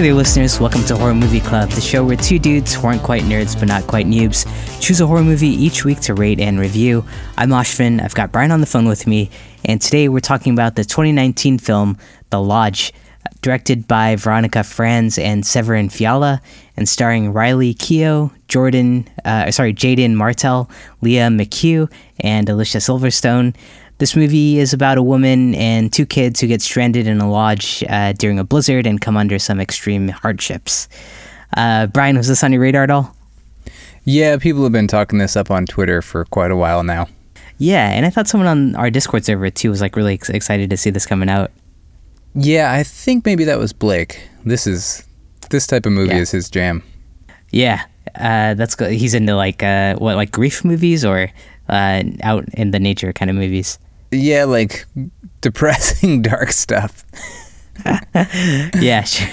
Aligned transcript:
Hey 0.00 0.06
there, 0.06 0.14
listeners. 0.14 0.58
Welcome 0.58 0.82
to 0.84 0.96
Horror 0.96 1.12
Movie 1.12 1.40
Club, 1.40 1.68
the 1.68 1.80
show 1.82 2.02
where 2.02 2.16
two 2.16 2.38
dudes 2.38 2.72
who 2.72 2.86
aren't 2.86 3.02
quite 3.02 3.24
nerds 3.24 3.54
but 3.54 3.68
not 3.68 3.86
quite 3.86 4.06
noobs 4.06 4.48
choose 4.80 4.98
a 5.02 5.06
horror 5.06 5.22
movie 5.22 5.48
each 5.48 5.84
week 5.84 6.00
to 6.00 6.14
rate 6.14 6.40
and 6.40 6.58
review. 6.58 7.04
I'm 7.36 7.50
Ashvin. 7.50 8.02
I've 8.02 8.14
got 8.14 8.32
Brian 8.32 8.50
on 8.50 8.62
the 8.62 8.66
phone 8.66 8.88
with 8.88 9.06
me, 9.06 9.28
and 9.62 9.78
today 9.78 10.08
we're 10.08 10.20
talking 10.20 10.54
about 10.54 10.74
the 10.74 10.84
2019 10.86 11.58
film 11.58 11.98
The 12.30 12.40
Lodge, 12.40 12.94
directed 13.42 13.86
by 13.86 14.16
Veronika 14.16 14.64
Franz 14.64 15.18
and 15.18 15.44
Severin 15.44 15.90
Fiala, 15.90 16.40
and 16.78 16.88
starring 16.88 17.34
Riley 17.34 17.74
Keough, 17.74 18.32
Jordan, 18.48 19.06
uh, 19.26 19.50
sorry, 19.50 19.74
Jaden 19.74 20.14
Martell, 20.14 20.70
Lia 21.02 21.28
McHugh, 21.28 21.92
and 22.20 22.48
Alicia 22.48 22.78
Silverstone. 22.78 23.54
This 24.00 24.16
movie 24.16 24.58
is 24.58 24.72
about 24.72 24.96
a 24.96 25.02
woman 25.02 25.54
and 25.54 25.92
two 25.92 26.06
kids 26.06 26.40
who 26.40 26.46
get 26.46 26.62
stranded 26.62 27.06
in 27.06 27.20
a 27.20 27.30
lodge 27.30 27.84
uh, 27.86 28.14
during 28.14 28.38
a 28.38 28.44
blizzard 28.44 28.86
and 28.86 28.98
come 28.98 29.14
under 29.18 29.38
some 29.38 29.60
extreme 29.60 30.08
hardships. 30.08 30.88
Uh, 31.54 31.86
Brian, 31.86 32.16
was 32.16 32.26
this 32.26 32.42
on 32.42 32.50
your 32.50 32.62
radar 32.62 32.82
at 32.84 32.90
all? 32.90 33.14
Yeah, 34.04 34.38
people 34.38 34.62
have 34.62 34.72
been 34.72 34.86
talking 34.86 35.18
this 35.18 35.36
up 35.36 35.50
on 35.50 35.66
Twitter 35.66 36.00
for 36.00 36.24
quite 36.24 36.50
a 36.50 36.56
while 36.56 36.82
now. 36.82 37.08
Yeah, 37.58 37.90
and 37.90 38.06
I 38.06 38.10
thought 38.10 38.26
someone 38.26 38.48
on 38.48 38.74
our 38.76 38.88
Discord 38.90 39.26
server 39.26 39.50
too 39.50 39.68
was 39.68 39.82
like 39.82 39.94
really 39.96 40.14
ex- 40.14 40.30
excited 40.30 40.70
to 40.70 40.78
see 40.78 40.88
this 40.88 41.04
coming 41.04 41.28
out. 41.28 41.50
Yeah, 42.34 42.72
I 42.72 42.82
think 42.84 43.26
maybe 43.26 43.44
that 43.44 43.58
was 43.58 43.74
Blake. 43.74 44.26
This 44.46 44.66
is 44.66 45.06
this 45.50 45.66
type 45.66 45.84
of 45.84 45.92
movie 45.92 46.14
Yeah. 46.14 46.20
is 46.20 46.30
his 46.30 46.48
jam. 46.48 46.82
Yeah, 47.50 47.82
uh, 48.14 48.54
that's 48.54 48.74
good. 48.74 48.92
He's 48.92 49.12
into 49.12 49.34
like 49.34 49.62
uh, 49.62 49.96
what, 49.96 50.16
like 50.16 50.30
grief 50.30 50.64
movies 50.64 51.04
or 51.04 51.28
uh, 51.68 52.02
out 52.22 52.46
in 52.54 52.70
the 52.70 52.80
nature 52.80 53.12
kind 53.12 53.30
of 53.30 53.36
movies. 53.36 53.78
Yeah, 54.10 54.44
like 54.44 54.86
depressing 55.40 56.22
dark 56.30 56.52
stuff. 56.52 57.04
yeah, 58.80 59.02
sure. 59.02 59.28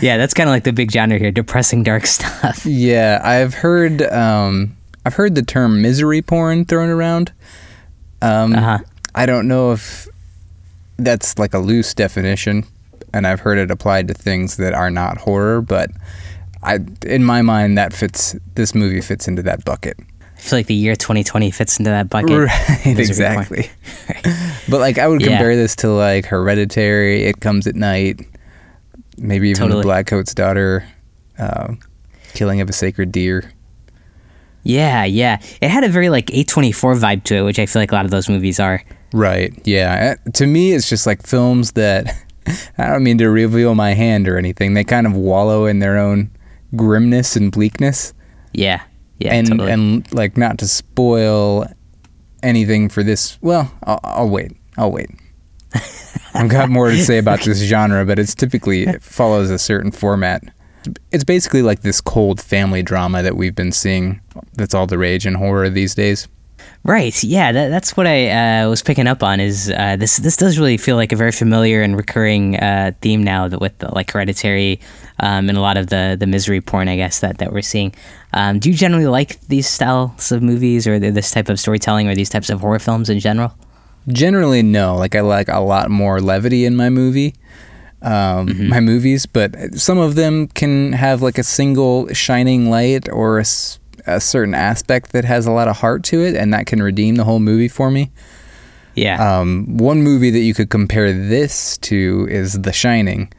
yeah, 0.00 0.16
that's 0.16 0.34
kind 0.34 0.48
of 0.48 0.52
like 0.52 0.64
the 0.64 0.72
big 0.72 0.90
genre 0.90 1.18
here: 1.18 1.30
depressing, 1.30 1.82
dark 1.82 2.06
stuff. 2.06 2.64
Yeah, 2.66 3.20
I've 3.22 3.54
heard 3.54 4.02
um 4.02 4.76
I've 5.04 5.14
heard 5.14 5.34
the 5.34 5.42
term 5.42 5.80
misery 5.82 6.22
porn 6.22 6.64
thrown 6.64 6.88
around. 6.90 7.32
Um 8.20 8.54
Uh-huh. 8.54 8.78
I 9.14 9.26
don't 9.26 9.48
know 9.48 9.72
if 9.72 10.06
that's 10.96 11.38
like 11.38 11.54
a 11.54 11.58
loose 11.58 11.94
definition 11.94 12.64
and 13.14 13.26
I've 13.26 13.40
heard 13.40 13.58
it 13.58 13.70
applied 13.70 14.08
to 14.08 14.14
things 14.14 14.56
that 14.56 14.74
are 14.74 14.90
not 14.90 15.18
horror, 15.18 15.60
but 15.62 15.90
I 16.62 16.80
in 17.06 17.24
my 17.24 17.42
mind 17.42 17.78
that 17.78 17.92
fits 17.92 18.34
this 18.54 18.74
movie 18.74 19.00
fits 19.00 19.28
into 19.28 19.42
that 19.44 19.64
bucket. 19.64 19.96
I 20.38 20.40
feel 20.40 20.58
like 20.60 20.66
the 20.66 20.74
year 20.74 20.94
2020 20.96 21.50
fits 21.50 21.78
into 21.78 21.90
that 21.90 22.08
bucket. 22.08 22.30
Right, 22.48 22.86
exactly. 22.98 23.70
But 24.70 24.80
like 24.80 24.98
I 24.98 25.08
would 25.08 25.20
Yeah. 25.20 25.28
compare 25.28 25.56
this 25.56 25.74
to 25.76 25.88
like 25.90 26.26
Hereditary, 26.26 27.24
It 27.24 27.40
Comes 27.40 27.66
at 27.66 27.74
Night, 27.74 28.20
maybe 29.16 29.48
even 29.50 29.62
Totally. 29.62 29.80
The 29.80 29.86
Black 29.86 30.06
Coat's 30.06 30.34
Daughter, 30.34 30.86
uh, 31.38 31.74
Killing 32.34 32.60
of 32.60 32.68
a 32.68 32.72
Sacred 32.72 33.10
Deer. 33.10 33.50
Yeah, 34.64 35.04
yeah. 35.04 35.40
It 35.62 35.70
had 35.70 35.84
a 35.84 35.88
very 35.88 36.10
like 36.10 36.26
A24 36.26 36.98
vibe 36.98 37.24
to 37.24 37.36
it, 37.36 37.42
which 37.42 37.58
I 37.58 37.66
feel 37.66 37.80
like 37.80 37.92
a 37.92 37.94
lot 37.94 38.04
of 38.04 38.10
those 38.10 38.28
movies 38.28 38.60
are. 38.60 38.82
Right. 39.12 39.54
Yeah. 39.64 40.16
Uh, 40.26 40.30
To 40.32 40.46
me, 40.46 40.72
it's 40.72 40.88
just 40.88 41.06
like 41.06 41.26
films 41.26 41.72
that 41.72 42.14
I 42.78 42.88
don't 42.88 43.02
mean 43.02 43.18
to 43.18 43.28
reveal 43.30 43.74
my 43.74 43.94
hand 43.94 44.28
or 44.28 44.36
anything. 44.36 44.74
They 44.74 44.84
kind 44.84 45.06
of 45.06 45.14
wallow 45.14 45.64
in 45.66 45.78
their 45.78 45.96
own 45.98 46.30
grimness 46.76 47.36
and 47.36 47.50
bleakness, 47.50 48.12
Yeah, 48.52 48.82
yeah, 49.18 49.34
and 49.34 49.48
totally. 49.48 49.72
and 49.72 50.12
like 50.12 50.36
not 50.36 50.58
to 50.58 50.68
spoil 50.68 51.66
anything 52.42 52.88
for 52.88 53.02
this. 53.02 53.38
Well, 53.40 53.72
I'll, 53.84 54.00
I'll 54.04 54.28
wait. 54.28 54.52
I'll 54.76 54.92
wait. 54.92 55.10
I've 56.34 56.48
got 56.48 56.70
more 56.70 56.90
to 56.90 57.04
say 57.04 57.18
about 57.24 57.40
this 57.40 57.60
genre, 57.62 58.04
but 58.04 58.18
it's 58.18 58.34
typically 58.34 58.84
it 58.84 59.02
follows 59.02 59.50
a 59.50 59.58
certain 59.58 59.90
format. 59.90 60.42
It's 61.10 61.24
basically 61.24 61.62
like 61.62 61.80
this 61.80 62.00
cold 62.00 62.40
family 62.40 62.82
drama 62.82 63.22
that 63.22 63.36
we've 63.36 63.54
been 63.54 63.72
seeing. 63.72 64.20
That's 64.54 64.74
all 64.74 64.86
the 64.86 64.98
rage 64.98 65.26
in 65.26 65.34
horror 65.34 65.68
these 65.68 65.94
days. 65.94 66.28
Right. 66.84 67.22
Yeah, 67.22 67.52
that, 67.52 67.68
that's 67.68 67.96
what 67.98 68.06
I 68.06 68.62
uh, 68.62 68.68
was 68.70 68.82
picking 68.82 69.06
up 69.06 69.22
on. 69.22 69.40
Is 69.40 69.68
uh, 69.70 69.96
this 69.96 70.16
this 70.18 70.36
does 70.38 70.58
really 70.58 70.78
feel 70.78 70.96
like 70.96 71.12
a 71.12 71.16
very 71.16 71.32
familiar 71.32 71.82
and 71.82 71.94
recurring 71.96 72.56
uh, 72.56 72.92
theme 73.02 73.22
now 73.22 73.46
that 73.48 73.60
with 73.60 73.76
the, 73.78 73.92
like 73.94 74.10
Hereditary 74.10 74.80
um, 75.20 75.48
and 75.50 75.58
a 75.58 75.60
lot 75.60 75.76
of 75.76 75.88
the 75.88 76.16
the 76.18 76.26
misery 76.26 76.62
porn, 76.62 76.88
I 76.88 76.96
guess 76.96 77.20
that 77.20 77.38
that 77.38 77.52
we're 77.52 77.60
seeing. 77.62 77.94
Um, 78.32 78.58
do 78.58 78.70
you 78.70 78.76
generally 78.76 79.06
like 79.06 79.38
these 79.48 79.68
styles 79.68 80.32
of 80.32 80.42
movies 80.42 80.86
or 80.86 80.98
this 80.98 81.30
type 81.30 81.50
of 81.50 81.60
storytelling 81.60 82.08
or 82.08 82.14
these 82.14 82.30
types 82.30 82.48
of 82.48 82.60
horror 82.60 82.78
films 82.78 83.10
in 83.10 83.18
general? 83.20 83.52
Generally, 84.08 84.62
no. 84.62 84.96
Like 84.96 85.14
I 85.14 85.20
like 85.20 85.48
a 85.48 85.60
lot 85.60 85.90
more 85.90 86.20
levity 86.22 86.64
in 86.64 86.74
my 86.74 86.88
movie, 86.88 87.34
um, 88.00 88.68
my 88.68 88.80
movies. 88.80 89.26
But 89.26 89.74
some 89.74 89.98
of 89.98 90.14
them 90.14 90.46
can 90.48 90.92
have 90.94 91.20
like 91.20 91.36
a 91.36 91.42
single 91.44 92.08
shining 92.14 92.70
light 92.70 93.08
or 93.10 93.38
a, 93.38 93.42
s- 93.42 93.77
a 94.08 94.20
certain 94.20 94.54
aspect 94.54 95.12
that 95.12 95.24
has 95.24 95.46
a 95.46 95.52
lot 95.52 95.68
of 95.68 95.76
heart 95.78 96.02
to 96.04 96.22
it, 96.24 96.34
and 96.34 96.52
that 96.54 96.66
can 96.66 96.82
redeem 96.82 97.16
the 97.16 97.24
whole 97.24 97.40
movie 97.40 97.68
for 97.68 97.90
me. 97.90 98.10
Yeah. 98.94 99.40
Um, 99.40 99.76
one 99.76 100.02
movie 100.02 100.30
that 100.30 100.40
you 100.40 100.54
could 100.54 100.70
compare 100.70 101.12
this 101.12 101.78
to 101.78 102.26
is 102.30 102.60
The 102.62 102.72
Shining, 102.72 103.32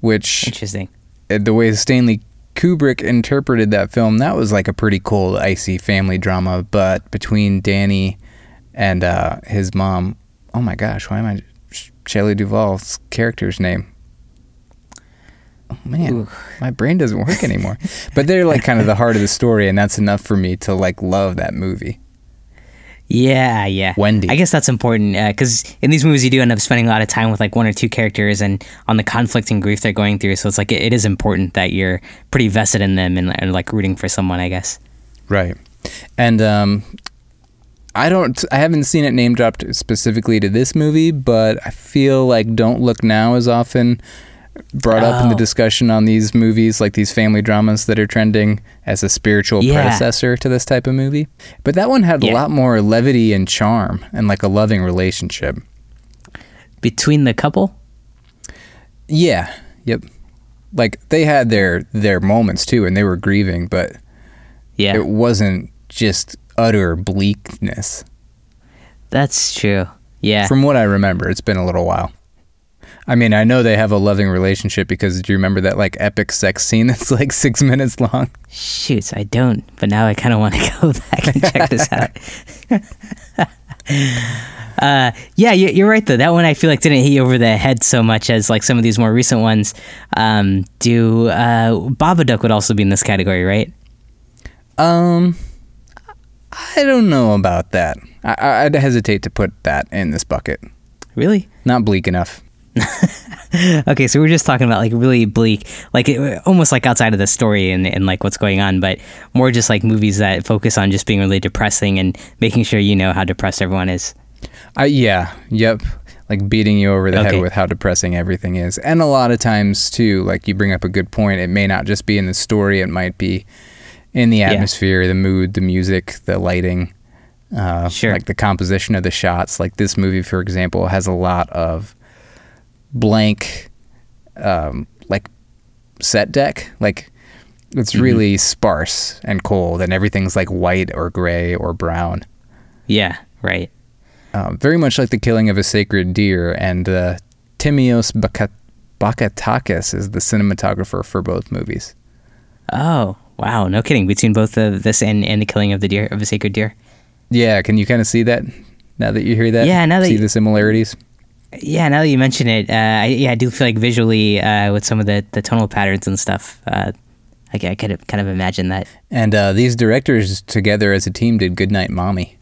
which 0.00 0.46
Interesting. 0.46 0.88
uh, 1.30 1.38
the 1.38 1.52
way 1.52 1.72
Stanley 1.72 2.20
Kubrick 2.54 3.02
interpreted 3.02 3.72
that 3.72 3.90
film, 3.90 4.18
that 4.18 4.36
was 4.36 4.52
like 4.52 4.68
a 4.68 4.72
pretty 4.72 5.00
cold, 5.00 5.36
icy 5.38 5.78
family 5.78 6.18
drama. 6.18 6.62
But 6.62 7.10
between 7.10 7.60
Danny 7.60 8.18
and 8.72 9.02
uh, 9.02 9.40
his 9.46 9.74
mom, 9.74 10.16
oh 10.52 10.60
my 10.60 10.76
gosh, 10.76 11.10
why 11.10 11.18
am 11.18 11.26
I 11.26 11.42
Sh- 11.72 11.90
Shelley 12.06 12.36
Duvall's 12.36 13.00
character's 13.10 13.58
name? 13.58 13.92
Oh 15.70 15.78
man, 15.84 16.12
Ooh. 16.12 16.28
my 16.60 16.70
brain 16.70 16.98
doesn't 16.98 17.18
work 17.18 17.42
anymore. 17.42 17.78
but 18.14 18.26
they're 18.26 18.44
like 18.44 18.62
kind 18.62 18.80
of 18.80 18.86
the 18.86 18.94
heart 18.94 19.16
of 19.16 19.22
the 19.22 19.28
story, 19.28 19.68
and 19.68 19.76
that's 19.78 19.98
enough 19.98 20.20
for 20.20 20.36
me 20.36 20.56
to 20.58 20.74
like 20.74 21.02
love 21.02 21.36
that 21.36 21.54
movie. 21.54 22.00
Yeah, 23.08 23.66
yeah. 23.66 23.94
Wendy. 23.96 24.30
I 24.30 24.36
guess 24.36 24.50
that's 24.50 24.68
important 24.68 25.12
because 25.12 25.64
in 25.82 25.90
these 25.90 26.04
movies 26.04 26.24
you 26.24 26.30
do 26.30 26.40
end 26.40 26.52
up 26.52 26.58
spending 26.58 26.86
a 26.86 26.90
lot 26.90 27.02
of 27.02 27.08
time 27.08 27.30
with 27.30 27.38
like 27.38 27.54
one 27.54 27.66
or 27.66 27.72
two 27.72 27.88
characters 27.88 28.40
and 28.40 28.64
on 28.88 28.96
the 28.96 29.02
conflict 29.02 29.50
and 29.50 29.62
grief 29.62 29.82
they're 29.82 29.92
going 29.92 30.18
through. 30.18 30.36
So 30.36 30.48
it's 30.48 30.56
like 30.56 30.72
it, 30.72 30.80
it 30.80 30.92
is 30.92 31.04
important 31.04 31.54
that 31.54 31.72
you're 31.72 32.00
pretty 32.30 32.48
vested 32.48 32.80
in 32.80 32.94
them 32.94 33.18
and, 33.18 33.40
and 33.42 33.52
like 33.52 33.72
rooting 33.72 33.94
for 33.94 34.08
someone. 34.08 34.40
I 34.40 34.48
guess. 34.48 34.78
Right. 35.28 35.56
And 36.16 36.40
um 36.40 36.82
I 37.94 38.08
don't 38.08 38.42
I 38.50 38.56
haven't 38.56 38.84
seen 38.84 39.04
it 39.04 39.12
name 39.12 39.34
dropped 39.34 39.64
specifically 39.74 40.40
to 40.40 40.48
this 40.48 40.74
movie, 40.74 41.10
but 41.10 41.58
I 41.64 41.70
feel 41.70 42.26
like 42.26 42.54
Don't 42.54 42.80
Look 42.80 43.04
Now 43.04 43.34
is 43.34 43.46
often 43.46 44.00
brought 44.72 45.02
up 45.02 45.22
in 45.22 45.28
the 45.28 45.34
Oh. 45.34 45.38
discussion 45.38 45.90
on 45.90 46.04
these 46.04 46.34
movies 46.34 46.80
like 46.80 46.92
these 46.94 47.12
family 47.12 47.42
dramas 47.42 47.86
that 47.86 47.98
are 47.98 48.06
trending 48.06 48.60
as 48.86 49.02
a 49.02 49.08
spiritual 49.08 49.62
Yeah. 49.64 49.82
predecessor 49.82 50.36
to 50.36 50.48
this 50.48 50.64
type 50.64 50.86
of 50.86 50.94
movie. 50.94 51.26
But 51.64 51.74
that 51.74 51.88
one 51.90 52.02
had 52.04 52.22
a 52.22 52.30
lot 52.32 52.50
more 52.50 52.80
levity 52.80 53.32
and 53.32 53.48
charm 53.48 54.04
and 54.12 54.28
like 54.28 54.42
a 54.42 54.48
loving 54.48 54.82
relationship. 54.82 55.56
Between 56.80 57.24
the 57.24 57.34
couple. 57.34 57.74
Yeah. 59.08 59.52
Yep. 59.84 60.04
Like 60.72 60.98
they 61.08 61.24
had 61.24 61.50
their 61.50 61.84
their 61.92 62.20
moments 62.20 62.64
too 62.66 62.84
and 62.86 62.96
they 62.96 63.04
were 63.04 63.16
grieving, 63.16 63.66
but 63.66 63.92
Yeah, 64.76 64.94
it 64.96 65.06
wasn't 65.06 65.70
just 65.88 66.36
utter 66.58 66.96
bleakness. 66.96 68.04
that's 69.10 69.54
true. 69.54 69.86
Yeah. 70.20 70.46
From 70.48 70.62
what 70.62 70.76
I 70.76 70.82
remember, 70.82 71.28
it's 71.28 71.40
been 71.40 71.56
a 71.56 71.64
little 71.66 71.84
while. 71.84 72.10
I 73.06 73.14
mean, 73.16 73.34
I 73.34 73.44
know 73.44 73.62
they 73.62 73.76
have 73.76 73.92
a 73.92 73.98
loving 73.98 74.28
relationship 74.28 74.88
because 74.88 75.20
do 75.20 75.32
you 75.32 75.36
remember 75.36 75.60
that 75.62 75.76
like 75.76 75.96
epic 76.00 76.32
sex 76.32 76.64
scene 76.64 76.86
that's 76.88 77.10
like 77.10 77.32
six 77.32 77.62
minutes 77.62 78.00
long? 78.00 78.30
Shoots, 78.48 79.12
I 79.12 79.24
don't. 79.24 79.62
But 79.78 79.90
now 79.90 80.06
I 80.06 80.14
kind 80.14 80.32
of 80.32 80.40
want 80.40 80.54
to 80.54 80.72
go 80.80 80.92
back 80.92 81.26
and 81.26 81.42
check 81.42 81.70
this 81.70 81.88
out. 81.92 82.10
uh, 84.80 85.12
yeah, 85.36 85.52
you- 85.52 85.68
you're 85.68 85.88
right 85.88 86.04
though. 86.04 86.16
That 86.16 86.30
one 86.32 86.44
I 86.44 86.54
feel 86.54 86.70
like 86.70 86.80
didn't 86.80 87.02
hit 87.02 87.12
you 87.12 87.22
over 87.22 87.38
the 87.38 87.56
head 87.56 87.82
so 87.82 88.02
much 88.02 88.30
as 88.30 88.48
like 88.50 88.62
some 88.62 88.76
of 88.78 88.82
these 88.82 88.98
more 88.98 89.12
recent 89.12 89.40
ones 89.42 89.74
um, 90.16 90.64
do. 90.78 91.28
Uh, 91.28 91.72
Babadook 91.90 92.42
would 92.42 92.50
also 92.50 92.74
be 92.74 92.82
in 92.82 92.88
this 92.88 93.02
category, 93.02 93.44
right? 93.44 93.72
Um, 94.78 95.36
I 96.52 96.82
don't 96.84 97.08
know 97.10 97.34
about 97.34 97.72
that. 97.72 97.96
I- 98.24 98.64
I'd 98.64 98.74
hesitate 98.74 99.22
to 99.24 99.30
put 99.30 99.52
that 99.64 99.86
in 99.92 100.10
this 100.10 100.24
bucket. 100.24 100.60
Really? 101.14 101.48
Not 101.64 101.84
bleak 101.84 102.08
enough. 102.08 102.40
Okay, 103.86 104.08
so 104.08 104.18
we're 104.18 104.26
just 104.26 104.44
talking 104.46 104.66
about 104.66 104.78
like 104.78 104.90
really 104.92 105.26
bleak, 105.26 105.68
like 105.92 106.08
it, 106.08 106.42
almost 106.44 106.72
like 106.72 106.86
outside 106.86 107.12
of 107.12 107.20
the 107.20 107.26
story 107.28 107.70
and, 107.70 107.86
and 107.86 108.04
like 108.04 108.24
what's 108.24 108.36
going 108.36 108.60
on, 108.60 108.80
but 108.80 108.98
more 109.32 109.52
just 109.52 109.70
like 109.70 109.84
movies 109.84 110.18
that 110.18 110.44
focus 110.44 110.76
on 110.76 110.90
just 110.90 111.06
being 111.06 111.20
really 111.20 111.38
depressing 111.38 112.00
and 112.00 112.18
making 112.40 112.64
sure 112.64 112.80
you 112.80 112.96
know 112.96 113.12
how 113.12 113.22
depressed 113.22 113.62
everyone 113.62 113.88
is. 113.88 114.12
I 114.76 114.86
yeah, 114.86 115.32
yep. 115.50 115.82
Like 116.28 116.48
beating 116.48 116.78
you 116.78 116.90
over 116.92 117.12
the 117.12 117.20
Okay. 117.20 117.34
head 117.36 117.42
with 117.42 117.52
how 117.52 117.66
depressing 117.66 118.16
everything 118.16 118.56
is. 118.56 118.76
And 118.78 119.00
a 119.00 119.06
lot 119.06 119.30
of 119.30 119.38
times 119.38 119.88
too, 119.88 120.24
like 120.24 120.48
you 120.48 120.54
bring 120.56 120.72
up 120.72 120.82
a 120.82 120.88
good 120.88 121.12
point, 121.12 121.38
it 121.40 121.48
may 121.48 121.68
not 121.68 121.84
just 121.84 122.06
be 122.06 122.18
in 122.18 122.26
the 122.26 122.34
story, 122.34 122.80
it 122.80 122.88
might 122.88 123.18
be 123.18 123.46
in 124.12 124.30
the 124.30 124.42
atmosphere, 124.42 125.06
the 125.06 125.14
mood, 125.14 125.54
the 125.54 125.60
music, 125.60 126.16
the 126.24 126.38
lighting. 126.40 126.92
Uh, 127.56 127.88
Sure. 127.88 128.12
Like 128.12 128.24
the 128.24 128.34
composition 128.34 128.96
of 128.96 129.04
the 129.04 129.12
shots. 129.12 129.60
Like 129.60 129.76
this 129.76 129.96
movie, 129.96 130.22
for 130.22 130.40
example, 130.40 130.88
has 130.88 131.06
a 131.06 131.12
lot 131.12 131.48
of 131.50 131.94
blank, 132.94 133.70
um, 134.36 134.86
like 135.08 135.28
set 136.00 136.32
deck. 136.32 136.70
Like 136.80 137.10
it's 137.76 137.92
Mm-hmm. 137.92 138.02
really 138.02 138.36
sparse 138.38 139.20
and 139.24 139.42
cold, 139.42 139.82
and 139.82 139.92
everything's 139.92 140.36
like 140.36 140.48
white 140.48 140.90
or 140.94 141.10
gray 141.10 141.54
or 141.54 141.72
brown. 141.74 142.22
Yeah, 142.86 143.16
right. 143.42 143.70
Um, 144.32 144.58
very 144.58 144.76
much 144.78 144.98
like 144.98 145.10
the 145.10 145.18
killing 145.18 145.48
of 145.50 145.58
a 145.58 145.62
sacred 145.62 146.12
deer. 146.14 146.52
And 146.58 146.88
uh, 146.88 147.18
Thimios 147.58 148.12
Bakat- 148.12 148.50
Bakatakis 149.00 149.94
is 149.94 150.10
the 150.10 150.18
cinematographer 150.18 151.04
for 151.04 151.22
both 151.22 151.52
movies. 151.52 151.94
Oh, 152.72 153.16
wow. 153.38 153.68
No 153.68 153.82
kidding. 153.82 154.06
Between 154.06 154.32
both 154.32 154.56
of 154.58 154.82
this 154.82 155.02
and, 155.02 155.24
and 155.24 155.40
the 155.40 155.46
killing 155.46 155.72
of 155.72 155.80
the 155.80 155.88
deer, 155.88 156.08
of 156.10 156.20
a 156.20 156.26
sacred 156.26 156.52
deer. 156.52 156.74
Yeah, 157.30 157.62
can 157.62 157.78
you 157.78 157.86
kind 157.86 158.00
of 158.00 158.06
see 158.06 158.22
that 158.24 158.42
now 158.98 159.10
that 159.12 159.22
you 159.24 159.34
hear 159.34 159.50
that? 159.50 159.66
Yeah, 159.66 159.84
now 159.86 160.00
that 160.00 160.06
see 160.06 160.12
you- 160.14 160.18
the 160.18 160.28
similarities. 160.28 160.96
Yeah, 161.60 161.88
now 161.88 162.00
that 162.00 162.08
you 162.08 162.18
mention 162.18 162.48
it, 162.48 162.70
uh, 162.70 162.72
I, 163.02 163.06
yeah, 163.06 163.32
I 163.32 163.34
do 163.34 163.50
feel 163.50 163.66
like 163.66 163.78
visually 163.78 164.40
uh, 164.40 164.72
with 164.72 164.84
some 164.84 165.00
of 165.00 165.06
the, 165.06 165.24
the 165.32 165.42
tonal 165.42 165.68
patterns 165.68 166.06
and 166.06 166.18
stuff, 166.18 166.60
uh, 166.66 166.92
I, 167.52 167.68
I 167.68 167.74
could 167.74 168.06
kind 168.08 168.20
of 168.20 168.26
imagine 168.26 168.68
that. 168.68 168.88
And 169.10 169.34
uh, 169.34 169.52
these 169.52 169.76
directors 169.76 170.42
together 170.42 170.92
as 170.92 171.06
a 171.06 171.10
team 171.10 171.38
did 171.38 171.56
Goodnight 171.56 171.90
Mommy. 171.90 172.36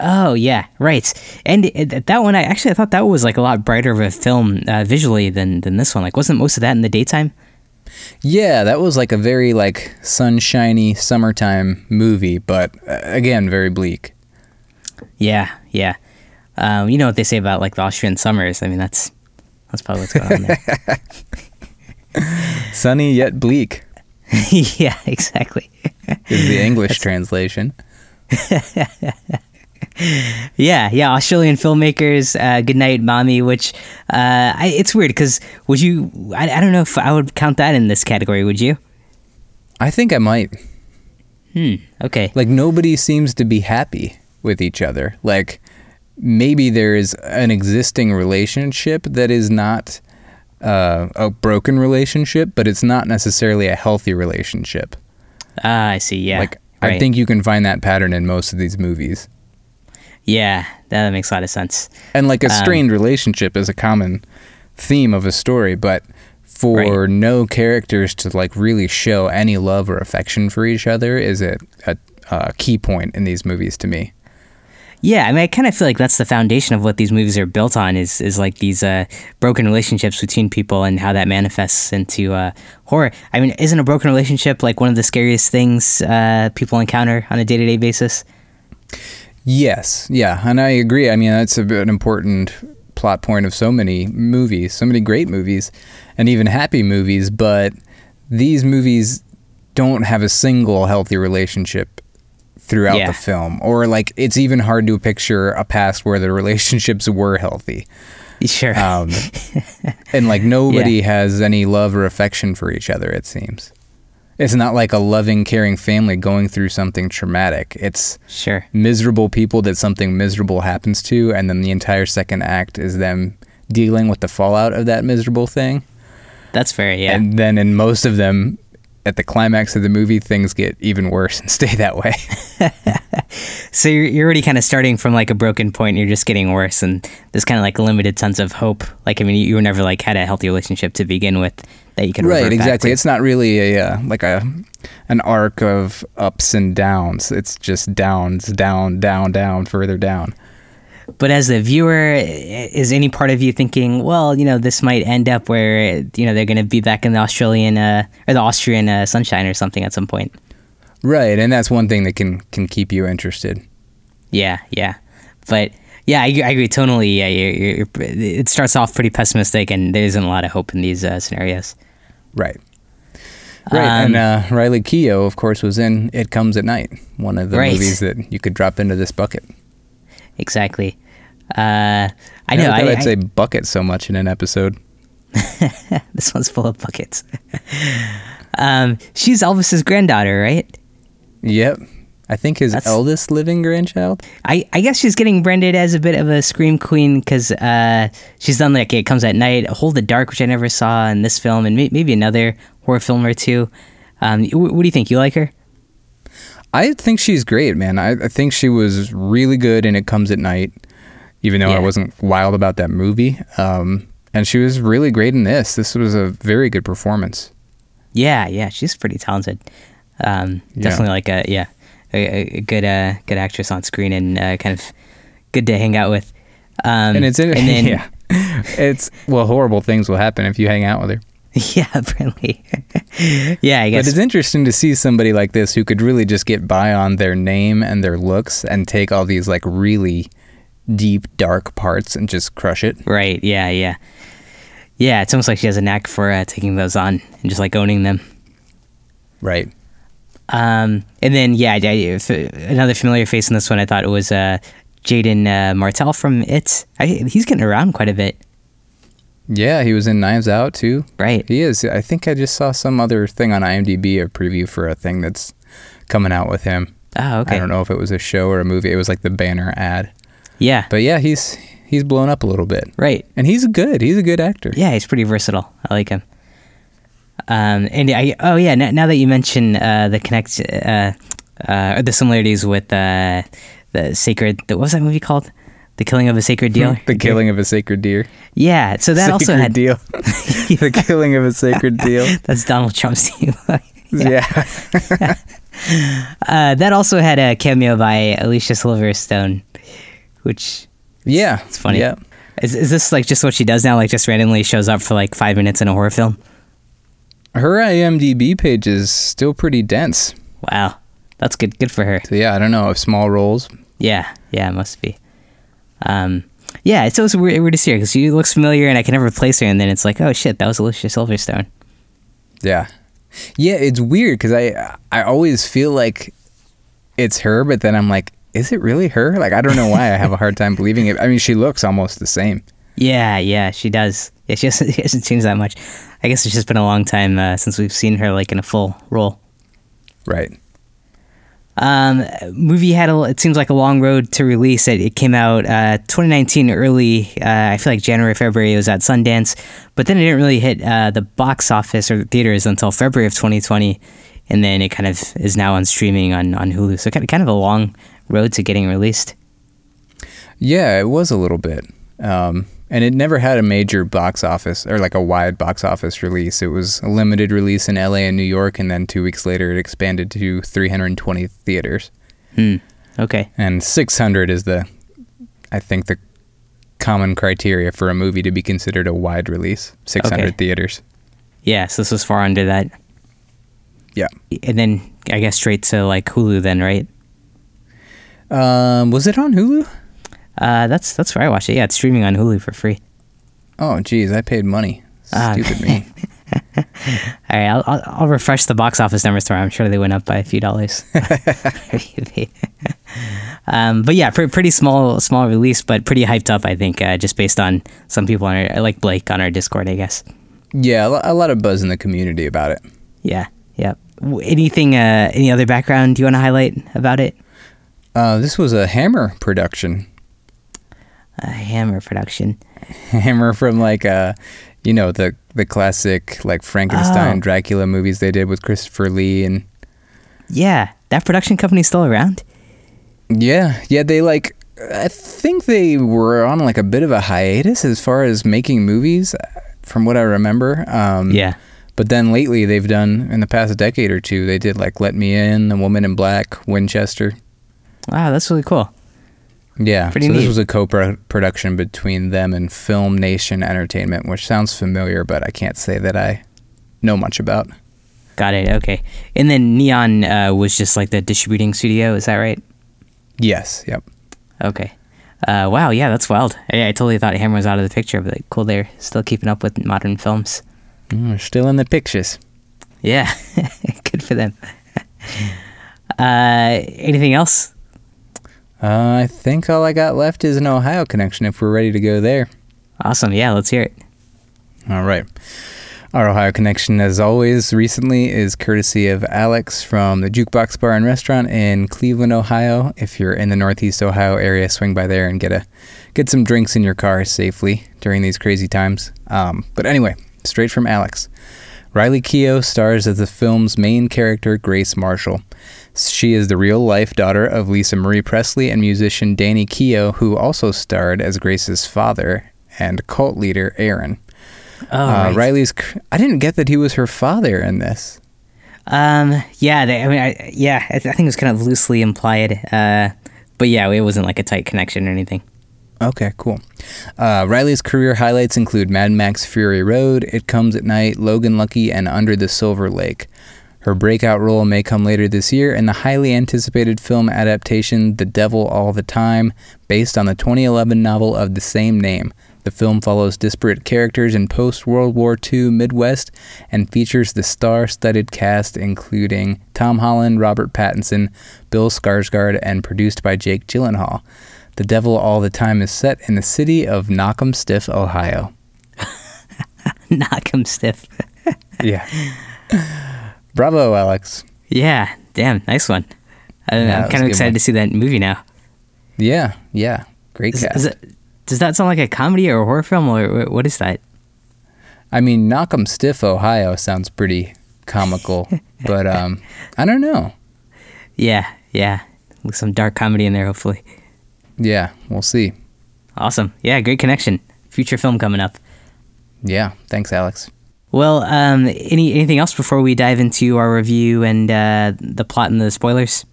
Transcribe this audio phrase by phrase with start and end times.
[0.00, 1.12] Oh yeah, right.
[1.46, 4.00] And it, that one, I actually I thought that was like a lot brighter of
[4.00, 6.02] a film uh, visually than than this one.
[6.02, 7.32] Like, wasn't most of that in the daytime?
[8.22, 14.14] Yeah, that was like a very like sunshiny summertime movie, but uh, again, very bleak.
[15.18, 15.96] Yeah, yeah.
[16.56, 18.62] Um, you know what they say about like the Austrian summers?
[18.62, 19.10] I mean, that's
[19.70, 21.00] that's probably what's going on there.
[22.72, 23.84] Sunny yet bleak
[24.50, 25.70] yeah, exactly.
[26.28, 27.72] is the English translation.
[30.56, 31.12] Yeah, yeah.
[31.12, 33.74] Australian filmmakers, uh, Goodnight Mommy, which
[34.10, 36.10] uh, I, it's weird because would you?
[36.34, 38.42] I, I don't know if I would count that in this category.
[38.42, 38.78] Would you?
[39.80, 40.54] I think I might.
[41.52, 41.74] Hmm.
[42.00, 42.32] Okay.
[42.34, 45.16] Like nobody seems to be happy with each other.
[45.22, 45.60] Like
[46.22, 50.00] maybe there's an existing relationship that is not
[50.62, 54.94] uh, a broken relationship, but it's not necessarily a healthy relationship.
[55.64, 56.16] Ah, I see.
[56.18, 56.38] Yeah.
[56.38, 59.28] Like I think you can find that pattern in most of these movies.
[60.24, 61.90] Yeah, that makes a lot of sense.
[62.14, 64.24] And like a Um, strained relationship is a common
[64.76, 66.04] theme of a story, but
[66.44, 67.10] for Right.
[67.10, 71.56] no characters to like really show any love or affection for each other is a,
[71.86, 71.96] a,
[72.30, 74.12] a key point in these movies to me.
[75.04, 77.36] Yeah, I mean, I kind of feel like that's the foundation of what these movies
[77.36, 79.04] are built on is is like these uh,
[79.40, 82.52] broken relationships between people and how that manifests into uh,
[82.84, 83.10] horror.
[83.32, 87.26] I mean, isn't a broken relationship like one of the scariest things uh, people encounter
[87.30, 88.24] on a day to day basis?
[89.44, 91.10] Yes, yeah, and I agree.
[91.10, 92.54] I mean, that's an important
[92.94, 95.72] plot point of so many movies, so many great movies,
[96.16, 97.28] and even happy movies.
[97.28, 97.72] But
[98.30, 99.24] these movies
[99.74, 101.91] don't have a single healthy relationship
[102.62, 103.08] throughout Yeah.
[103.08, 107.38] the film, or like it's even hard to picture a past where the relationships were
[107.38, 107.86] healthy.
[108.44, 108.76] Sure.
[108.78, 109.10] Um,
[110.12, 113.10] and like nobody has any love or affection for each other.
[113.10, 113.72] It seems.
[114.38, 117.76] It's not like a loving, caring family going through something traumatic.
[117.78, 118.66] It's sure.
[118.72, 123.36] miserable people that something miserable happens to, and then the entire second act is them
[123.70, 125.84] dealing with the fallout of that miserable thing.
[126.52, 126.94] That's fair.
[126.94, 127.12] Yeah.
[127.14, 128.58] And then in most of them,
[129.04, 132.12] at the climax of the movie, things get even worse and stay that way.
[133.72, 135.90] so you're, you're already kind of starting from like a broken point.
[135.90, 138.84] And you're just getting worse, and there's kind of like limited sense of hope.
[139.06, 141.54] Like I mean, you, you were never like had a healthy relationship to begin with
[141.96, 142.90] that you can right, exactly.
[142.90, 144.42] It's not really a uh, like a
[145.08, 147.30] an arc of ups and downs.
[147.30, 150.34] It's just downs, down, down, down, further down.
[151.18, 155.06] But as a viewer, is any part of you thinking, well, you know, this might
[155.06, 158.34] end up where you know they're going to be back in the Australian uh, or
[158.34, 160.32] the Austrian uh, sunshine or something at some point?
[161.02, 163.60] Right, and that's one thing that can can keep you interested.
[164.30, 164.94] Yeah, yeah.
[165.48, 165.72] But
[166.06, 167.08] yeah, I, I agree totally.
[167.10, 167.88] Yeah, you're, you're, you're-
[168.40, 171.18] it starts off pretty pessimistic, and there isn't a lot of hope in these uh,
[171.20, 171.74] scenarios.
[172.34, 172.56] Right.
[173.72, 177.38] Right, Um, and uh, Riley Keough, of course, was in "It Comes at Night," one
[177.38, 177.72] of the Right.
[177.72, 179.44] movies that you could drop into this bucket.
[180.38, 180.96] Exactly.
[181.56, 182.08] Uh,
[182.48, 182.70] I know.
[182.70, 184.76] I, I'd I- say bucket so much in an episode.
[186.14, 187.24] this one's full of buckets.
[188.58, 190.78] um, she's Elvis's granddaughter, right?
[191.42, 191.78] Yep,
[192.28, 194.22] I think his That's- eldest living grandchild.
[194.44, 198.08] I, I guess she's getting branded as a bit of a scream queen because uh,
[198.38, 201.22] she's done like it comes at night, Hold the Dark, which I never saw in
[201.22, 203.70] this film, and may, maybe another horror film or two.
[204.20, 205.10] Um, wh- what do you think?
[205.10, 205.50] You like her?
[206.74, 207.98] I think she's great, man.
[207.98, 210.72] I, I think she was really good in "It Comes at Night,"
[211.42, 211.76] even though Yeah.
[211.76, 213.38] I wasn't wild about that movie.
[213.58, 215.74] Um, and she was really great in this.
[215.76, 217.50] This was a very good performance.
[218.14, 219.58] Yeah, yeah, she's pretty talented.
[220.22, 220.82] Um, Yeah.
[220.84, 221.66] definitely like a yeah,
[222.12, 224.92] a, a good uh, good actress on screen and uh, kind of
[225.52, 226.32] good to hang out with.
[226.84, 228.08] Um, And it's in, and then yeah,
[228.78, 231.20] it's well, horrible things will happen if you hang out with her.
[231.74, 232.64] yeah, apparently,
[233.60, 234.04] yeah, I guess.
[234.06, 237.16] But it's interesting to see somebody like this who could really just get by on
[237.16, 240.28] their name and their looks and take all these like really
[240.96, 242.96] deep, dark parts and just crush it.
[243.06, 243.42] right.
[243.42, 243.96] Yeah, yeah,
[244.96, 245.22] yeah.
[245.22, 247.76] It's almost like she has a knack for uh, taking those on and just like
[247.76, 248.20] owning them.
[249.40, 249.72] Right.
[250.48, 252.18] Um, and then yeah, I,
[252.68, 253.78] another familiar face in this one.
[253.78, 254.58] I thought it was uh,
[255.04, 256.86] Jaden uh, Martell from It.
[256.98, 258.36] I, he's getting around quite a bit.
[259.48, 261.04] Yeah, he was in Knives Out too.
[261.18, 261.46] Right.
[261.48, 261.84] He is.
[261.84, 265.20] I think I just saw some other thing on IMDb, a preview for a thing
[265.20, 265.52] that's
[266.08, 266.94] coming out with him.
[267.18, 267.56] Oh, okay.
[267.56, 268.92] I don't know if it was a show or a movie.
[268.92, 270.12] It was like the banner ad.
[270.58, 270.86] Yeah.
[270.90, 271.54] But yeah, he's
[271.86, 272.92] he's blown up a little bit.
[272.96, 273.26] right.
[273.36, 274.00] And he's good.
[274.00, 274.72] He's a good actor.
[274.76, 275.72] Yeah, he's pretty versatile.
[275.88, 276.22] I like him.
[277.48, 281.12] Um, and I oh yeah, now, now that you mention uh, the connect uh,
[281.68, 283.42] uh, or the similarities with uh,
[283.92, 285.50] the sacred, the, what was that movie called?
[285.96, 287.00] The Killing of a Sacred Deer.
[287.06, 288.26] the killing of a sacred deer.
[288.54, 289.96] Yeah, so that also sacred had deal.
[290.14, 292.24] the killing of a sacred deal.
[292.44, 293.52] that's Donald Trump's team.
[294.10, 294.44] Yeah.
[296.48, 299.62] uh, that also had a cameo by Alicia Silverstone,
[300.42, 300.86] which
[301.24, 301.64] Yeah.
[301.66, 301.98] It's funny.
[301.98, 302.14] Yeah.
[302.62, 303.96] is is this like just what she does now?
[303.96, 306.38] Like just randomly shows up for like five minutes in a horror film?
[307.54, 310.34] Her IMDb page is still pretty dense.
[310.70, 310.96] Wow,
[311.38, 311.78] that's good.
[311.78, 312.20] Good for her.
[312.24, 313.68] So yeah, I don't know if small roles.
[313.98, 315.18] Yeah, yeah, it must be.
[316.06, 316.44] Um,
[316.82, 319.12] yeah, it's always weird, weird to see her because she looks familiar, and I can
[319.12, 321.66] never place her, and then it's like, oh shit, that was Alicia Silverstone.
[322.62, 322.86] Yeah.
[323.56, 326.32] Yeah, it's weird because I I always feel like
[327.18, 329.38] it's her, but then I'm like, is it really her?
[329.38, 331.18] Like I don't know why I have a hard time believing it.
[331.20, 332.62] I mean, she looks almost the same.
[332.96, 334.32] Yeah, yeah, she does.
[334.46, 335.76] Yeah, she hasn't, she hasn't changed that much.
[336.22, 338.58] I guess it's just been a long time uh, since we've seen her like in
[338.58, 339.40] a full role.
[340.26, 340.58] Right.
[341.78, 343.22] Um, movie had a.
[343.22, 344.88] It seems like a long road to release.
[344.88, 347.30] It, it came out uh, 2019 early.
[347.40, 348.74] Uh, I feel like January, February.
[348.74, 349.58] It was at Sundance,
[349.94, 353.26] but then it didn't really hit uh, the box office or the theaters until February
[353.26, 353.98] of 2020,
[354.50, 357.00] and then it kind of is now on streaming on on Hulu.
[357.00, 357.96] So kind of kind of a long
[358.32, 359.34] road to getting released.
[360.58, 361.84] Yeah, it was a little bit.
[362.20, 366.22] Um, and it never had a major box office or like a wide box office
[366.22, 366.60] release.
[366.62, 369.72] It was a limited release in LA and New York, and then two weeks later
[369.72, 372.10] it expanded to 320 theaters.
[372.54, 372.76] Hmm.
[373.18, 373.50] Okay.
[373.58, 374.84] And 600 is the,
[375.72, 376.16] I think, the
[376.98, 379.96] common criteria for a movie to be considered a wide release.
[380.04, 380.56] 600 Okay.
[380.56, 381.02] theaters.
[381.64, 381.86] Yeah.
[381.86, 382.90] So this was far under that,
[384.14, 384.28] Yeah.
[384.62, 386.62] and then I guess straight to like Hulu.
[386.62, 387.06] Then right.
[388.52, 389.88] Um, was it on Hulu?
[390.58, 391.76] Uh, that's that's where I watched it.
[391.76, 392.98] Yeah, it's streaming on Hulu for free.
[393.78, 395.02] Oh, geez, I paid money.
[395.32, 395.54] Ah.
[395.54, 396.06] Stupid me.
[396.76, 396.84] All
[397.50, 399.64] right, I'll, I'll, I'll refresh the box office numbers tomorrow.
[399.64, 401.04] I'm sure they went up by a few dollars.
[403.66, 406.66] um, but yeah, pre- pretty small small release, but pretty hyped up.
[406.66, 409.88] I think uh, just based on some people on our like Blake on our Discord.
[409.88, 410.22] I guess.
[410.74, 412.82] Yeah, a lot of buzz in the community about it.
[413.22, 413.94] Yeah, yeah.
[414.22, 414.94] Anything?
[414.94, 417.36] Uh, any other background you want to highlight about it?
[418.14, 420.06] Uh, this was a Hammer production.
[421.38, 422.58] A Hammer production.
[423.10, 424.34] Hammer from like uh
[424.84, 427.40] you know the the classic like Frankenstein Oh.
[427.40, 429.64] Dracula movies they did with Christopher Lee and
[430.48, 432.42] Yeah, that production company's still around.
[433.30, 434.54] yeah yeah they like
[434.92, 438.84] I think they were on like a bit of a hiatus as far as making
[438.84, 441.54] movies uh, from what I remember um Yeah.
[441.96, 445.14] but then lately they've done in the past decade or two they did like Let
[445.14, 447.32] Me In The Woman in Black Winchester
[448.08, 448.92] Wow, that's really cool.
[449.78, 450.38] yeah Pretty so neat.
[450.40, 455.76] this was a co-production between them and FilmNation Entertainment which sounds familiar but I can't
[455.76, 456.42] say that I
[457.00, 457.68] know much about
[458.36, 458.68] Got it.
[458.70, 459.02] Okay.
[459.36, 462.14] And then Neon uh, was just like the distributing studio.
[462.14, 462.58] Is that right?
[463.38, 464.02] yes yep
[464.64, 464.92] Okay.
[465.46, 465.90] Uh, wow.
[465.90, 466.56] Yeah, that's wild.
[466.72, 468.64] I, I totally thought Hammer was out of the picture, but like, cool.
[468.64, 470.62] They're still keeping up with modern films.
[471.08, 472.38] Mm, still in the pictures.
[473.02, 473.28] Yeah.
[474.10, 474.56] Good for them.
[476.18, 477.71] uh, anything else?
[478.82, 482.00] Uh, I think all I got left is an Ohio connection if we're ready to
[482.00, 482.48] go there.
[483.00, 483.32] Awesome.
[483.32, 483.94] Yeah, let's hear it.
[484.90, 485.24] All right.
[486.12, 491.06] Our Ohio connection, as always, recently is courtesy of Alex from the Jukebox Bar and
[491.06, 492.92] Restaurant in Cleveland, Ohio.
[492.96, 495.64] If you're in the Northeast Ohio area, swing by there and get a
[496.12, 499.10] get some drinks in your car safely during these crazy times.
[499.28, 501.28] Um, but anyway, straight from Alex.
[501.94, 505.42] Riley Keough stars as the film's main character, Grace Marshall.
[505.94, 510.36] She is the real life daughter of Lisa Marie Presley and musician Danny Keough, who
[510.36, 514.18] also starred as Grace's father and cult leader Aaron.
[514.90, 515.36] Oh, uh, right.
[515.36, 515.72] Riley's.
[515.72, 518.20] cr- I didn't get that he was her father in this.
[518.86, 521.62] Um, yeah, they, I mean, I, yeah, I, th- I think it was kind of
[521.62, 522.58] loosely implied.
[522.72, 523.10] Uh,
[523.58, 525.42] but yeah, it wasn't like a tight connection or anything.
[526.02, 526.58] Okay, cool.
[527.16, 531.92] Uh, Riley's career highlights include Mad Max Fury Road, It Comes at Night, Logan Lucky,
[531.92, 533.28] and Under the Silver Lake.
[533.80, 538.24] Her breakout role may come later this year in the highly anticipated film adaptation The
[538.24, 539.52] Devil All the Time,
[539.86, 542.32] based on the 2011 novel of the same name.
[542.64, 546.30] The film follows disparate characters in post World War II Midwest
[546.70, 551.32] and features the star studded cast, including Tom Holland, Robert Pattinson,
[551.70, 554.22] Bill Skarsgård, and produced by Jake Gyllenhaal.
[554.76, 558.54] The Devil All the Time is set in the city of Knock'em Stiff, Ohio.
[560.10, 561.06] Knock 'em stiff.
[561.82, 562.06] yeah.
[563.54, 564.44] Bravo, Alex.
[564.68, 566.04] Yeah, damn, nice one.
[566.68, 566.92] I don't know.
[566.92, 567.54] Yeah, I'm kind of excited one.
[567.54, 568.42] to see that movie now.
[569.18, 570.04] Yeah, yeah.
[570.34, 570.76] Great Is, cast.
[570.76, 570.98] is it,
[571.46, 574.00] does that sound like a comedy or a horror film, or what is that?
[575.10, 577.54] I mean, Knock 'em Stiff, Ohio sounds pretty
[577.86, 578.48] comical,
[578.86, 579.42] but um,
[579.76, 580.32] I don't know.
[581.16, 582.00] Yeah, yeah,
[582.52, 583.82] some dark comedy in there, hopefully.
[584.62, 585.52] Yeah, we'll see.
[586.16, 586.52] Awesome.
[586.62, 587.40] Yeah, great connection.
[587.70, 588.58] Future film coming up.
[589.42, 590.50] Yeah, thanks, Alex.
[590.92, 595.50] Well, um, any anything else before we dive into our review and uh, the plot
[595.50, 596.24] and the spoilers?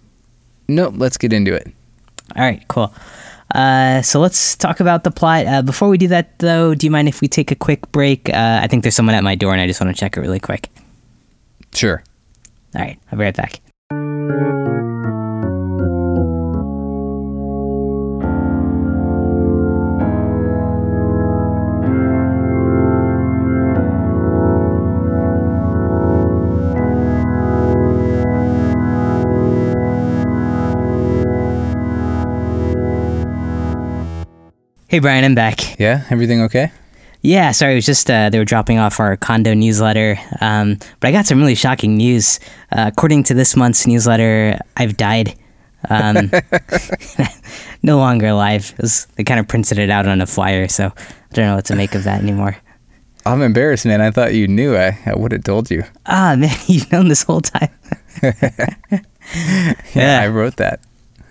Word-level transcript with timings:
Nope, 0.68 0.94
let's 0.96 1.16
get 1.16 1.32
into 1.32 1.54
it. 1.54 1.66
All 2.36 2.42
right, 2.42 2.62
cool. 2.68 2.92
Uh, 3.54 4.00
so 4.02 4.20
let's 4.20 4.54
talk 4.54 4.78
about 4.78 5.02
the 5.02 5.10
plot. 5.10 5.46
Uh, 5.46 5.62
before 5.62 5.88
we 5.88 5.98
do 5.98 6.06
that, 6.08 6.38
though, 6.38 6.74
do 6.74 6.86
you 6.86 6.90
mind 6.90 7.08
if 7.08 7.20
we 7.20 7.26
take 7.26 7.50
a 7.50 7.56
quick 7.56 7.90
break? 7.90 8.28
Uh, 8.28 8.60
I 8.62 8.68
think 8.68 8.84
there's 8.84 8.94
someone 8.94 9.16
at 9.16 9.24
my 9.24 9.34
door, 9.34 9.52
and 9.52 9.60
I 9.60 9.66
just 9.66 9.80
want 9.80 9.94
to 9.94 9.98
check 9.98 10.16
it 10.16 10.20
really 10.20 10.38
quick. 10.38 10.68
Sure. 11.74 12.04
All 12.76 12.82
right, 12.82 12.98
I'll 13.10 13.18
be 13.18 13.24
right 13.24 13.36
back. 13.36 13.60
Hey, 34.90 34.98
Brian, 34.98 35.24
I'm 35.24 35.36
back. 35.36 35.78
Yeah, 35.78 36.04
everything 36.10 36.42
okay? 36.42 36.72
Yeah, 37.22 37.52
sorry, 37.52 37.74
it 37.74 37.76
was 37.76 37.86
just 37.86 38.10
uh, 38.10 38.28
they 38.28 38.38
were 38.40 38.44
dropping 38.44 38.78
off 38.78 38.98
our 38.98 39.16
condo 39.16 39.54
newsletter. 39.54 40.18
Um, 40.40 40.78
but 40.98 41.06
I 41.06 41.12
got 41.12 41.26
some 41.26 41.38
really 41.38 41.54
shocking 41.54 41.96
news. 41.96 42.40
Uh, 42.72 42.90
according 42.92 43.22
to 43.24 43.34
this 43.34 43.54
month's 43.54 43.86
newsletter, 43.86 44.58
I've 44.76 44.96
died. 44.96 45.38
Um, 45.88 46.32
no 47.84 47.98
longer 47.98 48.26
alive. 48.26 48.74
It 48.78 48.82
was, 48.82 49.06
they 49.14 49.22
kind 49.22 49.38
of 49.38 49.46
printed 49.46 49.78
it 49.78 49.90
out 49.90 50.08
on 50.08 50.20
a 50.20 50.26
flyer, 50.26 50.66
so 50.66 50.86
I 50.86 51.34
don't 51.34 51.46
know 51.46 51.54
what 51.54 51.66
to 51.66 51.76
make 51.76 51.94
of 51.94 52.02
that 52.02 52.20
anymore. 52.20 52.56
I'm 53.24 53.42
embarrassed, 53.42 53.86
man. 53.86 54.00
I 54.00 54.10
thought 54.10 54.34
you 54.34 54.48
knew. 54.48 54.74
I, 54.76 54.98
I 55.06 55.14
would 55.14 55.30
have 55.30 55.44
told 55.44 55.70
you. 55.70 55.84
Ah, 56.06 56.34
man, 56.38 56.56
you've 56.66 56.90
known 56.90 57.06
this 57.06 57.22
whole 57.22 57.42
time. 57.42 57.70
Yeah, 58.22 59.74
Yeah. 59.94 60.20
I 60.20 60.26
wrote 60.26 60.56
that. 60.56 60.80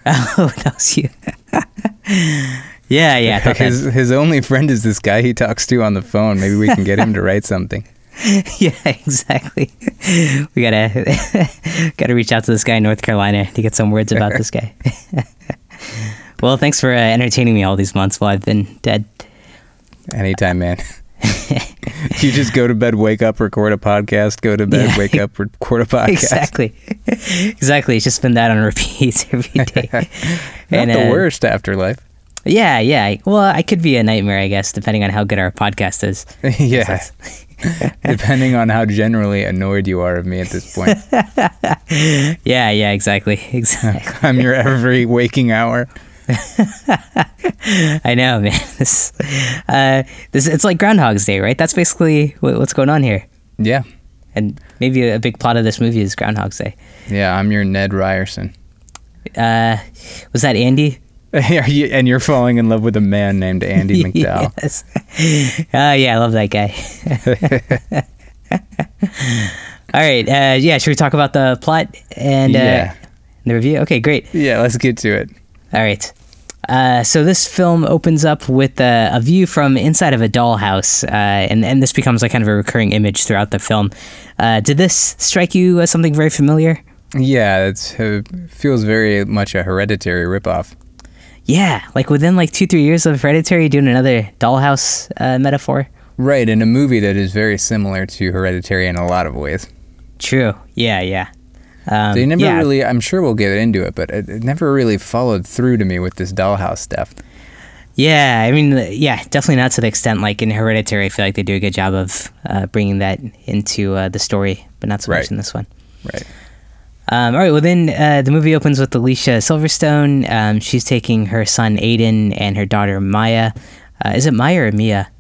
oh, 0.06 0.54
that 0.64 0.76
was 0.76 0.98
you. 0.98 1.10
Yeah, 2.90 3.18
yeah. 3.18 3.38
I 3.38 3.40
thought 3.40 3.58
that- 3.58 3.66
His 3.66 3.84
his 3.86 4.12
only 4.12 4.42
friend 4.42 4.70
is 4.70 4.84
this 4.84 5.00
guy 5.00 5.22
he 5.22 5.34
talks 5.34 5.66
to 5.68 5.82
on 5.84 5.94
the 5.94 6.02
phone. 6.02 6.40
Maybe 6.40 6.56
we 6.56 6.68
can 6.68 6.84
get 6.84 7.00
him 7.00 7.14
to 7.14 7.22
write 7.22 7.46
something. 7.46 7.88
yeah, 8.60 8.72
exactly. 8.86 9.72
We 10.56 10.62
gotta 10.64 10.90
gotta 11.98 12.16
reach 12.16 12.32
out 12.32 12.44
to 12.46 12.52
this 12.52 12.64
guy 12.64 12.76
in 12.76 12.84
North 12.84 13.02
Carolina 13.02 13.50
to 13.52 13.62
get 13.62 13.76
some 13.76 13.92
words 13.92 14.12
about 14.12 14.34
this 14.34 14.50
guy. 14.52 14.74
well, 16.42 16.58
thanks 16.58 16.80
for 16.80 16.92
uh, 16.92 16.98
entertaining 16.98 17.54
me 17.54 17.64
all 17.64 17.76
these 17.76 17.94
months 17.94 18.20
while 18.20 18.32
I've 18.32 18.44
been 18.44 18.66
dead. 18.82 19.06
Anytime, 20.14 20.60
man. 20.60 20.78
you 22.20 22.32
just 22.32 22.54
go 22.54 22.68
to 22.68 22.74
bed, 22.74 22.96
wake 22.96 23.22
up, 23.22 23.40
record 23.40 23.74
a 23.74 23.78
podcast. 23.78 24.42
Go 24.42 24.56
to 24.56 24.66
bed, 24.66 24.90
Yeah. 24.90 24.98
wake 24.98 25.16
up, 25.16 25.38
record 25.38 25.82
a 25.82 25.86
podcast. 25.86 26.10
exactly, 26.10 26.74
exactly. 27.06 27.96
It's 27.98 28.04
just 28.06 28.22
been 28.22 28.34
that 28.34 28.50
on 28.52 28.58
repeat 28.58 29.28
every 29.34 29.64
day. 29.66 29.90
Not 29.94 30.08
And, 30.72 30.90
the 30.92 31.08
uh, 31.08 31.12
worst 31.12 31.46
afterlife. 31.46 32.00
Yeah, 32.46 32.80
yeah. 32.80 33.18
Well, 33.26 33.38
I 33.38 33.62
could 33.62 33.82
be 33.82 33.98
a 33.98 34.04
nightmare, 34.04 34.40
I 34.40 34.48
guess, 34.48 34.72
depending 34.72 35.04
on 35.04 35.10
how 35.10 35.24
good 35.24 35.40
our 35.40 35.52
podcast 35.52 36.04
is. 36.04 36.26
yeah. 36.60 37.00
Depending 38.04 38.56
on 38.56 38.70
how 38.70 38.86
generally 38.86 39.44
annoyed 39.44 39.88
you 39.88 40.00
are 40.00 40.16
of 40.16 40.26
me 40.26 40.40
at 40.40 40.48
this 40.48 40.74
point. 40.74 40.98
Yeah, 42.46 42.70
yeah, 42.70 42.92
exactly, 42.92 43.40
exactly. 43.52 44.30
I'm 44.30 44.40
your 44.40 44.54
every 44.54 45.06
waking 45.06 45.52
hour. 45.52 45.90
I 46.30 48.14
know, 48.16 48.40
man. 48.40 48.60
This, 48.78 49.12
uh, 49.68 50.04
this, 50.32 50.48
it's 50.48 50.64
like 50.64 50.78
Groundhog's 50.78 51.26
Day, 51.26 51.40
right? 51.40 51.58
That's 51.58 51.74
basically 51.74 52.36
what, 52.40 52.58
what's 52.58 52.74
going 52.74 52.90
on 52.90 53.04
here. 53.04 53.28
Yeah. 53.58 53.84
And 54.36 54.60
maybe 54.80 55.10
a 55.10 55.20
big 55.20 55.40
plot 55.40 55.58
of 55.58 55.64
this 55.64 55.82
movie 55.82 56.02
is 56.02 56.16
Groundhog's 56.16 56.60
Day. 56.60 56.76
Yeah, 57.10 57.36
I'm 57.36 57.52
your 57.52 57.66
Ned 57.66 57.94
Ryerson. 57.94 58.56
Uh, 59.36 59.78
was 60.32 60.44
that 60.44 60.56
Andy? 60.56 61.00
And 61.34 62.08
you're 62.08 62.20
falling 62.20 62.58
in 62.58 62.70
love 62.70 62.82
with 62.82 62.96
a 62.98 63.02
man 63.02 63.40
named 63.40 63.64
Andy 63.64 64.04
MacDowell. 64.06 64.52
yes. 64.62 64.84
Oh 65.74 65.94
yeah, 65.94 66.16
I 66.16 66.18
love 66.18 66.32
that 66.34 66.48
guy. 66.50 66.74
All 69.94 70.02
right. 70.02 70.28
Uh, 70.28 70.56
yeah. 70.60 70.78
Should 70.78 70.92
we 70.92 70.96
talk 70.96 71.14
about 71.14 71.34
the 71.34 71.58
plot 71.62 71.96
and 72.16 72.56
uh, 72.56 72.60
Yeah. 72.60 72.96
the 73.46 73.54
review? 73.56 73.78
Okay, 73.80 74.00
great. 74.00 74.28
Yeah, 74.34 74.62
let's 74.62 74.78
get 74.78 74.98
to 74.98 75.10
it. 75.10 75.30
All 75.74 75.82
right. 75.82 76.12
Uh, 76.68 77.04
so 77.04 77.24
this 77.24 77.48
film 77.48 77.84
opens 77.86 78.24
up 78.26 78.48
with 78.48 78.80
uh, 78.80 79.10
a 79.14 79.20
view 79.20 79.48
from 79.48 79.76
inside 79.78 80.14
of 80.14 80.22
a 80.22 80.28
dollhouse, 80.30 81.04
uh, 81.04 81.12
and 81.50 81.66
and 81.66 81.82
this 81.82 81.92
becomes 81.94 82.22
like 82.22 82.32
kind 82.32 82.44
of 82.44 82.48
a 82.48 82.54
recurring 82.54 82.92
image 82.92 83.24
throughout 83.24 83.50
the 83.50 83.58
film. 83.58 83.90
Uh, 84.38 84.60
did 84.60 84.78
this 84.78 85.16
strike 85.18 85.56
you 85.56 85.80
as 85.82 85.90
something 85.90 86.14
very 86.14 86.30
familiar? 86.30 86.84
Yeah, 87.16 87.66
it 87.72 87.80
feels 88.52 88.84
very 88.84 89.26
much 89.26 89.56
a 89.56 89.64
hereditary 89.64 90.26
ripoff. 90.26 90.76
Yeah, 91.50 91.84
like 91.96 92.12
within 92.12 92.36
like 92.36 92.52
two 92.52 92.68
three 92.68 92.84
years 92.84 93.08
of 93.08 93.20
Hereditary, 93.20 93.70
doing 93.70 93.88
another 93.88 94.30
dollhouse 94.40 95.12
uh, 95.18 95.40
metaphor. 95.40 95.90
Right, 96.16 96.48
in 96.48 96.62
a 96.62 96.66
movie 96.68 97.00
that 97.00 97.16
is 97.16 97.34
very 97.34 97.58
similar 97.58 98.06
to 98.06 98.32
Hereditary 98.32 98.88
in 98.88 98.96
a 98.96 99.08
lot 99.08 99.26
of 99.26 99.34
ways. 99.34 99.68
True. 100.20 100.54
Yeah, 100.76 101.02
yeah. 101.02 101.32
Um, 101.88 102.14
They 102.14 102.28
never 102.28 102.42
yeah. 102.42 102.58
really, 102.58 102.86
I'm 102.86 103.00
sure 103.00 103.24
we'll 103.24 103.34
get 103.34 103.52
into 103.54 103.84
it, 103.84 103.96
but 103.96 104.12
it, 104.12 104.30
it 104.30 104.44
never 104.44 104.72
really 104.72 105.00
followed 105.00 105.48
through 105.48 105.78
to 105.78 105.86
me 105.86 105.98
with 105.98 106.18
this 106.18 106.32
dollhouse 106.32 106.80
stuff. 106.80 107.16
Yeah, 107.96 108.46
I 108.48 108.52
mean, 108.52 108.78
yeah, 108.92 109.24
definitely 109.32 109.56
not 109.56 109.72
to 109.72 109.82
the 109.82 109.88
extent 109.88 110.22
like 110.22 110.44
in 110.44 110.52
Hereditary. 110.52 111.06
I 111.06 111.10
feel 111.10 111.26
like 111.26 111.34
they 111.34 111.42
do 111.42 111.56
a 111.56 111.60
good 111.60 111.74
job 111.74 111.96
of 111.96 112.32
uh, 112.46 112.68
bringing 112.68 113.00
that 113.00 113.20
into 113.46 113.96
uh, 113.96 114.10
the 114.10 114.20
story, 114.20 114.68
but 114.80 114.88
not 114.88 115.02
so 115.02 115.12
much 115.12 115.32
in 115.32 115.38
this 115.38 115.54
one. 115.54 115.66
Right. 116.14 116.24
Um, 117.12 117.34
all 117.34 117.42
right, 117.42 117.52
well, 117.52 117.62
then 117.62 117.90
uh, 117.90 118.22
the 118.22 118.32
movie 118.32 118.56
opens 118.56 118.80
with 118.80 118.94
Alicia 118.94 119.40
Silverstone. 119.40 120.30
Um, 120.30 120.60
she's 120.60 120.84
taking 120.84 121.26
her 121.28 121.44
son 121.44 121.78
Aiden 121.78 122.40
and 122.40 122.56
her 122.56 122.68
daughter 122.68 123.02
Maya. 123.02 123.52
Uh, 124.06 124.12
is 124.16 124.28
it 124.28 124.34
Maya 124.34 124.68
or 124.68 124.72
Mia? 124.72 125.12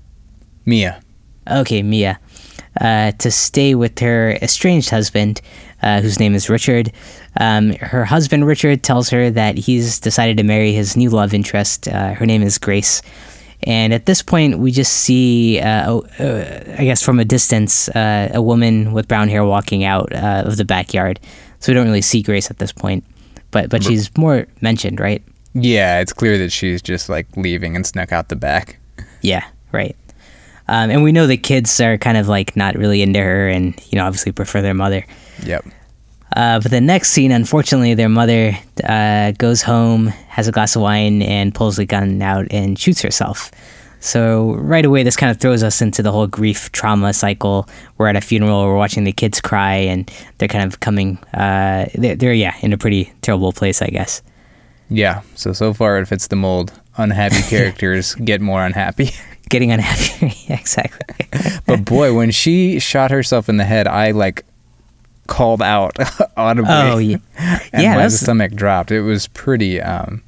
Mia. 0.66 1.02
Okay, 1.50 1.82
Mia. 1.82 2.20
Uh, 2.80 3.12
to 3.14 3.32
stay 3.32 3.74
with 3.74 3.98
her 4.00 4.38
estranged 4.42 4.92
husband, 4.92 5.42
uh, 5.82 6.00
whose 6.02 6.20
name 6.20 6.36
is 6.36 6.48
Richard. 6.48 6.92
Um, 7.40 7.74
her 7.74 8.06
husband, 8.06 8.46
Richard, 8.46 8.84
tells 8.84 9.10
her 9.10 9.32
that 9.32 9.58
he's 9.58 10.00
decided 10.00 10.38
to 10.38 10.44
marry 10.44 10.74
his 10.74 10.96
new 10.96 11.10
love 11.10 11.34
interest. 11.34 11.88
Uh, 11.88 12.14
her 12.14 12.28
name 12.28 12.44
is 12.44 12.60
Grace. 12.60 13.02
And 13.64 13.94
at 13.94 14.06
this 14.06 14.22
point, 14.22 14.60
we 14.60 14.72
just 14.72 14.94
see, 14.94 15.60
uh, 15.60 15.98
uh, 15.98 16.76
I 16.78 16.86
guess 16.86 17.04
from 17.04 17.20
a 17.20 17.26
distance, 17.26 17.90
uh, 17.90 18.30
a 18.34 18.42
woman 18.42 18.94
with 18.94 19.08
brown 19.08 19.28
hair 19.28 19.44
walking 19.44 19.84
out 19.84 20.14
uh, 20.14 20.44
of 20.46 20.58
the 20.58 20.66
backyard. 20.66 21.20
So 21.60 21.72
we 21.72 21.76
don't 21.76 21.86
really 21.86 22.02
see 22.02 22.22
Grace 22.22 22.50
at 22.50 22.58
this 22.58 22.72
point. 22.72 23.04
But, 23.52 23.70
but 23.70 23.84
she's 23.84 24.16
more 24.18 24.46
mentioned, 24.62 25.00
right? 25.00 25.24
Yeah, 25.54 26.00
it's 26.00 26.14
clear 26.14 26.38
that 26.38 26.52
she's 26.52 26.82
just 26.82 27.10
like 27.10 27.26
leaving 27.36 27.76
and 27.76 27.86
snuck 27.86 28.12
out 28.12 28.30
the 28.30 28.36
back. 28.36 28.78
Yeah, 29.22 29.46
right. 29.72 29.96
Um, 30.68 30.92
and 30.92 31.04
we 31.04 31.12
know 31.12 31.26
the 31.26 31.36
kids 31.36 31.80
are 31.82 31.98
kind 31.98 32.16
of 32.16 32.28
like 32.28 32.56
not 32.56 32.76
really 32.76 33.02
into 33.02 33.20
her 33.20 33.50
and, 33.50 33.74
you 33.90 33.98
know, 33.98 34.06
obviously 34.06 34.32
prefer 34.32 34.62
their 34.62 34.76
mother. 34.76 35.04
Yep. 35.44 35.66
Uh, 36.36 36.60
but 36.60 36.70
the 36.70 36.80
next 36.80 37.10
scene, 37.10 37.32
unfortunately, 37.32 37.96
their 37.96 38.08
mother 38.08 38.56
uh, 38.84 39.32
goes 39.32 39.64
home, 39.64 40.08
has 40.28 40.48
a 40.48 40.52
glass 40.52 40.76
of 40.76 40.84
wine, 40.84 41.24
and 41.24 41.56
pulls 41.56 41.78
the 41.78 41.86
gun 41.86 42.22
out 42.22 42.46
and 42.52 42.78
shoots 42.78 43.02
herself. 43.02 43.50
So 44.00 44.54
right 44.54 44.86
away, 44.86 45.04
this 45.04 45.16
kind 45.18 45.30
of 45.30 45.40
throws 45.40 45.62
us 45.62 45.82
into 45.82 46.02
the 46.02 46.12
whole 46.12 46.28
grief 46.28 46.72
trauma 46.72 47.14
cycle. 47.14 47.68
We're 47.98 48.08
at 48.08 48.16
a 48.16 48.22
funeral, 48.22 48.66
we're 48.66 48.78
watching 48.78 49.04
the 49.04 49.12
kids 49.12 49.42
cry, 49.42 49.76
and 49.76 50.10
they're 50.38 50.48
kind 50.48 50.66
of 50.66 50.80
coming. 50.80 51.18
Uh, 51.34 51.88
they're, 51.96 52.16
they're 52.16 52.34
yeah 52.34 52.56
in 52.62 52.72
a 52.72 52.78
pretty 52.78 53.12
terrible 53.22 53.52
place, 53.52 53.82
I 53.82 53.88
guess. 53.88 54.22
Yeah, 54.90 55.22
so 55.36 55.54
so 55.54 55.74
far 55.74 56.00
it 56.00 56.08
fits 56.08 56.28
the 56.28 56.36
mold. 56.36 56.74
Unhappy 56.98 57.42
characters 57.50 58.16
get 58.16 58.42
more 58.42 58.66
unhappy. 58.66 59.12
Getting 59.50 59.72
unhappy, 59.72 60.28
yeah, 60.48 60.60
exactly. 60.60 61.28
But 61.66 61.84
boy, 61.84 62.14
when 62.14 62.30
she 62.30 62.80
shot 62.80 63.10
herself 63.10 63.50
in 63.50 63.58
the 63.58 63.66
head, 63.66 63.88
I 63.88 64.12
like 64.12 64.46
called 65.26 65.62
out 65.62 65.98
audibly. 66.38 66.72
oh 66.72 66.98
yeah, 67.00 67.18
and 67.74 67.82
yeah. 67.84 67.96
my 67.96 68.04
That's, 68.04 68.20
stomach 68.20 68.52
dropped. 68.52 68.92
It 68.92 69.02
was 69.02 69.28
pretty, 69.28 69.82
um, 69.82 70.22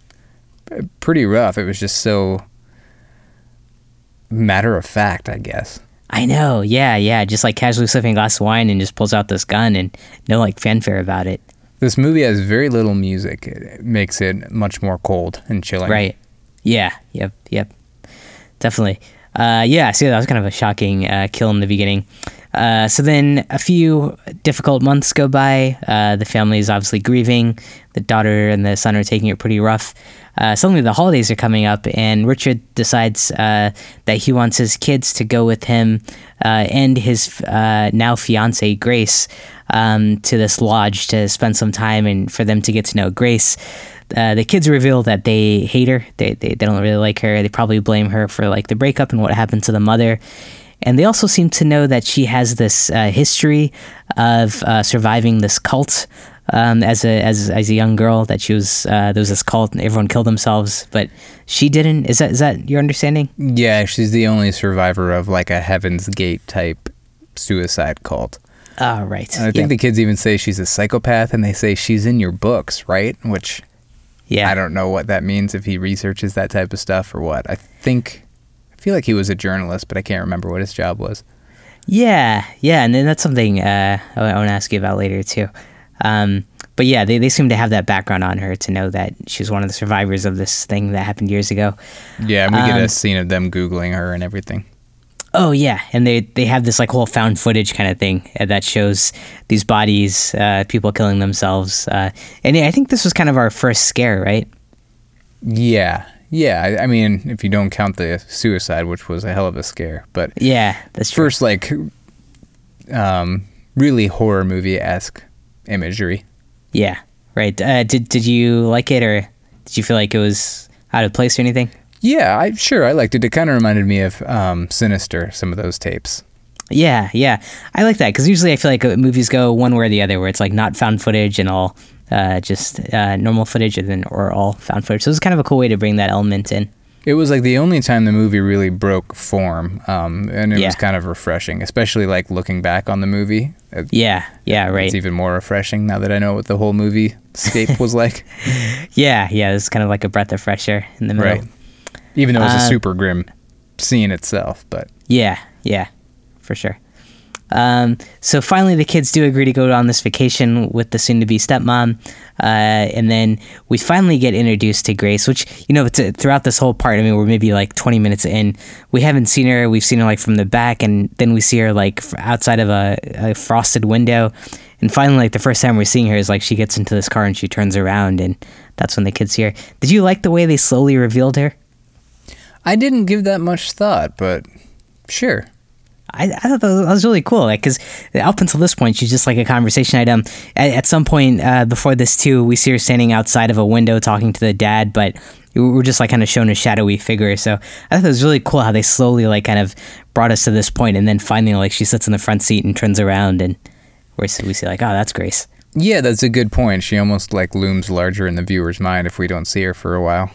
pretty 1.01 1.25
rough. 1.25 1.60
It 1.60 1.65
was 1.65 1.79
just 1.79 1.97
so 1.97 2.43
matter 4.32 4.78
of 4.78 4.86
fact, 4.86 5.30
I 5.30 5.38
guess. 5.38 5.80
I 6.10 6.26
know. 6.26 6.62
Yeah, 6.62 6.98
yeah. 6.98 7.24
Just 7.26 7.44
like 7.44 7.56
casually 7.56 7.88
sipping 7.88 8.12
a 8.12 8.15
glass 8.15 8.39
of 8.39 8.46
wine 8.46 8.70
and 8.70 8.80
just 8.80 8.96
pulls 8.96 9.13
out 9.13 9.28
this 9.30 9.46
gun 9.46 9.76
and 9.76 9.96
no 10.28 10.39
like 10.39 10.60
fanfare 10.60 11.00
about 11.00 11.28
it. 11.28 11.41
This 11.80 11.98
movie 11.98 12.22
has 12.22 12.39
very 12.41 12.70
little 12.70 12.94
music. 12.94 13.48
It 13.48 13.84
makes 13.84 14.22
it 14.22 14.52
much 14.52 14.82
more 14.82 15.00
cold 15.00 15.41
and 15.48 15.63
chilling. 15.63 15.89
Right. 15.89 16.15
Yeah. 16.63 16.91
Yep. 17.13 17.34
Yep. 17.50 17.74
Definitely. 18.60 19.00
Uh, 19.36 19.63
yeah. 19.65 19.91
See, 19.91 20.06
that 20.06 20.17
was 20.17 20.26
kind 20.28 20.38
of 20.38 20.46
a 20.46 20.52
shocking 20.52 21.08
uh, 21.08 21.28
kill 21.32 21.50
in 21.50 21.60
the 21.60 21.67
beginning. 21.67 22.06
Uh, 22.54 22.88
so 22.88 23.02
then 23.02 23.46
a 23.50 23.58
few 23.58 24.17
difficult 24.44 24.84
months 24.84 25.13
go 25.13 25.28
by. 25.28 25.78
Uh, 25.88 26.17
the 26.17 26.26
family 26.26 26.60
is 26.60 26.70
obviously 26.70 27.00
grieving. 27.00 27.58
The 27.94 28.02
daughter 28.02 28.50
and 28.50 28.65
the 28.65 28.76
son 28.76 28.96
are 28.96 29.04
taking 29.04 29.30
it 29.30 29.39
pretty 29.39 29.60
rough. 29.60 29.94
Uh, 30.38 30.56
suddenly 30.56 30.82
the 30.82 30.94
holidays 30.94 31.30
are 31.30 31.36
coming 31.36 31.65
up, 31.65 31.86
and 31.94 32.28
Richard 32.28 32.62
decides 32.76 33.32
uh, 33.32 33.72
that 34.06 34.17
he 34.17 34.32
wants 34.32 34.58
his 34.58 34.78
kids 34.78 35.13
to 35.13 35.24
go 35.24 35.46
with 35.46 35.65
him 35.65 36.02
uh, 36.44 36.67
and 36.72 36.98
his 36.98 37.41
uh, 37.41 37.91
now 37.94 38.15
fiance 38.15 38.76
Grace 38.76 39.28
um, 39.72 40.20
to 40.22 40.38
this 40.38 40.62
lodge 40.62 41.08
to 41.08 41.28
spend 41.30 41.58
some 41.58 41.72
time 41.72 42.06
and 42.06 42.32
for 42.32 42.44
them 42.44 42.62
to 42.62 42.72
get 42.72 42.86
to 42.86 42.98
know 42.98 43.10
Grace. 43.10 43.58
Uh, 44.15 44.36
the 44.36 44.44
kids 44.44 44.67
reveal 44.67 45.04
that 45.04 45.24
they 45.24 45.62
hate 45.62 45.88
her. 45.88 46.06
They, 46.17 46.34
they, 46.34 46.50
they 46.50 46.65
don't 46.65 46.82
really 46.82 46.98
like 46.98 47.20
her. 47.20 47.41
They 47.41 47.50
probably 47.50 47.80
blame 47.80 48.10
her 48.10 48.28
for 48.28 48.50
like 48.50 48.67
the 48.67 48.76
breakup 48.76 49.12
and 49.12 49.22
what 49.22 49.34
happened 49.34 49.63
to 49.65 49.72
the 49.72 49.80
mother. 49.80 50.20
And 50.82 50.98
they 50.98 51.06
also 51.06 51.28
seem 51.28 51.50
to 51.52 51.65
know 51.65 51.88
that 51.88 52.04
she 52.04 52.26
has 52.26 52.56
this 52.56 52.89
uh, 52.89 53.12
history 53.12 53.72
of 54.17 54.63
uh, 54.63 54.84
surviving 54.84 55.39
this 55.39 55.60
cult 55.60 56.08
um, 56.51 56.83
as 56.83 57.03
a 57.03 57.21
as, 57.21 57.49
as 57.49 57.69
a 57.69 57.73
young 57.73 57.95
girl. 57.95 58.25
That 58.25 58.41
she 58.41 58.53
was 58.53 58.85
uh, 58.85 59.11
there 59.13 59.21
was 59.21 59.29
this 59.29 59.43
cult 59.43 59.71
and 59.73 59.81
everyone 59.81 60.07
killed 60.07 60.27
themselves, 60.27 60.87
but 60.91 61.09
she 61.45 61.69
didn't. 61.69 62.05
Is 62.05 62.19
that 62.19 62.31
is 62.31 62.39
that 62.39 62.69
your 62.69 62.79
understanding? 62.79 63.29
Yeah, 63.37 63.85
she's 63.85 64.11
the 64.11 64.27
only 64.27 64.51
survivor 64.51 65.11
of 65.11 65.27
like 65.27 65.49
a 65.49 65.59
Heaven's 65.61 66.07
Gate 66.09 66.45
type 66.47 66.89
suicide 67.35 68.03
cult. 68.03 68.37
Oh, 68.79 69.03
right. 69.03 69.33
And 69.35 69.45
I 69.45 69.51
think 69.51 69.63
Yep. 69.63 69.69
the 69.69 69.77
kids 69.77 69.99
even 69.99 70.17
say 70.17 70.37
she's 70.37 70.59
a 70.59 70.65
psychopath, 70.65 71.33
and 71.33 71.43
they 71.43 71.53
say 71.53 71.75
she's 71.75 72.05
in 72.05 72.19
your 72.19 72.31
books, 72.31 72.87
right? 72.87 73.15
Which 73.23 73.61
yeah. 74.27 74.49
I 74.49 74.55
don't 74.55 74.73
know 74.73 74.87
what 74.89 75.07
that 75.07 75.23
means 75.23 75.53
if 75.53 75.65
he 75.65 75.77
researches 75.77 76.35
that 76.35 76.49
type 76.49 76.71
of 76.71 76.79
stuff 76.79 77.13
or 77.13 77.21
what. 77.21 77.49
I 77.49 77.55
think 77.55 78.23
I 78.71 78.81
feel 78.81 78.95
like 78.95 79.05
he 79.05 79.13
was 79.13 79.29
a 79.29 79.35
journalist, 79.35 79.87
but 79.87 79.97
I 79.97 80.01
can't 80.01 80.21
remember 80.21 80.49
what 80.49 80.61
his 80.61 80.73
job 80.73 80.99
was. 80.99 81.23
Yeah, 81.85 82.45
yeah, 82.61 82.83
and 82.83 82.95
then 82.95 83.05
that's 83.05 83.21
something 83.21 83.59
uh, 83.59 83.99
I, 84.15 84.21
want 84.21 84.47
to 84.47 84.53
ask 84.53 84.71
you 84.71 84.79
about 84.79 84.97
later 84.97 85.21
too. 85.23 85.47
Um, 86.03 86.45
but 86.75 86.85
yeah, 86.85 87.05
they, 87.05 87.17
they 87.17 87.29
seem 87.29 87.49
to 87.49 87.55
have 87.55 87.69
that 87.71 87.85
background 87.85 88.23
on 88.23 88.37
her 88.37 88.55
to 88.55 88.71
know 88.71 88.89
that 88.89 89.13
she's 89.27 89.51
one 89.51 89.61
of 89.61 89.69
the 89.69 89.73
survivors 89.73 90.25
of 90.25 90.37
this 90.37 90.65
thing 90.65 90.91
that 90.93 91.03
happened 91.03 91.29
years 91.29 91.51
ago. 91.51 91.75
Yeah, 92.25 92.45
and 92.47 92.55
we 92.55 92.61
get 92.61 92.77
Um, 92.77 92.83
a 92.83 92.89
scene 92.89 93.17
of 93.17 93.29
them 93.29 93.51
googling 93.51 93.93
her 93.93 94.13
and 94.13 94.23
everything. 94.23 94.65
Oh 95.33 95.51
yeah, 95.51 95.79
and 95.93 96.05
they 96.05 96.21
they 96.21 96.45
have 96.45 96.63
this 96.65 96.77
like 96.79 96.91
whole 96.91 97.05
found 97.05 97.39
footage 97.39 97.73
kind 97.73 97.89
of 97.89 97.97
thing 97.97 98.29
uh, 98.39 98.45
that 98.45 98.63
shows 98.65 99.13
these 99.47 99.63
bodies, 99.63 100.35
uh, 100.35 100.63
people 100.67 100.91
killing 100.91 101.19
themselves, 101.19 101.87
uh, 101.87 102.09
and 102.43 102.55
yeah, 102.57 102.67
I 102.67 102.71
think 102.71 102.89
this 102.89 103.03
was 103.05 103.13
kind 103.13 103.29
of 103.29 103.37
our 103.37 103.49
first 103.49 103.85
scare, 103.85 104.21
right? 104.21 104.45
Yeah, 105.41 106.05
yeah. 106.29 106.61
I, 106.79 106.83
I 106.83 106.87
mean, 106.87 107.21
if 107.25 107.43
you 107.43 107.49
don't 107.49 107.69
count 107.69 107.95
the 107.95 108.19
suicide, 108.27 108.83
which 108.85 109.07
was 109.07 109.23
a 109.23 109.33
hell 109.33 109.47
of 109.47 109.55
a 109.55 109.63
scare, 109.63 110.05
but 110.13 110.31
Yeah, 110.35 110.75
that's 110.93 111.11
true. 111.11 111.25
first 111.25 111.41
like 111.41 111.71
um, 112.91 113.43
really 113.75 114.07
horror 114.07 114.43
movie 114.43 114.79
esque 114.79 115.23
imagery. 115.71 116.25
Yeah, 116.73 116.99
right. 117.36 117.60
Uh, 117.60 117.84
did 117.84 118.10
did 118.10 118.25
you 118.25 118.67
like 118.67 118.91
it, 118.91 119.03
or 119.03 119.27
did 119.65 119.77
you 119.77 119.84
feel 119.84 119.97
like 119.97 120.13
it 120.13 120.19
was 120.19 120.69
out 120.93 121.03
of 121.03 121.13
place 121.13 121.38
or 121.38 121.41
anything? 121.41 121.69
Yeah, 122.01 122.38
I 122.38 122.51
sure 122.53 122.86
I 122.86 122.93
liked 122.93 123.15
it. 123.15 123.23
It 123.23 123.29
kind 123.29 123.49
of 123.49 123.55
reminded 123.55 123.86
me 123.86 124.01
of 124.01 124.21
um, 124.23 124.69
Sinister. 124.69 125.31
Some 125.31 125.51
of 125.51 125.57
those 125.57 125.77
tapes. 125.77 126.23
Yeah, 126.69 127.10
yeah, 127.13 127.41
I 127.75 127.84
like 127.84 127.97
that 127.97 128.10
because 128.10 128.27
usually 128.27 128.53
I 128.53 128.55
feel 128.55 128.71
like 128.71 128.86
uh, 128.86 128.95
movies 128.95 129.29
go 129.29 129.51
one 129.51 129.75
way 129.75 129.86
or 129.86 129.89
the 129.89 130.01
other, 130.01 130.19
where 130.19 130.29
it's 130.29 130.39
like 130.39 130.53
not 130.53 130.77
found 130.77 131.01
footage 131.01 131.38
and 131.38 131.49
all 131.49 131.75
uh, 132.12 132.39
just 132.39 132.79
uh, 132.93 133.17
normal 133.17 133.45
footage, 133.45 133.77
and 133.77 133.89
then 133.89 134.03
or 134.05 134.31
all 134.31 134.53
found 134.53 134.86
footage. 134.86 135.03
So 135.03 135.10
it 135.10 135.12
was 135.12 135.19
kind 135.19 135.34
of 135.34 135.39
a 135.39 135.43
cool 135.43 135.57
way 135.57 135.67
to 135.67 135.77
bring 135.77 135.97
that 135.97 136.10
element 136.10 136.51
in. 136.51 136.69
It 137.03 137.15
was 137.15 137.31
like 137.31 137.41
the 137.41 137.57
only 137.57 137.79
time 137.81 138.05
the 138.05 138.11
movie 138.11 138.39
really 138.39 138.69
broke 138.69 139.15
form, 139.15 139.81
um, 139.87 140.29
and 140.31 140.53
it 140.53 140.59
Yeah. 140.59 140.67
was 140.67 140.75
kind 140.75 140.95
of 140.95 141.05
refreshing, 141.05 141.63
especially 141.63 142.05
like 142.05 142.29
looking 142.29 142.61
back 142.61 142.89
on 142.89 143.01
the 143.01 143.07
movie. 143.07 143.53
It- 143.71 143.87
Yeah, 143.91 144.23
yeah, 144.45 144.67
right. 144.67 144.85
It's 144.85 144.93
even 144.95 145.13
more 145.13 145.33
refreshing 145.33 145.87
now 145.87 145.97
that 145.99 146.11
I 146.11 146.19
know 146.19 146.33
what 146.35 146.45
the 146.45 146.57
whole 146.57 146.73
movie 146.73 147.15
scape 147.33 147.79
was 147.79 147.95
like. 147.95 148.23
Yeah, 148.93 149.29
yeah, 149.31 149.53
it's 149.53 149.69
kind 149.69 149.81
of 149.83 149.89
like 149.89 150.03
a 150.03 150.09
breath 150.09 150.31
of 150.31 150.41
fresh 150.41 150.67
air 150.69 150.85
in 150.99 151.07
the 151.07 151.13
middle. 151.15 151.31
right. 151.31 151.43
Even 152.15 152.35
though 152.35 152.41
it 152.41 152.45
was 152.45 152.53
a 152.53 152.57
Uh, 152.57 152.69
super 152.69 152.93
grim 152.93 153.25
scene 153.77 154.11
itself, 154.11 154.65
but 154.69 154.89
Yeah, 155.07 155.37
yeah, 155.63 155.87
for 156.39 156.53
sure. 156.55 156.77
Um, 157.51 157.97
so 158.21 158.41
finally, 158.41 158.75
the 158.75 158.85
kids 158.85 159.11
do 159.11 159.25
agree 159.25 159.45
to 159.45 159.53
go 159.53 159.71
on 159.71 159.87
this 159.87 160.01
vacation 160.01 160.69
with 160.69 160.91
the 160.91 160.99
soon-to-be 160.99 161.37
stepmom, 161.37 161.99
uh, 162.41 162.45
and 162.45 163.11
then 163.11 163.39
we 163.69 163.77
finally 163.77 164.17
get 164.17 164.33
introduced 164.33 164.85
to 164.85 164.93
Grace. 164.93 165.27
Which 165.27 165.45
you 165.67 165.73
know, 165.73 165.85
uh, 165.85 166.11
throughout 166.15 166.43
this 166.43 166.57
whole 166.57 166.73
part, 166.73 166.99
I 166.99 167.03
mean, 167.03 167.15
we're 167.15 167.25
maybe 167.25 167.53
like 167.53 167.73
twenty 167.75 167.99
minutes 167.99 168.25
in. 168.25 168.55
We 168.91 169.01
haven't 169.01 169.25
seen 169.25 169.47
her. 169.47 169.69
We've 169.69 169.83
seen 169.83 169.99
her 169.99 170.05
like 170.05 170.19
from 170.19 170.35
the 170.35 170.45
back, 170.45 170.81
and 170.81 171.09
then 171.17 171.33
we 171.33 171.41
see 171.41 171.59
her 171.59 171.73
like 171.73 172.01
outside 172.17 172.59
of 172.59 172.69
a, 172.69 172.97
a 173.15 173.33
frosted 173.35 173.85
window. 173.85 174.31
And 174.79 174.91
finally, 174.91 175.17
like 175.17 175.31
the 175.31 175.39
first 175.39 175.61
time 175.61 175.77
we're 175.77 175.85
seeing 175.85 176.07
her 176.07 176.15
is 176.15 176.27
like 176.27 176.41
she 176.41 176.55
gets 176.55 176.77
into 176.77 176.95
this 176.95 177.07
car 177.07 177.23
and 177.23 177.37
she 177.37 177.47
turns 177.47 177.77
around, 177.77 178.19
and 178.19 178.35
that's 178.77 178.97
when 178.97 179.03
the 179.03 179.11
kids 179.11 179.33
see 179.33 179.43
her. 179.43 179.53
Did 179.79 179.91
you 179.91 180.01
like 180.01 180.23
the 180.23 180.31
way 180.31 180.45
they 180.45 180.57
slowly 180.57 180.97
revealed 180.97 181.35
her? 181.37 181.53
I 182.65 182.75
didn't 182.75 183.05
give 183.05 183.23
that 183.25 183.41
much 183.41 183.73
thought. 183.73 184.17
But 184.17 184.45
sure. 185.09 185.45
I, 186.13 186.26
I 186.26 186.50
thought 186.50 186.62
that 186.62 186.86
was, 186.88 187.06
really 187.06 187.21
cool. 187.21 187.41
Like, 187.41 187.63
cause 187.63 187.80
up 188.15 188.41
until 188.41 188.60
this 188.60 188.76
point, 188.76 188.95
she's 188.95 189.10
just 189.10 189.28
like 189.28 189.38
a 189.38 189.45
conversation 189.45 190.00
item. 190.00 190.24
At, 190.56 190.71
at 190.71 190.86
some 190.86 191.06
point 191.06 191.41
uh, 191.41 191.65
before 191.65 191.95
this 191.95 192.17
too, 192.17 192.43
we 192.43 192.56
see 192.56 192.71
her 192.71 192.78
standing 192.78 193.12
outside 193.12 193.50
of 193.50 193.58
a 193.58 193.65
window 193.65 194.00
talking 194.00 194.34
to 194.34 194.39
the 194.39 194.54
dad, 194.54 194.93
but 194.93 195.15
we're 195.56 195.84
just 195.84 196.00
like 196.00 196.10
kind 196.10 196.24
of 196.24 196.30
shown 196.30 196.50
a 196.50 196.56
shadowy 196.56 196.97
figure. 196.97 197.36
So 197.38 197.56
I 197.89 197.97
thought 197.97 198.06
it 198.06 198.08
was 198.08 198.24
really 198.24 198.39
cool 198.39 198.62
how 198.62 198.71
they 198.71 198.82
slowly 198.82 199.28
like 199.28 199.43
kind 199.43 199.60
of 199.60 199.76
brought 200.13 200.32
us 200.32 200.43
to 200.45 200.52
this 200.52 200.69
point, 200.69 200.97
and 200.97 201.08
then 201.08 201.19
finally 201.19 201.56
like 201.56 201.71
she 201.71 201.86
sits 201.86 202.08
in 202.08 202.12
the 202.13 202.19
front 202.19 202.41
seat 202.41 202.63
and 202.63 202.76
turns 202.76 203.00
around, 203.00 203.41
and 203.41 203.58
we 204.17 204.28
see, 204.28 204.45
we 204.45 204.54
see 204.54 204.65
like, 204.65 204.82
oh, 204.82 204.89
that's 204.89 205.13
Grace. 205.13 205.47
Yeah, 205.74 206.02
that's 206.02 206.24
a 206.24 206.30
good 206.30 206.52
point. 206.52 206.84
She 206.84 206.97
almost 206.97 207.34
like 207.34 207.56
looms 207.56 207.89
larger 207.89 208.28
in 208.28 208.36
the 208.36 208.43
viewer's 208.43 208.80
mind 208.80 209.08
if 209.08 209.17
we 209.17 209.28
don't 209.28 209.45
see 209.45 209.63
her 209.63 209.74
for 209.74 209.95
a 209.95 210.02
while. 210.02 210.32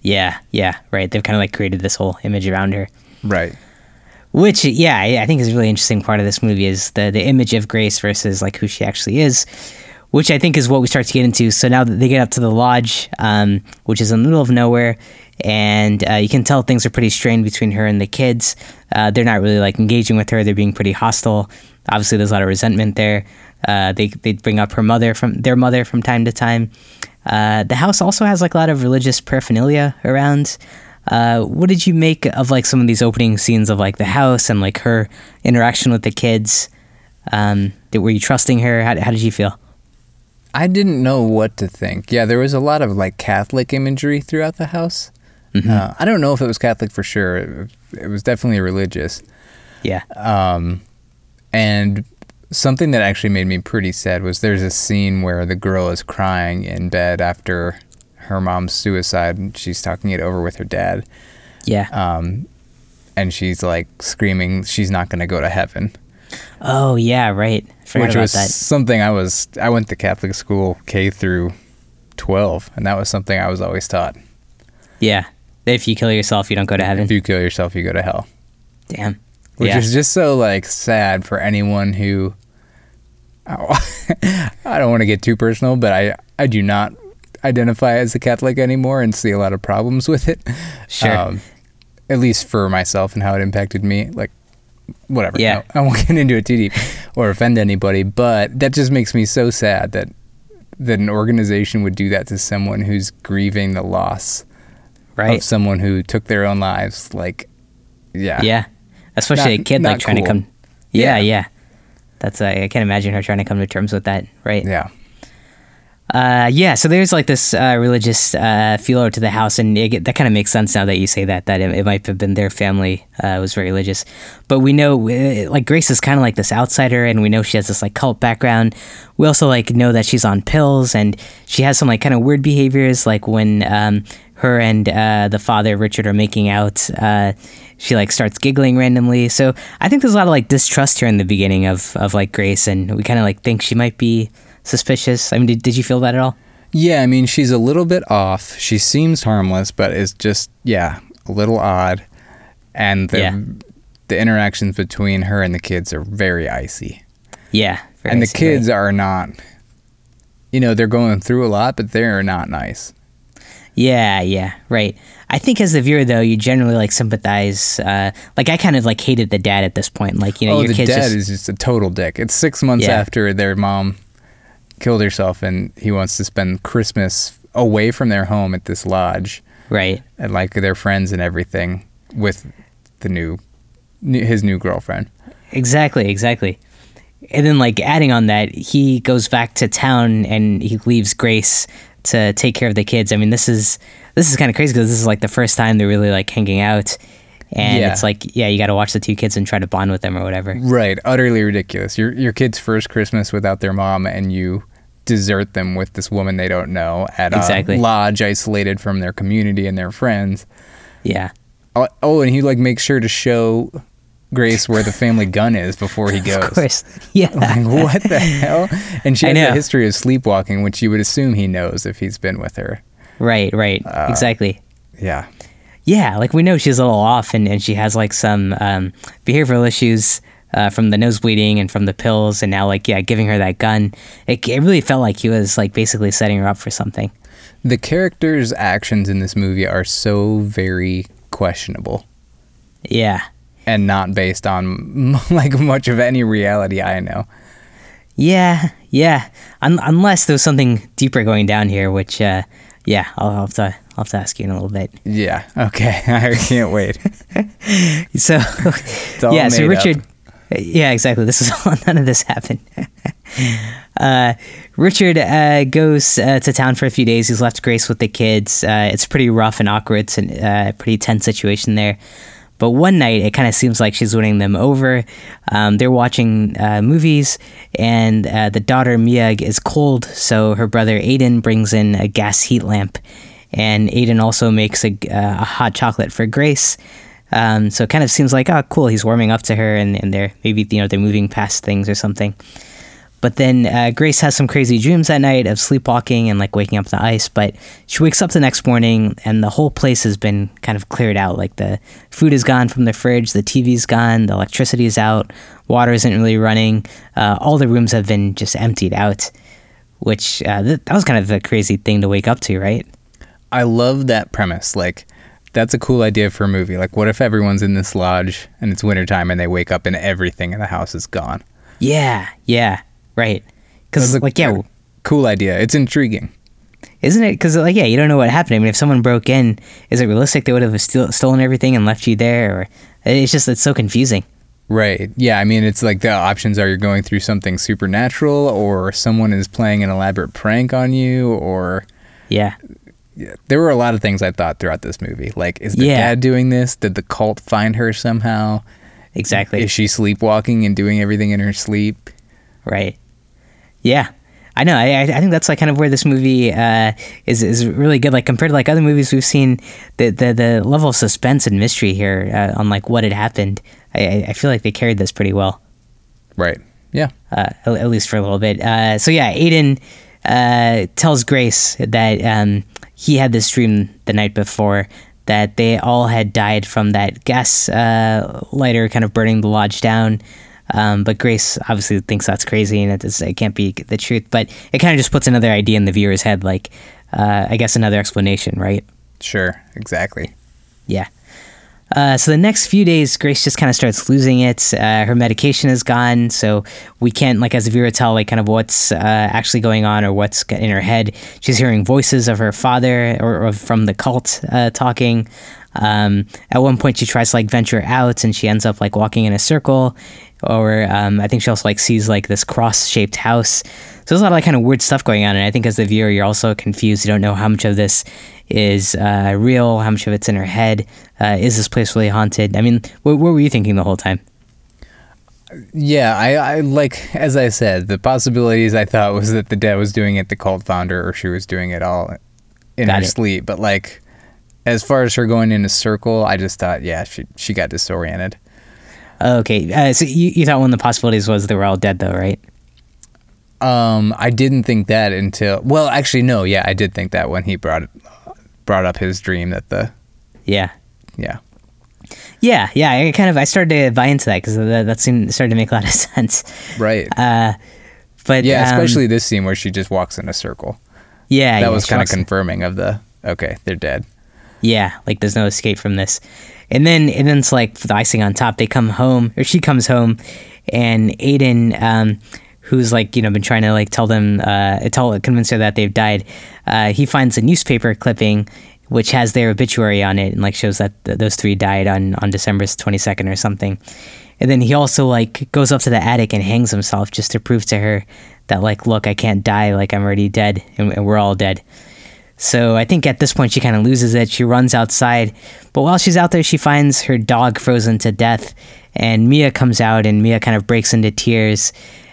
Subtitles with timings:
[0.00, 1.10] Yeah, yeah, right.
[1.10, 2.88] They've kind of like created this whole image around her.
[3.22, 3.54] Right.
[4.32, 7.22] Which, yeah, I think is a really interesting part of this movie is the the
[7.22, 9.46] image of Grace versus like who she actually is,
[10.10, 11.50] which I think is what we start to get into.
[11.50, 14.42] So now that they get up to the lodge, um, which is in the middle
[14.42, 14.98] of nowhere,
[15.44, 18.54] and uh, you can tell things are pretty strained between her and the kids.
[18.94, 20.44] Uh, they're not really like engaging with her.
[20.44, 21.50] They're being pretty hostile.
[21.88, 23.24] Obviously, there's a lot of resentment there.
[23.66, 26.70] Uh, they they bring up her mother from their mother from time to time.
[27.24, 30.58] Uh, the house also has like a lot of religious paraphernalia around.
[31.10, 34.04] Uh, what did you make of like some of these opening scenes of like the
[34.04, 35.08] house and like her
[35.44, 36.68] interaction with the kids?
[37.32, 38.82] Um, were you trusting her?
[38.82, 39.58] How, how did you feel?
[40.54, 42.10] I didn't know what to think.
[42.10, 45.10] Yeah, there was a lot of like Catholic imagery throughout the house.
[45.54, 47.36] Uh, I don't know if it was Catholic for sure.
[47.36, 49.22] It, it was definitely religious.
[49.82, 50.02] Yeah.
[50.14, 50.82] Um,
[51.52, 52.04] and
[52.50, 56.02] something that actually made me pretty sad was there's a scene where the girl is
[56.02, 57.78] crying in bed after
[58.28, 59.36] her mom's suicide.
[59.38, 61.06] and She's talking it over with her dad.
[61.64, 61.88] Yeah.
[61.92, 62.46] Um,
[63.16, 65.92] and she's like screaming, she's not going to go to heaven.
[66.60, 67.30] oh yeah.
[67.30, 67.66] Right.
[67.84, 68.48] Forgot which about was that.
[68.48, 71.52] something I was I went to Catholic school K through
[72.16, 74.16] 12 and that was something I was always taught.
[75.00, 75.24] Yeah.
[75.66, 77.04] If you kill yourself, you don't go to heaven.
[77.04, 78.26] If you kill yourself, you go to hell.
[78.88, 79.20] Damn.
[79.56, 79.78] Which yeah.
[79.78, 82.34] is just so like sad for anyone who
[83.46, 86.92] I don't want to get too personal, but I I do not
[87.44, 90.40] identify as a Catholic anymore and see a lot of problems with it.
[90.46, 90.54] Um,
[90.88, 91.34] Sure.
[92.10, 94.10] at least for myself and how it impacted me.
[94.10, 94.30] Like
[95.08, 95.38] whatever.
[95.40, 95.62] Yeah.
[95.74, 96.72] I, I won't get into it too deep
[97.16, 100.08] or offend anybody, but that just makes me so sad that
[100.80, 104.44] that an organization would do that to someone who's grieving the loss
[105.16, 105.38] Right.
[105.38, 107.12] of someone who took their own lives.
[107.12, 107.48] Like,
[108.14, 108.66] yeah, Yeah,
[109.16, 110.46] especially Not- a kid like trying to come.
[110.92, 111.22] Yeah, Yeah.
[111.22, 111.44] yeah.
[112.20, 114.26] That's uh, I can't imagine her trying to come to terms with that.
[114.44, 114.64] Right.
[114.64, 114.88] yeah.
[116.14, 116.74] Uh, yeah.
[116.74, 120.26] So there's like this uh, religious uh, feeler to the house, and it, that kind
[120.26, 121.46] of makes sense now that you say that.
[121.46, 124.06] That it, it might have been their family uh, was very religious,
[124.48, 127.58] but we know like Grace is kind of like this outsider, and we know she
[127.58, 128.74] has this like cult background.
[129.18, 132.22] We also like know that she's on pills, and she has some like kind of
[132.22, 136.88] weird behaviors, like when um, her and uh, the father Richard are making out.
[137.80, 139.28] She like starts giggling randomly.
[139.28, 142.14] So I think there's a lot of like distrust here in the beginning of of
[142.14, 144.30] like Grace, and we kind of like think she might be
[144.68, 145.32] suspicious.
[145.32, 146.36] I mean, did, did you feel that at all?
[146.72, 148.56] Yeah, I mean, she's a little bit off.
[148.58, 152.04] She seems harmless, but is just yeah, a little odd.
[152.74, 153.40] And the Yeah.
[154.08, 157.02] the interactions between her and the kids are very icy.
[157.52, 157.80] Yeah.
[158.02, 158.52] very and the icy, right.
[158.54, 159.30] kids are not
[160.50, 162.94] you know, they're going through a lot, but they're not nice.
[163.74, 164.96] Yeah, yeah, right.
[165.30, 167.78] I think as the viewer though, you generally like sympathize.
[167.78, 170.18] Uh, like I kind of like hated the dad at this point.
[170.18, 172.18] Like you know, oh, your the kids dad just is just a total dick.
[172.18, 172.94] It's six months Yeah.
[172.98, 173.96] after their mom
[174.80, 179.42] killed herself, and he wants to spend Christmas away from their home at this lodge
[179.68, 180.02] right.
[180.18, 182.50] and like their friends and everything with
[183.00, 183.38] the new,
[184.00, 185.10] new his new girlfriend.
[185.52, 186.58] Exactly, exactly.
[187.30, 191.66] And then like adding on that, he goes back to town and he leaves Grace
[192.04, 193.12] to take care of the kids.
[193.12, 193.78] I mean, this is
[194.14, 196.28] this is kind of crazy because this is like the first time they're really like
[196.30, 196.96] hanging out.
[197.52, 197.92] And Yeah.
[197.92, 200.02] it's like, yeah, you got to watch the two kids and try to bond with
[200.02, 200.54] them or whatever.
[200.60, 201.96] Right, utterly ridiculous.
[201.98, 204.64] Your your kid's first Christmas without their mom, and you
[205.06, 207.76] desert them with this woman they don't know at Exactly.
[207.76, 210.44] a lodge isolated from their community and their friends.
[211.02, 211.30] Yeah.
[211.74, 213.72] Oh, oh, and he like makes sure to show
[214.34, 216.44] Grace where the family gun is before he goes.
[216.48, 216.84] Of course.
[217.14, 217.30] Yeah.
[217.34, 218.68] Like, what the hell?
[219.04, 222.18] And she has a history of sleepwalking, which you would assume he knows if he's
[222.18, 222.82] been with her.
[223.18, 223.82] right, right.
[223.86, 224.60] Uh, exactly.
[225.00, 225.26] Yeah.
[225.88, 228.92] Yeah, like we know she's a little off and, and she has like some um,
[229.24, 230.20] behavioral issues
[230.52, 233.38] uh, from the nose bleeding and from the pills and now like yeah, giving her
[233.38, 233.94] that gun.
[234.26, 237.10] It, it really felt like he was like basically setting her up for something.
[237.64, 242.04] The characters' actions in this movie are so very questionable
[242.88, 243.22] Yeah.
[243.64, 247.24] and not based on like much of any reality I know.
[248.14, 249.30] Yeah, yeah.
[249.62, 252.42] Un- unless there's something deeper going down here, which uh,
[252.84, 254.92] yeah, I'll have to I'll have to ask you in a little bit.
[255.04, 255.44] Yeah.
[255.56, 256.02] Okay.
[256.06, 256.98] I can't wait.
[258.14, 258.38] So
[259.32, 259.84] yeah, so made up.
[259.84, 260.02] Richard.
[260.56, 261.24] Yeah, exactly.
[261.24, 262.60] This is all, none of this happened.
[263.98, 264.34] uh,
[264.76, 267.28] Richard uh, goes uh, to town for a few days.
[267.28, 268.64] He's left Grace with the kids.
[268.64, 270.00] Uh, it's pretty rough and awkward.
[270.00, 271.98] It's a uh, pretty tense situation there.
[272.58, 275.04] But one night, it kind of seems like she's winning them over.
[275.52, 277.38] Um, they're watching uh, movies,
[277.76, 282.42] and uh, the daughter Mia is cold, so her brother Aiden brings in a gas
[282.42, 282.98] heat lamp,
[283.52, 286.76] and Aiden also makes a, uh, a hot chocolate for Grace.
[287.30, 290.02] Um, so it kind of seems like, oh, cool, he's warming up to her, and,
[290.02, 292.34] and they're maybe you know they're moving past things or something.
[293.20, 296.78] But then uh, Grace has some crazy dreams that night of sleepwalking and like waking
[296.78, 297.28] up the ice.
[297.28, 297.56] But
[297.86, 301.16] she wakes up the next morning and the whole place has been kind of cleared
[301.16, 301.36] out.
[301.36, 301.80] Like the
[302.10, 305.32] food is gone from the fridge, the TV's gone, the electricity is out,
[305.66, 306.86] water isn't really running.
[307.16, 309.30] Uh, all the rooms have been just emptied out,
[309.98, 312.86] which uh, th- that was kind of a crazy thing to wake up to, right?
[313.52, 314.76] I love that premise.
[314.76, 315.06] Like,
[315.52, 316.76] that's a cool idea for a movie.
[316.76, 319.96] Like, what if everyone's in this lodge and it's wintertime and they wake up and
[319.96, 321.42] everything in the house is gone?
[321.78, 322.82] Yeah, yeah,
[323.16, 323.44] right.
[323.90, 324.60] Because like yeah,
[325.02, 325.58] Cool idea.
[325.58, 326.30] It's intriguing.
[327.00, 327.32] Isn't it?
[327.32, 328.56] Because like yeah, you don't know what happened.
[328.56, 329.58] I mean, if someone broke in,
[329.90, 332.60] is it realistic they would have steal, stolen everything and left you there?
[332.60, 332.68] Or
[333.04, 334.24] it's just it's so confusing.
[334.68, 335.10] Right.
[335.16, 335.38] Yeah.
[335.38, 339.48] I mean, it's like the options are you're going through something supernatural, or someone is
[339.48, 341.86] playing an elaborate prank on you, or
[342.28, 342.56] yeah,
[343.48, 345.32] there were a lot of things I thought throughout this movie.
[345.36, 345.96] Like, is the Yeah.
[345.98, 346.76] dad doing this?
[346.76, 348.62] Did the cult find her somehow?
[349.14, 349.62] exactly.
[349.62, 352.10] Is she sleepwalking and doing everything in her sleep?
[352.64, 352.96] Right.
[353.82, 354.10] Yeah.
[354.56, 354.76] I know.
[354.76, 356.92] I, I think that's like kind of where this movie uh,
[357.26, 358.12] is is really good.
[358.12, 359.58] Like compared to like other movies we've seen,
[359.98, 363.60] the the, the level of suspense and mystery here uh, on like what had happened.
[363.94, 365.60] I, I- I feel like they carried this pretty well.
[366.36, 366.58] Right.
[366.92, 367.10] Yeah.
[367.32, 368.60] uh, at, at least for a little bit.
[368.60, 369.78] Uh, so yeah, Aiden
[370.24, 372.64] uh, tells Grace that um,
[372.98, 374.88] he had this dream the night before
[375.26, 379.80] that they all had died from that gas uh, lighter kind of burning the lodge
[379.80, 380.20] down.
[380.74, 384.26] Um, but Grace obviously thinks that's crazy and it, it can't be the truth.
[384.30, 386.70] But it kind of just puts another idea in the viewer's head, like
[387.12, 388.84] uh, I guess another explanation, right?
[389.20, 389.62] Sure.
[389.76, 390.34] Exactly.
[390.88, 391.06] Yeah.
[391.94, 394.74] Uh, so the next few days, Grace just kind of starts losing it.
[394.74, 396.64] Uh, her medication is gone, so
[397.00, 400.04] we can't, like, as a viewer, tell like kind of what's uh, actually going on
[400.04, 401.14] or what's in her head.
[401.40, 405.28] She's hearing voices of her father or, or from the cult uh, talking.
[405.74, 408.96] Um, at one point, she tries to like venture out, and she ends up like
[408.96, 409.96] walking in a circle.
[410.42, 413.62] Or um, I think she also like sees like this cross-shaped house.
[413.64, 415.66] So there's a lot of like, kind of weird stuff going on, and I think
[415.66, 417.04] as the viewer, you're also confused.
[417.04, 418.04] You don't know how much of this
[418.48, 420.86] is uh, real, how much of it's in her head.
[421.20, 422.56] Uh, is this place really haunted?
[422.56, 424.20] I mean, what, what were you thinking the whole time?
[425.72, 429.76] Yeah, I, I like as I said, the possibilities I thought was that the dad
[429.76, 432.14] was doing it the cult founder or she was doing it all
[432.76, 433.06] in Got her it.
[433.06, 433.46] sleep.
[433.46, 434.02] But like
[434.66, 437.70] as far as her going in a circle, I just thought, yeah, she she got
[437.70, 438.36] disoriented.
[439.20, 441.98] Okay, uh, so you, you thought one of the possibilities was they were all dead,
[441.98, 442.40] though, right?
[443.60, 447.42] Um, I didn't think that until well, actually no, yeah, I did think that when
[447.42, 447.82] he brought
[448.66, 449.90] brought up his dream that the
[450.44, 450.70] Yeah.
[451.16, 451.38] yeah.
[452.40, 452.92] Yeah, yeah.
[452.92, 455.56] I kind of I started to buy into that because that, that seemed started to
[455.56, 456.44] make a lot of sense.
[456.78, 457.08] Right.
[457.18, 457.54] Uh,
[458.26, 460.78] but yeah, um, especially this scene where she just walks in a circle.
[461.28, 464.04] yeah, That yeah, was kind of confirming of the okay, they're dead.
[464.60, 466.20] Yeah, like there's no escape from this.
[466.70, 469.60] And then and then it's like the icing on top, they come home or she
[469.60, 470.18] comes home
[470.68, 472.18] and Aiden um
[472.60, 475.74] who's like, you know, been trying to like tell them uh tell convince her that
[475.76, 476.24] they've died.
[476.66, 478.48] Uh he finds a newspaper clipping
[478.88, 482.14] which has their obituary on it and like shows that th- those three died on
[482.16, 483.78] on December 22nd or something.
[484.40, 487.40] And then he also like goes up to the attic and hangs himself just to
[487.40, 488.04] prove to her
[488.48, 491.62] that like look, I can't die, like I'm already dead and, and we're all dead.
[492.40, 494.30] So I think at this point she kind of loses it.
[494.30, 495.34] She runs outside,
[495.72, 498.54] but while she's out there, she finds her dog frozen to death,
[498.94, 501.72] and Mia comes out, and Mia kind of breaks into tears,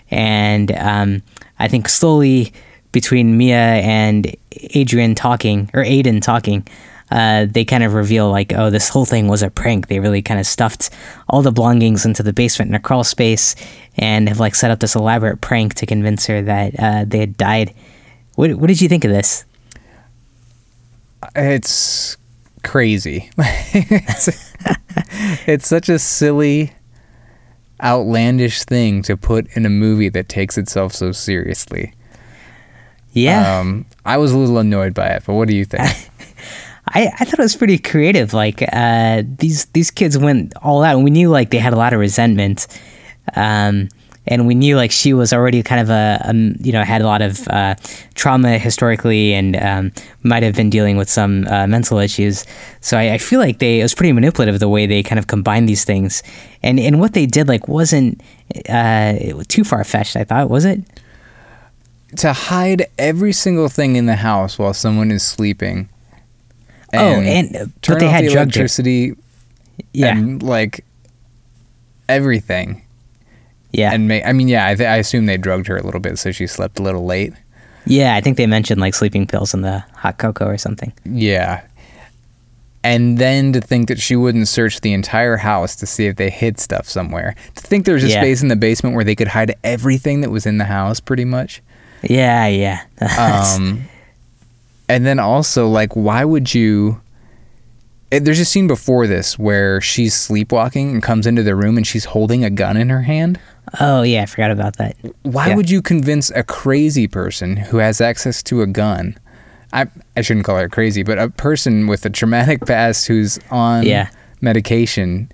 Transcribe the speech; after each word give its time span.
and 0.10 0.72
um, 0.72 1.22
I 1.60 1.68
think 1.68 1.88
slowly 1.88 2.52
between 2.92 3.38
Mia 3.38 3.56
and 3.56 4.36
Adrian 4.52 5.16
talking 5.16 5.70
or 5.74 5.84
Aiden 5.84 6.22
talking. 6.22 6.68
Uh, 7.12 7.46
they 7.48 7.64
kind 7.64 7.84
of 7.84 7.94
reveal 7.94 8.32
like, 8.32 8.52
oh, 8.54 8.72
this 8.72 8.90
whole 8.90 9.06
thing 9.06 9.28
was 9.28 9.44
a 9.44 9.50
prank. 9.52 9.90
They 9.90 10.00
really 10.00 10.24
kind 10.24 10.40
of 10.40 10.48
stuffed 10.48 10.90
all 11.30 11.44
the 11.44 11.52
belongings 11.52 12.04
into 12.04 12.24
the 12.24 12.34
basement 12.34 12.70
in 12.70 12.76
a 12.76 12.80
crawl 12.80 13.04
space, 13.04 13.56
and 13.96 14.28
have 14.28 14.40
like 14.40 14.56
set 14.56 14.72
up 14.72 14.80
this 14.80 14.96
elaborate 14.96 15.40
prank 15.40 15.76
to 15.76 15.86
convince 15.86 16.26
her 16.26 16.42
that 16.42 16.74
uh, 16.80 17.06
they 17.06 17.20
had 17.20 17.38
died. 17.38 17.76
What, 18.34 18.56
what 18.56 18.68
did 18.68 18.82
you 18.82 18.90
think 18.90 19.06
of 19.06 19.12
this? 19.12 19.46
It's 21.36 22.18
crazy. 22.64 23.30
it's, 23.38 24.54
it's 25.48 25.68
such 25.68 25.90
a 25.90 26.00
silly, 26.00 26.74
outlandish 27.84 28.64
thing 28.64 29.02
to 29.04 29.18
put 29.18 29.48
in 29.56 29.66
a 29.66 29.70
movie 29.70 30.10
that 30.10 30.30
takes 30.30 30.58
itself 30.58 30.94
so 30.94 31.12
seriously. 31.12 31.94
Yeah, 33.12 33.60
Um, 33.60 33.86
I 34.06 34.18
was 34.18 34.34
a 34.34 34.38
little 34.38 34.58
annoyed 34.58 34.94
by 34.94 35.08
it, 35.08 35.24
but 35.26 35.36
what 35.36 35.48
do 35.48 35.56
you 35.56 35.64
think? 35.64 35.84
I, 36.90 37.08
I 37.20 37.26
thought 37.26 37.40
it 37.40 37.44
was 37.44 37.56
pretty 37.56 37.78
creative. 37.78 38.34
Like 38.34 38.62
uh, 38.74 39.24
these 39.26 39.66
these 39.68 39.90
kids 39.90 40.18
went 40.18 40.54
all 40.62 40.84
out, 40.84 40.96
and 40.96 41.04
we 41.04 41.10
knew 41.12 41.30
like 41.30 41.50
they 41.50 41.58
had 41.58 41.74
a 41.74 41.78
lot 41.78 41.94
of 41.94 42.00
resentment, 42.00 42.68
um, 43.36 43.88
and 44.28 44.48
we 44.48 44.56
knew 44.56 44.76
like 44.76 44.92
she 44.92 45.14
was 45.14 45.32
already 45.34 45.62
kind 45.64 45.82
of 45.82 45.90
a, 45.90 46.20
um 46.26 46.56
you 46.60 46.72
know 46.72 46.84
had 46.84 47.02
a 47.02 47.06
lot 47.06 47.22
of 47.22 47.48
uh, 47.50 47.76
trauma 48.16 48.58
historically, 48.58 49.34
and 49.34 49.56
um, 49.56 49.92
might 50.24 50.44
have 50.44 50.56
been 50.56 50.70
dealing 50.70 50.98
with 50.98 51.10
some 51.10 51.46
uh, 51.48 51.68
mental 51.68 51.98
issues. 52.00 52.46
So 52.82 52.98
I, 52.98 53.14
I 53.14 53.18
feel 53.18 53.40
like 53.40 53.60
they 53.60 53.80
it 53.80 53.84
was 53.84 53.94
pretty 53.96 54.12
manipulative 54.14 54.60
the 54.60 54.70
way 54.70 54.86
they 54.88 55.04
kind 55.04 55.20
of 55.20 55.28
combined 55.28 55.68
these 55.70 55.86
things, 55.86 56.24
and 56.64 56.80
and 56.80 57.00
what 57.00 57.14
they 57.14 57.26
did 57.26 57.48
like 57.48 57.68
wasn't 57.68 58.22
uh, 58.70 59.14
too 59.48 59.64
far 59.64 59.84
fetched. 59.84 60.16
I 60.16 60.24
thought 60.24 60.50
was 60.50 60.66
it? 60.66 60.82
to 62.18 62.32
hide 62.32 62.86
every 62.98 63.34
single 63.34 63.68
thing 63.68 63.98
in 63.98 64.06
the 64.06 64.16
house 64.16 64.58
while 64.58 64.74
someone 64.74 65.12
is 65.12 65.22
sleeping. 65.22 65.90
Oh, 66.94 67.20
and- 67.20 67.74
but 67.86 68.00
they 68.00 68.06
off 68.06 68.12
had 68.12 68.24
the 68.24 68.32
electricity 68.32 69.16
Yeah, 69.92 70.16
and 70.16 70.42
like 70.42 70.86
everything. 72.08 72.85
Yeah. 73.78 73.94
And 73.94 74.08
ma- 74.08 74.22
I 74.26 74.34
mean, 74.34 74.48
yeah, 74.48 74.68
I, 74.68 74.76
th- 74.76 74.88
I 74.88 74.98
assume 74.98 75.26
they 75.26 75.38
drugged 75.38 75.68
her 75.68 75.78
a 75.78 75.84
little 75.84 76.00
bit, 76.00 76.18
so 76.18 76.32
she 76.32 76.48
slept 76.48 76.80
a 76.80 76.84
little 76.84 77.06
late. 77.06 77.34
Yeah, 77.86 78.16
I 78.16 78.22
think 78.22 78.38
they 78.38 78.48
mentioned 78.48 78.82
like 78.82 78.96
sleeping 78.96 79.28
pills 79.28 79.54
in 79.54 79.62
the 79.62 79.80
hot 79.96 80.18
cocoa 80.18 80.48
or 80.48 80.58
something. 80.58 80.92
Yeah. 81.06 81.62
And 82.84 83.18
then 83.18 83.52
to 83.54 83.62
think 83.62 83.88
that 83.88 84.00
she 84.00 84.16
wouldn't 84.16 84.48
search 84.48 84.82
the 84.82 84.94
entire 84.94 85.38
house 85.38 85.76
to 85.78 85.86
see 85.88 86.06
if 86.06 86.18
they 86.18 86.30
hid 86.30 86.60
stuff 86.60 86.88
somewhere. 86.88 87.36
To 87.56 87.62
think 87.62 87.86
there 87.86 87.96
was 87.96 88.04
a 88.04 88.10
Yeah. 88.10 88.22
space 88.22 88.42
in 88.44 88.48
the 88.48 88.56
basement 88.56 88.96
where 88.96 89.04
they 89.04 89.16
could 89.16 89.28
hide 89.30 89.56
everything 89.64 90.22
that 90.22 90.30
was 90.30 90.46
in 90.46 90.58
the 90.60 90.66
house, 90.66 91.00
pretty 91.00 91.26
much. 91.26 91.62
Yeah, 92.04 92.46
yeah. 92.48 92.82
Um, 93.58 93.84
and 94.88 95.04
then 95.06 95.18
also, 95.18 95.68
like, 95.68 95.96
why 95.96 96.24
would 96.24 96.54
you? 96.54 97.02
eh, 98.12 98.20
There's 98.20 98.40
a 98.40 98.46
scene 98.46 98.68
before 98.68 99.08
this 99.08 99.40
where 99.40 99.82
she's 99.82 100.14
sleepwalking 100.14 100.92
and 100.92 101.02
comes 101.02 101.26
into 101.26 101.42
the 101.42 101.56
room 101.56 101.78
and 101.78 101.88
she's 101.88 102.06
holding 102.06 102.44
a 102.44 102.52
gun 102.52 102.78
in 102.78 102.90
her 102.90 103.02
hand. 103.02 103.40
Oh 103.80 104.02
yeah, 104.04 104.24
I 104.24 104.26
forgot 104.26 104.52
about 104.52 104.78
that. 104.78 104.96
Why 105.24 105.48
Yeah. 105.50 105.56
would 105.56 105.70
you 105.70 105.82
convince 105.82 106.30
a 106.32 106.44
crazy 106.44 107.08
person 107.08 107.58
who 107.58 107.78
has 107.78 108.00
access 108.02 108.42
to 108.44 108.62
a 108.62 108.68
gun? 108.68 109.18
I 109.74 109.88
I 110.16 110.22
shouldn't 110.22 110.46
call 110.46 110.58
her 110.58 110.70
crazy, 110.70 111.04
but 111.04 111.18
a 111.20 111.30
person 111.30 111.88
with 111.88 112.06
a 112.06 112.10
traumatic 112.10 112.66
past 112.66 113.08
who's 113.08 113.40
on 113.52 113.84
Yeah. 113.84 114.10
medication, 114.42 115.32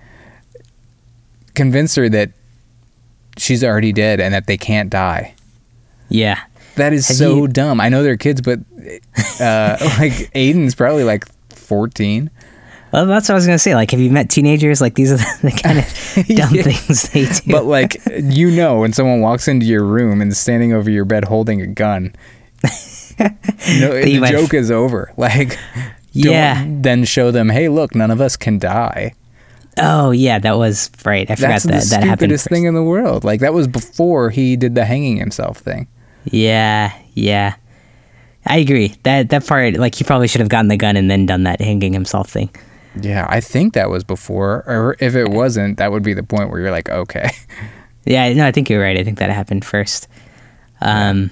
convince 1.55 1.95
her 1.95 2.09
that 2.09 2.31
she's 3.37 3.63
already 3.63 3.91
dead 3.93 4.19
and 4.19 4.33
that 4.33 4.47
they 4.47 4.57
can't 4.57 4.89
die. 4.89 5.35
Yeah, 6.09 6.39
That 6.75 6.93
is 6.93 7.07
Have 7.07 7.17
so 7.17 7.35
you- 7.35 7.47
dumb. 7.47 7.79
I 7.81 7.89
know 7.89 8.03
they're 8.03 8.17
kids, 8.17 8.41
but 8.41 8.59
uh, 9.39 9.77
like 9.99 10.13
Aiden's 10.33 10.75
probably 10.75 11.03
like 11.03 11.25
14. 11.49 12.29
Well, 12.91 13.05
that's 13.05 13.29
what 13.29 13.33
I 13.33 13.35
was 13.35 13.45
gonna 13.45 13.59
say. 13.59 13.73
Like, 13.75 13.91
have 13.91 13.99
you 13.99 14.09
met 14.11 14.29
teenagers? 14.29 14.81
Like, 14.81 14.95
these 14.95 15.11
are 15.11 15.17
the 15.41 15.51
kind 15.63 15.79
of 15.79 16.27
dumb 16.27 16.53
Yeah. 16.55 16.63
things 16.63 17.09
they 17.11 17.25
do. 17.25 17.51
But 17.51 17.65
like 17.65 17.97
you 18.21 18.51
know, 18.51 18.79
when 18.79 18.93
someone 18.93 19.21
walks 19.21 19.47
into 19.47 19.65
your 19.65 19.83
room 19.83 20.21
and 20.21 20.31
is 20.31 20.39
standing 20.39 20.73
over 20.73 20.89
your 20.89 21.05
bed 21.05 21.25
holding 21.25 21.61
a 21.61 21.67
gun, 21.67 22.13
no, 23.19 23.29
the 24.01 24.17
might- 24.19 24.31
joke 24.31 24.53
is 24.53 24.71
over. 24.71 25.11
Like, 25.17 25.57
Yeah. 26.11 26.65
then 26.67 27.05
show 27.05 27.31
them, 27.31 27.49
hey, 27.49 27.69
look, 27.69 27.95
none 27.95 28.11
of 28.11 28.19
us 28.21 28.35
can 28.35 28.59
die. 28.59 29.13
oh 29.79 30.11
yeah, 30.11 30.37
that 30.39 30.57
was 30.57 30.91
right. 31.05 31.29
I 31.31 31.35
forgot 31.35 31.61
That's 31.61 31.63
that 31.63 31.71
that 32.01 32.03
happened. 32.03 32.19
stupidest 32.19 32.49
thing 32.49 32.65
in 32.65 32.73
the 32.73 32.83
world. 32.83 33.23
Like 33.23 33.39
that 33.39 33.53
was 33.53 33.67
before 33.67 34.29
he 34.29 34.55
did 34.57 34.75
the 34.75 34.83
hanging 34.85 35.15
himself 35.17 35.57
thing. 35.59 35.87
Yeah, 36.25 36.91
yeah. 37.13 37.55
I 38.45 38.57
agree. 38.57 38.95
That 39.03 39.29
that 39.29 39.45
part, 39.47 39.75
like, 39.77 39.95
he 39.95 40.03
probably 40.03 40.27
should 40.27 40.41
have 40.41 40.49
gotten 40.49 40.67
the 40.67 40.75
gun 40.77 40.97
and 40.97 41.09
then 41.09 41.25
done 41.25 41.43
that 41.43 41.61
hanging 41.61 41.93
himself 41.93 42.29
thing. 42.29 42.49
Yeah, 42.99 43.25
I 43.29 43.39
think 43.39 43.73
that 43.73 43.89
was 43.89 44.03
before, 44.03 44.63
or 44.67 44.97
if 44.99 45.15
it 45.15 45.29
wasn't, 45.29 45.77
that 45.77 45.91
would 45.91 46.03
be 46.03 46.13
the 46.13 46.23
point 46.23 46.49
where 46.49 46.59
you're 46.59 46.71
like, 46.71 46.89
okay, 46.89 47.31
Yeah, 48.05 48.33
no, 48.33 48.45
I 48.45 48.51
think 48.51 48.69
you're 48.69 48.81
right. 48.81 48.97
I 48.97 49.03
think 49.03 49.19
that 49.19 49.29
happened 49.29 49.63
first. 49.63 50.07
Um, 50.81 51.29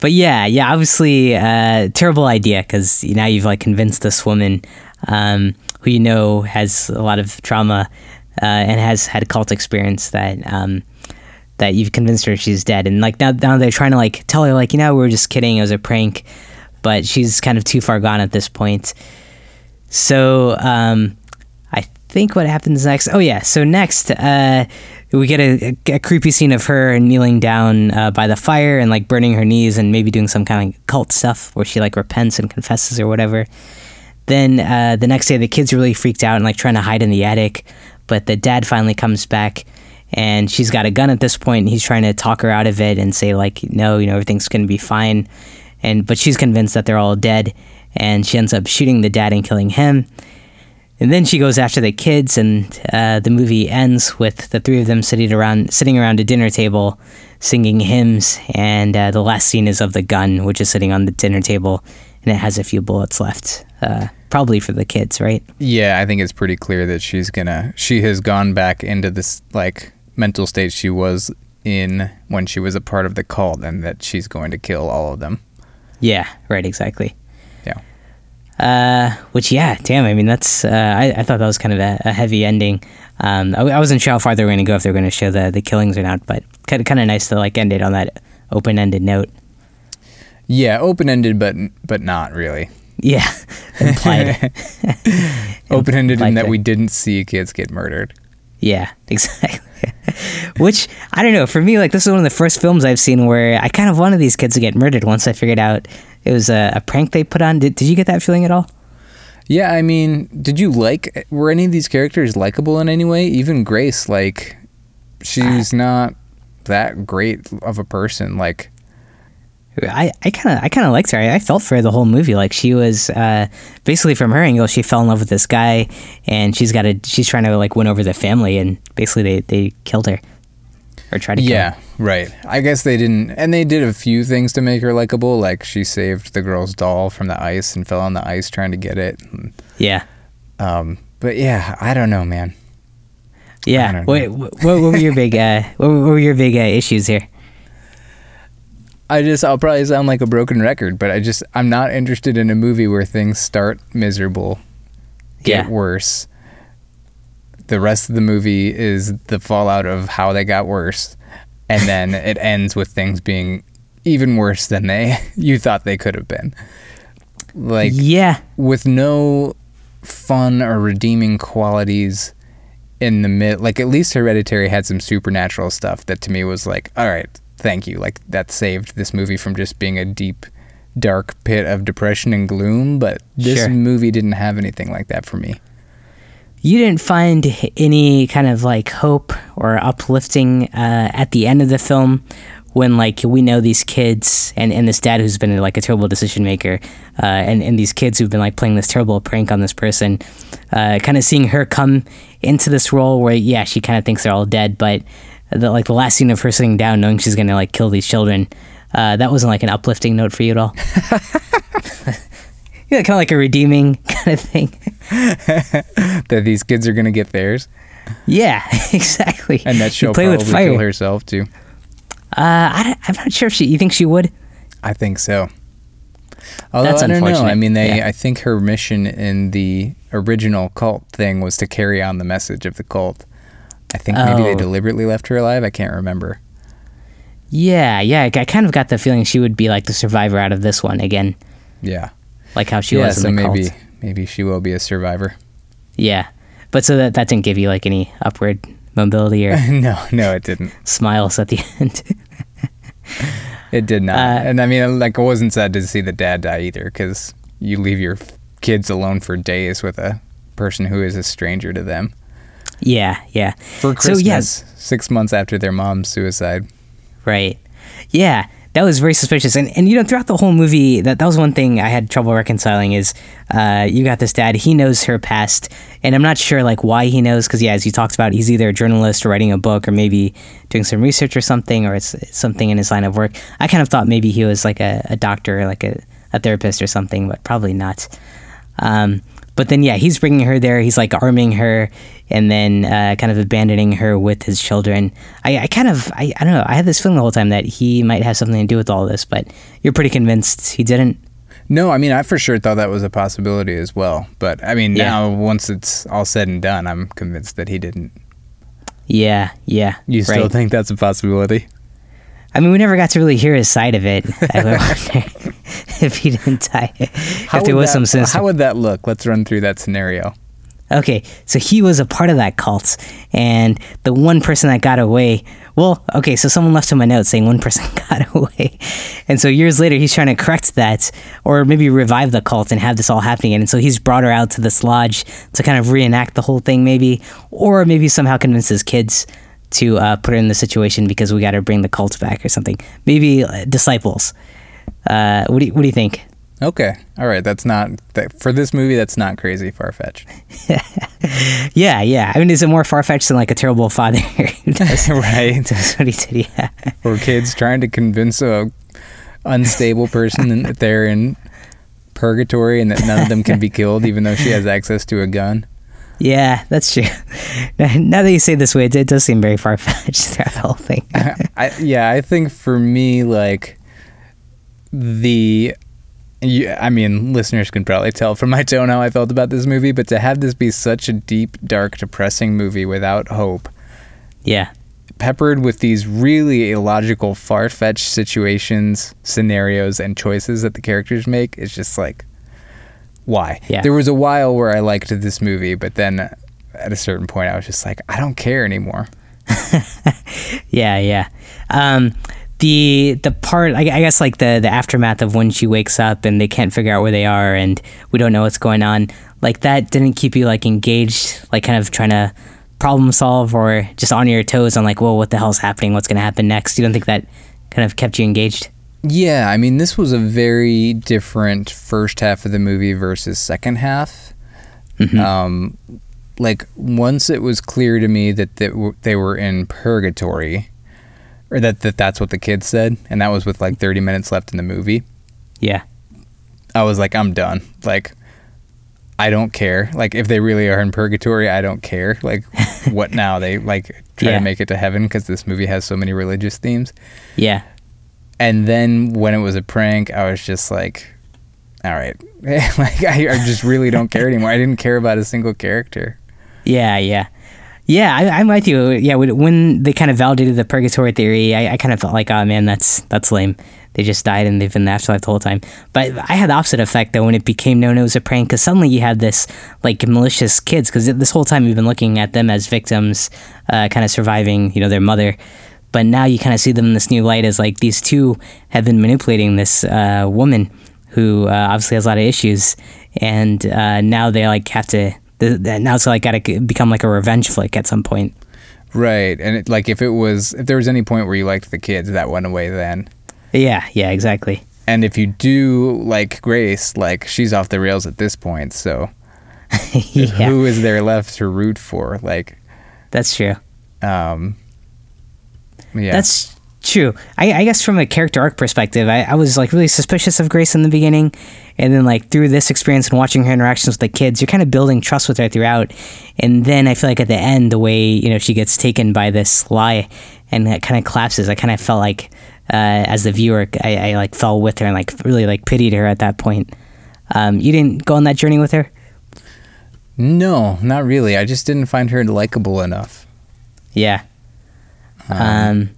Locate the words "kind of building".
514.46-515.00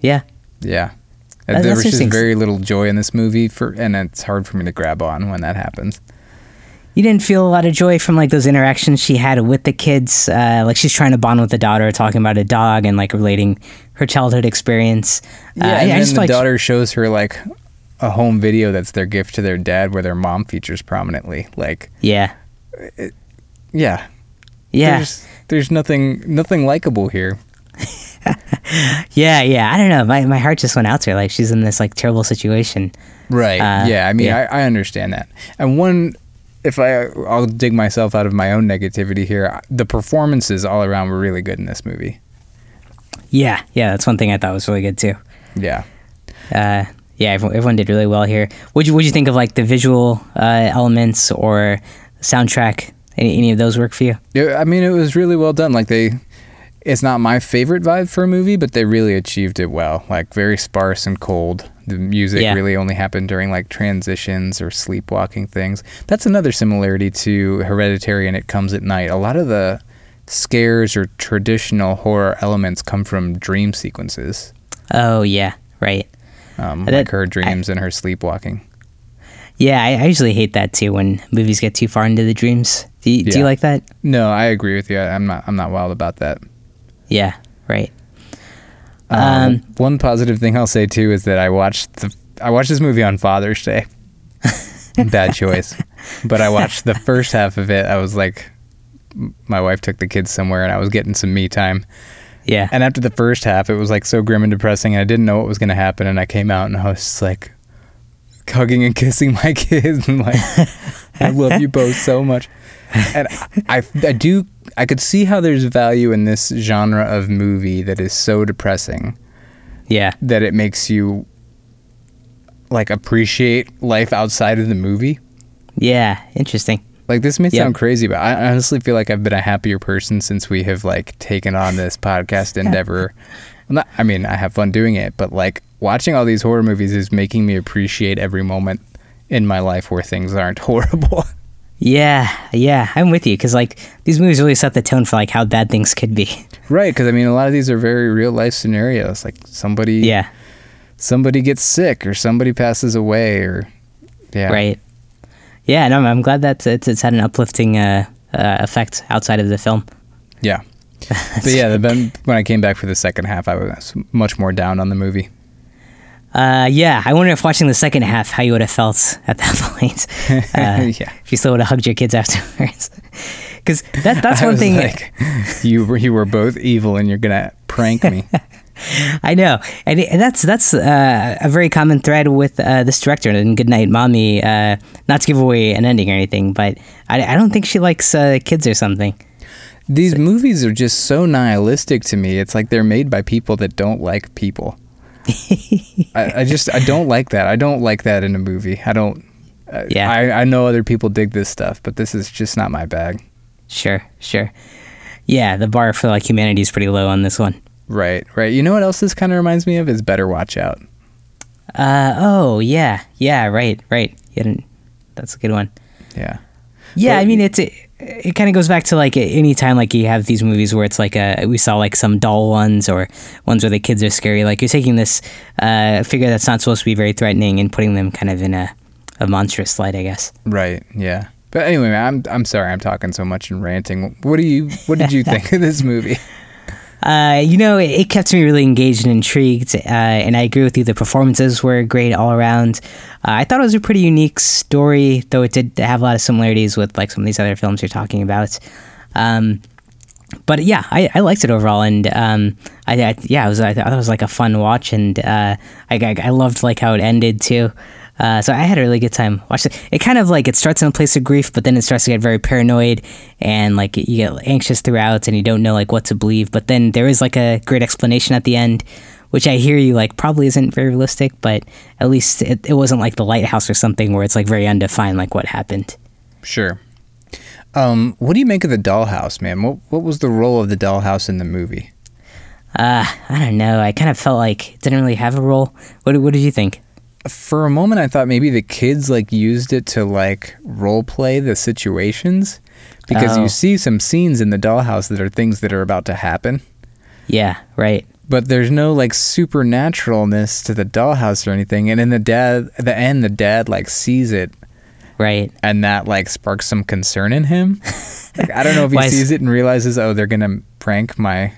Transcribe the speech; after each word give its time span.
yeah. 0.00 0.22
Yeah. 0.60 0.90
That- 1.46 1.62
there 1.62 1.74
was 1.74 1.84
just 1.84 2.02
very 2.02 2.34
little 2.34 2.58
joy 2.58 2.88
in 2.88 2.96
this 2.96 3.14
movie 3.14 3.48
for 3.48 3.72
and 3.72 3.96
it's 3.96 4.22
hard 4.22 4.46
for 4.46 4.56
me 4.58 4.64
to 4.66 4.72
grab 4.72 5.00
on 5.02 5.30
when 5.30 5.40
that 5.40 5.56
happens. 5.56 6.00
You 6.94 7.02
didn't 7.02 7.22
feel 7.22 7.46
a 7.46 7.48
lot 7.48 7.64
of 7.64 7.72
joy 7.72 7.98
from 8.00 8.16
like 8.16 8.30
those 8.30 8.46
interactions 8.46 8.98
she 9.00 9.16
had 9.16 9.40
with 9.46 9.62
the 9.62 9.72
kids. 9.72 10.28
Uh, 10.28 10.64
like 10.66 10.76
she's 10.76 10.92
trying 10.92 11.12
to 11.12 11.18
bond 11.18 11.40
with 11.40 11.50
the 11.50 11.58
daughter, 11.58 11.90
talking 11.92 12.20
about 12.20 12.36
a 12.38 12.44
dog 12.44 12.84
and 12.84 12.96
like 12.96 13.12
relating 13.12 13.58
her 13.92 14.04
childhood 14.04 14.44
experience. 14.44 15.22
Uh, 15.60 15.64
Yeah, 15.64 15.66
I- 15.66 15.68
and 15.70 15.82
I 15.82 15.86
then 15.86 15.98
just 16.00 16.14
the 16.14 16.20
like- 16.22 16.28
daughter 16.28 16.58
shows 16.58 16.92
her 16.92 17.08
like 17.08 17.38
a 18.00 18.10
home 18.10 18.40
video 18.40 18.70
that's 18.72 18.90
their 18.92 19.06
gift 19.06 19.34
to 19.36 19.42
their 19.42 19.56
dad 19.58 19.94
where 19.94 20.02
their 20.02 20.14
mom 20.14 20.44
features 20.44 20.82
prominently. 20.82 21.46
Like, 21.56 21.90
Yeah. 22.00 22.32
yeah. 23.72 24.06
Yeah. 24.72 24.96
There's 24.96 25.26
there's 25.48 25.70
nothing 25.70 26.22
nothing 26.26 26.66
likable 26.66 27.08
here. 27.08 27.38
Yeah. 29.12 29.42
Yeah. 29.42 29.72
I 29.72 29.78
don't 29.78 29.88
know. 29.88 30.04
My, 30.04 30.24
my 30.26 30.38
heart 30.38 30.58
just 30.58 30.76
went 30.76 30.86
out 30.86 31.00
to 31.02 31.10
her. 31.10 31.16
Like 31.16 31.30
she's 31.30 31.50
in 31.50 31.62
this 31.62 31.80
like 31.80 31.94
terrible 31.94 32.24
situation. 32.24 32.92
Right. 33.30 33.60
Uh, 33.60 33.86
yeah, 33.86 34.08
I 34.08 34.12
mean 34.12 34.26
yeah. 34.26 34.48
I, 34.50 34.60
I 34.60 34.62
understand 34.64 35.12
that. 35.12 35.28
And 35.58 35.78
one 35.78 36.14
if 36.64 36.78
I 36.78 37.04
I'll 37.26 37.46
dig 37.46 37.72
myself 37.72 38.14
out 38.14 38.26
of 38.26 38.32
my 38.32 38.52
own 38.52 38.66
negativity 38.66 39.24
here, 39.24 39.60
the 39.70 39.86
performances 39.86 40.64
all 40.64 40.84
around 40.84 41.08
were 41.08 41.18
really 41.18 41.42
good 41.42 41.58
in 41.58 41.66
this 41.66 41.84
movie. 41.84 42.20
Yeah. 43.30 43.62
Yeah. 43.72 43.90
That's 43.90 44.06
one 44.06 44.18
thing 44.18 44.32
I 44.32 44.38
thought 44.38 44.52
was 44.52 44.68
really 44.68 44.82
good 44.82 44.98
too. 44.98 45.14
Yeah. 45.56 45.84
Uh, 46.52 46.84
yeah. 47.16 47.30
Everyone, 47.30 47.56
everyone 47.56 47.76
did 47.76 47.88
really 47.88 48.06
well 48.06 48.24
here. 48.24 48.48
What'd 48.72 48.86
you, 48.86 48.94
what'd 48.94 49.06
you 49.06 49.12
think 49.12 49.28
of 49.28 49.34
like 49.34 49.54
the 49.54 49.64
visual 49.64 50.20
uh, 50.36 50.70
elements 50.72 51.32
or 51.32 51.78
soundtrack? 52.20 52.92
Any, 53.16 53.36
any 53.36 53.50
of 53.50 53.58
those 53.58 53.76
work 53.76 53.94
for 53.94 54.04
you? 54.04 54.14
Yeah, 54.32 54.58
I 54.60 54.64
mean, 54.64 54.84
it 54.84 54.90
was 54.90 55.16
really 55.16 55.34
well 55.34 55.52
done. 55.52 55.72
Like 55.72 55.88
they, 55.88 56.12
it's 56.82 57.02
not 57.02 57.18
my 57.20 57.38
favorite 57.40 57.82
vibe 57.82 58.08
for 58.08 58.24
a 58.24 58.28
movie, 58.28 58.56
but 58.56 58.72
they 58.72 58.84
really 58.84 59.14
achieved 59.14 59.58
it 59.60 59.66
well. 59.70 60.04
Like 60.08 60.32
very 60.32 60.56
sparse 60.56 61.06
and 61.06 61.18
cold. 61.20 61.70
The 61.86 61.96
music 61.98 62.42
Yeah. 62.42 62.54
really 62.54 62.76
only 62.76 62.94
happened 62.94 63.28
during 63.28 63.50
like 63.50 63.68
transitions 63.68 64.60
or 64.60 64.70
sleepwalking 64.70 65.46
things. 65.48 65.82
That's 66.06 66.26
another 66.26 66.52
similarity 66.52 67.10
to 67.10 67.58
Hereditary 67.60 68.28
and 68.28 68.36
It 68.36 68.46
Comes 68.46 68.72
at 68.74 68.82
Night. 68.82 69.10
A 69.10 69.16
lot 69.16 69.36
of 69.36 69.48
the 69.48 69.80
scares 70.26 70.96
or 70.96 71.06
traditional 71.18 71.96
horror 71.96 72.36
elements 72.40 72.82
come 72.82 73.04
from 73.04 73.38
dream 73.38 73.72
sequences, 73.72 74.52
Oh 74.92 75.22
yeah. 75.22 75.54
Right. 75.80 76.06
um, 76.58 76.84
That- 76.84 76.92
like 76.94 77.08
her 77.10 77.24
dreams 77.26 77.68
and 77.68 77.80
her 77.80 77.90
sleepwalking. 77.90 78.60
Yeah, 79.56 79.82
I, 79.82 79.94
I 79.94 80.04
usually 80.04 80.34
hate 80.34 80.52
that 80.52 80.72
too 80.72 80.92
when 80.92 81.20
movies 81.32 81.58
get 81.60 81.74
too 81.74 81.88
far 81.88 82.04
into 82.06 82.22
the 82.22 82.34
dreams. 82.34 82.86
Do 83.02 83.10
you, 83.10 83.24
do 83.24 83.38
you 83.38 83.44
like 83.44 83.60
that? 83.60 83.82
No, 84.04 84.30
I 84.30 84.44
agree 84.44 84.76
with 84.76 84.88
you. 84.90 84.98
I, 84.98 85.08
I'm 85.14 85.26
not. 85.26 85.42
I'm 85.48 85.56
not 85.56 85.70
wild 85.72 85.90
about 85.90 86.16
that. 86.16 86.38
Yeah, 87.08 87.34
right. 87.68 87.92
Um, 89.10 89.20
Um, 89.20 89.64
one 89.78 89.98
positive 89.98 90.38
thing 90.38 90.56
I'll 90.56 90.66
say 90.66 90.86
too 90.86 91.10
is 91.12 91.24
that 91.24 91.38
I 91.38 91.48
watched 91.48 91.92
the 91.94 92.14
I 92.40 92.50
watched 92.50 92.68
this 92.68 92.80
movie 92.80 93.02
on 93.02 93.18
Father's 93.18 93.62
Day. 93.64 93.86
Bad 95.10 95.34
choice, 95.34 95.74
but 96.24 96.40
I 96.40 96.48
watched 96.48 96.84
the 96.84 96.94
first 96.94 97.32
half 97.32 97.56
of 97.56 97.70
it. 97.70 97.86
I 97.86 97.96
was 97.96 98.14
like, 98.16 98.50
my 99.46 99.60
wife 99.60 99.80
took 99.80 99.98
the 99.98 100.06
kids 100.08 100.30
somewhere, 100.30 100.62
and 100.64 100.72
I 100.72 100.76
was 100.76 100.88
getting 100.88 101.14
some 101.14 101.32
me 101.32 101.48
time. 101.48 101.86
Yeah. 102.44 102.68
And 102.72 102.82
after 102.82 103.00
the 103.00 103.10
first 103.10 103.44
half, 103.44 103.70
it 103.70 103.74
was 103.74 103.90
like 103.90 104.04
so 104.04 104.22
grim 104.22 104.42
and 104.42 104.50
depressing, 104.50 104.94
and 104.94 105.00
I 105.00 105.04
didn't 105.04 105.24
know 105.24 105.38
what 105.38 105.46
was 105.46 105.58
going 105.58 105.68
to 105.68 105.74
happen. 105.74 106.06
And 106.06 106.18
I 106.18 106.26
came 106.26 106.50
out, 106.50 106.66
and 106.66 106.76
I 106.76 106.90
was 106.90 106.98
just 106.98 107.22
like 107.22 107.52
hugging 108.48 108.84
and 108.84 108.94
kissing 108.94 109.32
my 109.34 109.52
kids, 109.56 110.08
and 110.08 110.20
like, 110.20 110.36
I 111.20 111.30
love 111.30 111.60
you 111.60 111.68
both 111.68 111.94
so 111.96 112.24
much. 112.24 112.48
And 113.14 113.28
I, 113.68 113.82
I 114.02 114.12
do, 114.12 114.46
I 114.76 114.86
could 114.86 115.00
see 115.00 115.24
how 115.24 115.40
there's 115.40 115.64
value 115.64 116.12
in 116.12 116.24
this 116.24 116.48
genre 116.48 117.04
of 117.04 117.28
movie 117.28 117.82
that 117.82 118.00
is 118.00 118.12
so 118.12 118.44
depressing 118.44 119.18
yeah. 119.88 120.14
that 120.22 120.42
it 120.42 120.54
makes 120.54 120.88
you 120.88 121.26
like 122.70 122.90
appreciate 122.90 123.82
life 123.82 124.12
outside 124.12 124.58
of 124.58 124.68
the 124.68 124.74
movie. 124.74 125.18
Yeah. 125.76 126.22
Interesting. 126.34 126.84
Like 127.08 127.22
this 127.22 127.40
may 127.40 127.48
sound 127.48 127.74
crazy, 127.74 128.06
but 128.06 128.16
I 128.16 128.50
honestly 128.50 128.80
feel 128.80 128.94
like 128.94 129.08
I've 129.08 129.24
been 129.24 129.32
a 129.32 129.40
happier 129.40 129.78
person 129.78 130.20
since 130.20 130.50
we 130.50 130.62
have 130.64 130.84
like 130.84 131.18
taken 131.18 131.54
on 131.54 131.76
this 131.76 131.96
podcast 131.96 132.56
endeavor. 132.62 133.14
Not, 133.70 133.88
I 133.96 134.02
mean, 134.02 134.26
I 134.26 134.36
have 134.36 134.52
fun 134.52 134.72
doing 134.72 134.94
it, 134.94 135.16
but 135.16 135.32
like 135.32 135.62
watching 135.80 136.14
all 136.14 136.26
these 136.26 136.42
horror 136.42 136.62
movies 136.62 136.94
is 136.94 137.10
making 137.10 137.46
me 137.46 137.56
appreciate 137.56 138.18
every 138.18 138.42
moment 138.42 138.80
in 139.30 139.46
my 139.46 139.60
life 139.60 139.90
where 139.90 140.02
things 140.02 140.34
aren't 140.34 140.58
horrible. 140.60 141.24
Yeah. 141.78 142.28
Yeah. 142.52 142.90
I'm 142.94 143.10
with 143.10 143.26
you 143.26 143.34
because 143.36 143.54
like 143.54 143.78
these 144.04 144.18
movies 144.20 144.40
really 144.40 144.54
set 144.54 144.74
the 144.74 144.82
tone 144.82 145.04
for 145.04 145.16
like 145.16 145.30
how 145.30 145.44
bad 145.44 145.70
things 145.70 145.94
could 145.94 146.14
be. 146.14 146.28
right, 146.68 146.94
cuz 146.94 147.06
I 147.06 147.12
mean 147.12 147.26
a 147.26 147.34
lot 147.34 147.46
of 147.46 147.52
these 147.52 147.70
are 147.70 147.78
very 147.78 148.10
real 148.10 148.32
life 148.32 148.54
scenarios. 148.54 149.24
Like 149.24 149.36
somebody 149.46 149.98
Yeah. 150.00 150.26
somebody 150.96 151.40
gets 151.42 151.62
sick 151.62 152.06
or 152.06 152.14
somebody 152.14 152.52
passes 152.52 152.94
away 152.94 153.38
or 153.40 153.68
yeah. 154.34 154.50
Right. 154.52 154.78
Yeah. 155.64 155.86
No, 155.88 156.00
I'm 156.04 156.22
glad 156.22 156.42
that 156.42 156.66
it's, 156.66 156.88
it's 156.88 157.02
had 157.02 157.12
an 157.14 157.20
uplifting 157.20 157.76
uh, 157.78 158.04
uh, 158.34 158.56
effect 158.60 159.04
outside 159.08 159.40
of 159.40 159.48
the 159.48 159.58
film. 159.58 159.84
Yeah. 160.42 160.60
But 161.08 161.52
yeah, 161.52 161.68
the, 161.76 162.10
when 162.24 162.36
I 162.36 162.42
came 162.42 162.60
back 162.60 162.76
for 162.76 162.86
the 162.86 162.94
second 162.96 163.26
half, 163.26 163.46
I 163.46 163.54
was 163.54 163.94
much 164.12 164.36
more 164.38 164.52
down 164.52 164.80
on 164.80 164.88
the 164.88 164.94
movie. 164.96 165.28
Uh, 166.34 166.68
yeah, 166.70 167.02
I 167.04 167.14
wonder 167.14 167.32
if 167.32 167.42
watching 167.42 167.66
the 167.68 167.74
second 167.74 168.02
half, 168.02 168.30
how 168.30 168.42
you 168.42 168.52
would 168.52 168.60
have 168.60 168.70
felt 168.70 169.18
at 169.26 169.38
that 169.38 169.56
point. 169.78 170.06
Uh, 170.54 170.92
Yeah. 171.00 171.12
If 171.24 171.32
you 171.32 171.38
still 171.38 171.52
would 171.52 171.60
have 171.60 171.68
hugged 171.68 171.86
your 171.86 171.94
kids 171.94 172.14
afterwards. 172.14 172.90
Because 173.58 173.82
that, 174.02 174.22
that's 174.22 174.40
I 174.40 174.46
one 174.46 174.56
thing. 174.56 174.76
like, 174.76 175.12
you 175.62 175.84
were 175.84 175.98
you 175.98 176.10
were 176.14 176.24
both 176.24 176.56
evil, 176.56 176.96
and 176.96 177.06
you're 177.06 177.18
gonna 177.18 177.52
prank 177.66 178.02
me. 178.04 178.24
I 179.22 179.34
know, 179.34 179.58
and, 179.84 180.00
and 180.00 180.18
that's 180.18 180.40
that's 180.40 180.72
uh, 180.72 181.36
a 181.38 181.48
very 181.50 181.68
common 181.68 182.00
thread 182.00 182.28
with 182.28 182.58
uh, 182.60 182.84
this 182.84 182.98
director 182.98 183.28
in 183.28 183.56
Goodnight 183.56 183.90
Mommy. 183.90 184.42
Uh, 184.42 184.76
not 185.06 185.20
to 185.20 185.26
give 185.26 185.38
away 185.38 185.74
an 185.74 185.84
ending 185.84 186.08
or 186.08 186.14
anything, 186.14 186.54
but 186.54 186.78
I, 187.10 187.20
I 187.22 187.34
don't 187.34 187.50
think 187.50 187.66
she 187.66 187.78
likes 187.78 188.14
uh, 188.14 188.38
kids 188.42 188.66
or 188.66 188.72
something. 188.72 189.12
These 189.86 190.16
movies 190.16 190.64
are 190.64 190.72
just 190.72 191.00
so 191.04 191.26
nihilistic 191.26 192.04
to 192.04 192.16
me. 192.16 192.38
It's 192.38 192.54
like 192.54 192.70
they're 192.70 192.84
made 192.84 193.10
by 193.10 193.20
people 193.20 193.56
that 193.56 193.76
don't 193.76 194.00
like 194.00 194.34
people. 194.34 194.78
I, 196.14 196.40
I 196.40 196.44
just 196.44 196.72
I 196.74 196.78
don't 196.80 197.08
like 197.08 197.30
that. 197.30 197.46
I 197.46 197.56
don't 197.56 197.80
like 197.82 198.02
that 198.04 198.24
in 198.24 198.34
a 198.34 198.38
movie. 198.38 198.80
I 198.84 198.92
don't. 198.92 199.24
Uh, 199.72 199.84
Yeah. 199.90 200.10
I 200.10 200.40
I 200.40 200.44
know 200.44 200.66
other 200.66 200.82
people 200.84 201.08
dig 201.08 201.32
this 201.32 201.48
stuff, 201.48 201.82
but 201.82 201.96
this 201.96 202.14
is 202.14 202.30
just 202.30 202.56
not 202.56 202.70
my 202.70 202.86
bag. 202.86 203.22
Sure, 203.68 204.02
sure. 204.18 204.50
Yeah, 205.26 205.56
the 205.58 205.68
bar 205.68 205.92
for 205.92 206.08
like 206.08 206.28
humanity 206.28 206.62
is 206.62 206.70
pretty 206.70 206.88
low 206.88 207.06
on 207.08 207.22
this 207.22 207.38
one. 207.38 207.60
Right, 207.86 208.26
right. 208.36 208.52
You 208.52 208.62
know 208.62 208.72
what 208.72 208.82
else 208.82 209.00
this 209.00 209.14
kind 209.14 209.32
of 209.32 209.36
reminds 209.36 209.66
me 209.66 209.76
of 209.76 209.88
is 209.88 210.00
Better 210.02 210.26
Watch 210.26 210.56
Out. 210.56 210.80
Uh, 211.74 212.14
oh 212.16 212.60
yeah, 212.60 213.02
yeah, 213.18 213.46
right, 213.46 213.80
right. 213.90 214.10
You 214.32 214.42
didn't, 214.42 214.64
that's 215.16 215.34
a 215.34 215.38
good 215.38 215.50
one. 215.52 215.70
Yeah. 216.16 216.38
Yeah, 216.96 217.16
But- 217.16 217.20
I 217.20 217.24
mean 217.26 217.40
it's 217.42 217.58
it, 217.58 217.72
it 218.00 218.34
kind 218.34 218.48
of 218.48 218.54
goes 218.54 218.68
back 218.68 218.84
to 218.84 218.96
like 218.96 219.16
any 219.16 219.54
time 219.54 219.76
like 219.76 219.92
you 219.92 220.06
have 220.06 220.26
these 220.26 220.42
movies 220.42 220.74
where 220.74 220.84
it's 220.84 220.98
like 220.98 221.16
a 221.16 221.46
we 221.46 221.58
saw 221.58 221.76
like 221.76 221.96
some 221.96 222.18
doll 222.18 222.50
ones 222.50 222.88
or 222.88 223.08
ones 223.46 223.64
where 223.64 223.70
the 223.70 223.80
kids 223.80 224.02
are 224.02 224.10
scary. 224.10 224.44
Like 224.44 224.62
you're 224.62 224.68
taking 224.68 224.96
this 224.96 225.20
uh, 225.60 226.02
figure 226.04 226.28
that's 226.28 226.46
not 226.46 226.60
supposed 226.60 226.80
to 226.80 226.84
be 226.84 226.94
very 226.94 227.12
threatening 227.12 227.58
and 227.60 227.72
putting 227.72 227.94
them 227.94 228.12
kind 228.12 228.30
of 228.30 228.40
in 228.42 228.54
a 228.54 228.70
a 229.20 229.26
monstrous 229.26 229.78
light, 229.78 229.96
I 229.96 230.02
guess. 230.02 230.32
Right. 230.44 230.82
Yeah. 230.94 231.28
But 231.50 231.62
anyway, 231.62 231.90
I'm 231.90 232.22
I'm 232.30 232.44
sorry 232.44 232.70
I'm 232.70 232.80
talking 232.80 233.12
so 233.12 233.24
much 233.24 233.50
and 233.50 233.62
ranting. 233.62 234.16
What 234.22 234.36
do 234.36 234.46
you 234.46 234.70
What 234.86 234.98
did 234.98 235.12
you 235.12 235.24
think 235.24 235.52
of 235.52 235.60
this 235.60 235.82
movie? 235.82 236.18
Uh, 237.02 237.40
you 237.44 237.56
know, 237.56 237.78
it, 237.78 237.90
it 237.90 238.10
kept 238.10 238.32
me 238.32 238.42
really 238.42 238.64
engaged 238.64 239.06
and 239.06 239.12
intrigued, 239.12 239.76
uh, 239.76 239.78
and 239.88 240.36
I 240.36 240.42
agree 240.42 240.64
with 240.64 240.76
you. 240.76 240.84
The 240.84 240.94
performances 240.94 241.62
were 241.62 241.82
great 241.84 242.12
all 242.12 242.32
around. 242.32 242.80
Uh, 243.26 243.38
I 243.38 243.44
thought 243.44 243.60
it 243.60 243.64
was 243.64 243.74
a 243.74 243.80
pretty 243.80 244.00
unique 244.00 244.40
story, 244.40 245.20
though 245.30 245.42
it 245.42 245.52
did 245.52 245.72
have 245.78 246.00
a 246.00 246.04
lot 246.04 246.14
of 246.16 246.20
similarities 246.20 246.76
with 246.76 246.98
like 246.98 247.10
some 247.10 247.22
of 247.22 247.26
these 247.26 247.38
other 247.38 247.54
films 247.56 247.82
you're 247.82 247.88
talking 247.88 248.22
about. 248.22 248.58
Um, 249.14 249.60
but 250.44 250.62
yeah, 250.64 250.84
I, 250.90 251.08
I 251.14 251.20
liked 251.20 251.44
it 251.44 251.50
overall, 251.50 251.82
and 251.82 252.06
um, 252.14 252.56
I, 252.86 253.00
I 253.00 253.14
yeah, 253.22 253.46
it 253.46 253.48
was 253.48 253.60
I 253.60 253.74
thought 253.74 253.92
it 253.92 253.96
was 253.96 254.08
like 254.08 254.22
a 254.22 254.28
fun 254.28 254.58
watch, 254.58 254.92
and 254.92 255.18
uh, 255.20 255.56
I, 255.90 255.94
I 255.94 256.16
I 256.24 256.28
loved 256.30 256.62
like 256.62 256.80
how 256.80 256.94
it 256.94 257.00
ended 257.00 257.40
too. 257.40 257.72
Uh, 258.18 258.42
so 258.42 258.52
I 258.52 258.56
had 258.56 258.78
a 258.78 258.80
really 258.80 258.98
good 258.98 259.12
time 259.12 259.42
watching 259.48 259.72
it. 259.72 259.88
It 259.92 259.98
kind 260.00 260.18
of 260.18 260.28
like 260.28 260.48
it 260.48 260.56
starts 260.56 260.82
in 260.82 260.88
a 260.88 260.92
place 260.92 261.16
of 261.16 261.24
grief, 261.24 261.52
but 261.52 261.64
then 261.64 261.76
it 261.76 261.82
starts 261.82 262.04
to 262.04 262.10
get 262.10 262.20
very 262.20 262.38
paranoid 262.38 263.02
and 263.40 263.76
like 263.76 263.96
you 263.96 264.16
get 264.16 264.46
anxious 264.46 264.80
throughout, 264.80 265.28
and 265.28 265.36
you 265.36 265.42
don't 265.42 265.62
know 265.62 265.74
like 265.74 265.92
what 265.92 266.04
to 266.06 266.14
believe. 266.14 266.50
But 266.50 266.66
then 266.66 266.92
there 266.92 267.06
is 267.06 267.20
like 267.20 267.36
a 267.36 267.60
great 267.64 267.82
explanation 267.82 268.34
at 268.34 268.44
the 268.44 268.56
end, 268.56 268.82
which 269.30 269.46
I 269.46 269.56
hear 269.56 269.76
you 269.76 269.94
like 269.94 270.16
probably 270.16 270.46
isn't 270.46 270.74
very 270.74 270.88
realistic, 270.88 271.32
but 271.40 271.64
at 272.00 272.10
least 272.10 272.42
it, 272.42 272.68
it 272.68 272.74
wasn't 272.74 273.00
like 273.00 273.16
the 273.16 273.24
lighthouse 273.24 273.70
or 273.70 273.74
something 273.74 274.12
where 274.12 274.24
it's 274.24 274.34
like 274.36 274.48
very 274.48 274.66
undefined 274.66 275.18
like 275.18 275.34
what 275.34 275.46
happened. 275.46 275.96
Sure. 276.42 276.80
Um, 277.74 278.16
what 278.18 278.34
do 278.34 278.40
you 278.40 278.46
make 278.46 278.64
of 278.64 278.70
the 278.70 278.78
dollhouse, 278.78 279.40
man? 279.40 279.62
What 279.62 279.78
What 279.90 280.02
was 280.02 280.18
the 280.18 280.28
role 280.28 280.60
of 280.60 280.68
the 280.68 280.76
dollhouse 280.76 281.28
in 281.28 281.38
the 281.38 281.44
movie? 281.44 281.92
Uh, 282.76 283.04
I 283.28 283.38
don't 283.38 283.56
know. 283.56 283.80
I 283.80 283.92
kind 283.92 284.10
of 284.10 284.18
felt 284.18 284.36
like 284.36 284.74
it 284.74 284.80
didn't 284.80 285.00
really 285.00 285.14
have 285.14 285.38
a 285.38 285.40
role. 285.40 285.74
What 286.02 286.16
what 286.18 286.32
did 286.32 286.40
you 286.40 286.50
think? 286.50 286.80
For 287.26 287.66
a 287.66 287.70
moment, 287.70 288.00
I 288.00 288.06
thought 288.06 288.28
maybe 288.28 288.48
the 288.50 288.62
kids 288.62 289.10
like 289.10 289.32
used 289.32 289.72
it 289.72 289.86
to 289.86 290.04
like 290.04 290.56
role 290.62 291.02
play 291.02 291.40
the 291.40 291.56
situations 291.56 292.60
because 293.08 293.36
Oh. 293.36 293.42
you 293.42 293.48
see 293.48 293.76
some 293.76 293.98
scenes 294.00 294.40
in 294.40 294.50
the 294.50 294.58
dollhouse 294.58 295.08
that 295.08 295.20
are 295.20 295.28
things 295.28 295.60
that 295.60 295.72
are 295.72 295.82
about 295.82 296.04
to 296.06 296.14
happen. 296.14 296.60
Yeah, 297.26 297.56
right. 297.76 298.06
but 298.28 298.48
there's 298.48 298.70
no 298.70 298.92
like 298.92 299.12
supernaturalness 299.12 300.64
to 300.66 300.74
the 300.74 300.84
dollhouse 300.84 301.46
or 301.46 301.50
anything. 301.50 301.90
And 301.90 302.00
in 302.00 302.10
the 302.10 302.18
dad, 302.18 302.68
the 302.78 302.96
end, 302.96 303.24
the 303.24 303.28
dad 303.28 303.68
like 303.68 303.88
sees 303.88 304.32
it, 304.32 304.52
Right. 305.18 305.50
and 305.62 305.82
that 305.84 306.06
like 306.06 306.28
sparks 306.28 306.66
some 306.66 306.84
concern 306.84 307.32
in 307.32 307.44
him. 307.44 307.80
like, 308.36 308.50
I 308.50 308.62
don't 308.62 308.74
know 308.76 308.84
if 308.86 308.92
he 308.92 309.02
sees 309.10 309.30
it 309.30 309.40
and 309.40 309.50
realizes, 309.50 309.98
oh, 309.98 310.14
they're 310.14 310.26
gonna 310.26 310.60
prank 310.78 311.18
my 311.18 311.52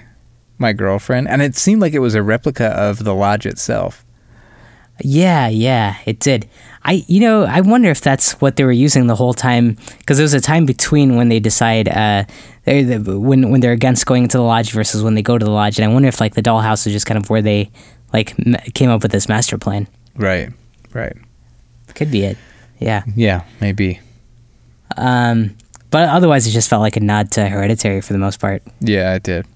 my 0.59 0.73
girlfriend. 0.73 1.29
And 1.29 1.41
it 1.43 1.55
seemed 1.57 1.81
like 1.81 1.93
it 1.95 1.99
was 2.01 2.15
a 2.15 2.23
replica 2.23 2.67
of 2.69 3.05
the 3.05 3.15
lodge 3.15 3.47
itself. 3.47 4.05
Yeah, 5.03 5.49
yeah, 5.49 5.97
it 6.07 6.19
did. 6.21 6.49
I, 6.83 7.05
you 7.09 7.21
know, 7.21 7.45
I 7.45 7.61
wonder 7.61 7.91
if 7.91 8.01
that's 8.01 8.33
what 8.41 8.57
they 8.57 8.65
were 8.65 8.73
using 8.73 9.07
the 9.07 9.17
whole 9.17 9.35
time, 9.35 9.77
because 9.99 10.17
there 10.17 10.25
was 10.25 10.35
a 10.35 10.41
time 10.41 10.65
between 10.67 11.17
when 11.17 11.29
they 11.29 11.39
decide, 11.41 11.89
uh, 11.89 12.25
they 12.65 12.83
the, 12.85 13.19
when 13.19 13.51
when 13.51 13.61
they're 13.61 13.73
against 13.73 14.07
going 14.07 14.23
into 14.25 14.39
the 14.39 14.43
lodge 14.43 14.73
versus 14.73 15.03
when 15.03 15.15
they 15.15 15.23
go 15.23 15.37
to 15.37 15.45
the 15.45 15.51
lodge, 15.51 15.79
and 15.79 15.91
I 15.91 15.93
wonder 15.93 16.09
if 16.09 16.21
like 16.21 16.35
the 16.35 16.43
dollhouse 16.43 16.87
is 16.87 16.93
just 16.93 17.07
kind 17.07 17.19
of 17.19 17.29
where 17.29 17.43
they 17.43 17.71
like 18.13 18.35
m- 18.47 18.57
came 18.75 18.89
up 18.91 19.03
with 19.03 19.13
this 19.13 19.29
master 19.29 19.59
plan. 19.59 19.87
Right. 20.17 20.51
Right. 20.93 21.17
Could 21.95 22.11
be 22.11 22.25
it. 22.25 22.39
Yeah. 22.79 23.03
Yeah. 23.15 23.45
Maybe. 23.61 24.01
Um, 24.97 25.57
but 25.91 26.09
otherwise, 26.09 26.47
it 26.47 26.51
just 26.51 26.69
felt 26.69 26.81
like 26.83 26.97
a 26.97 27.01
nod 27.01 27.31
to 27.33 27.47
Hereditary 27.49 28.01
for 28.01 28.13
the 28.13 28.19
most 28.19 28.41
part. 28.41 28.63
Yeah, 28.81 29.15
it 29.15 29.23
did. 29.23 29.47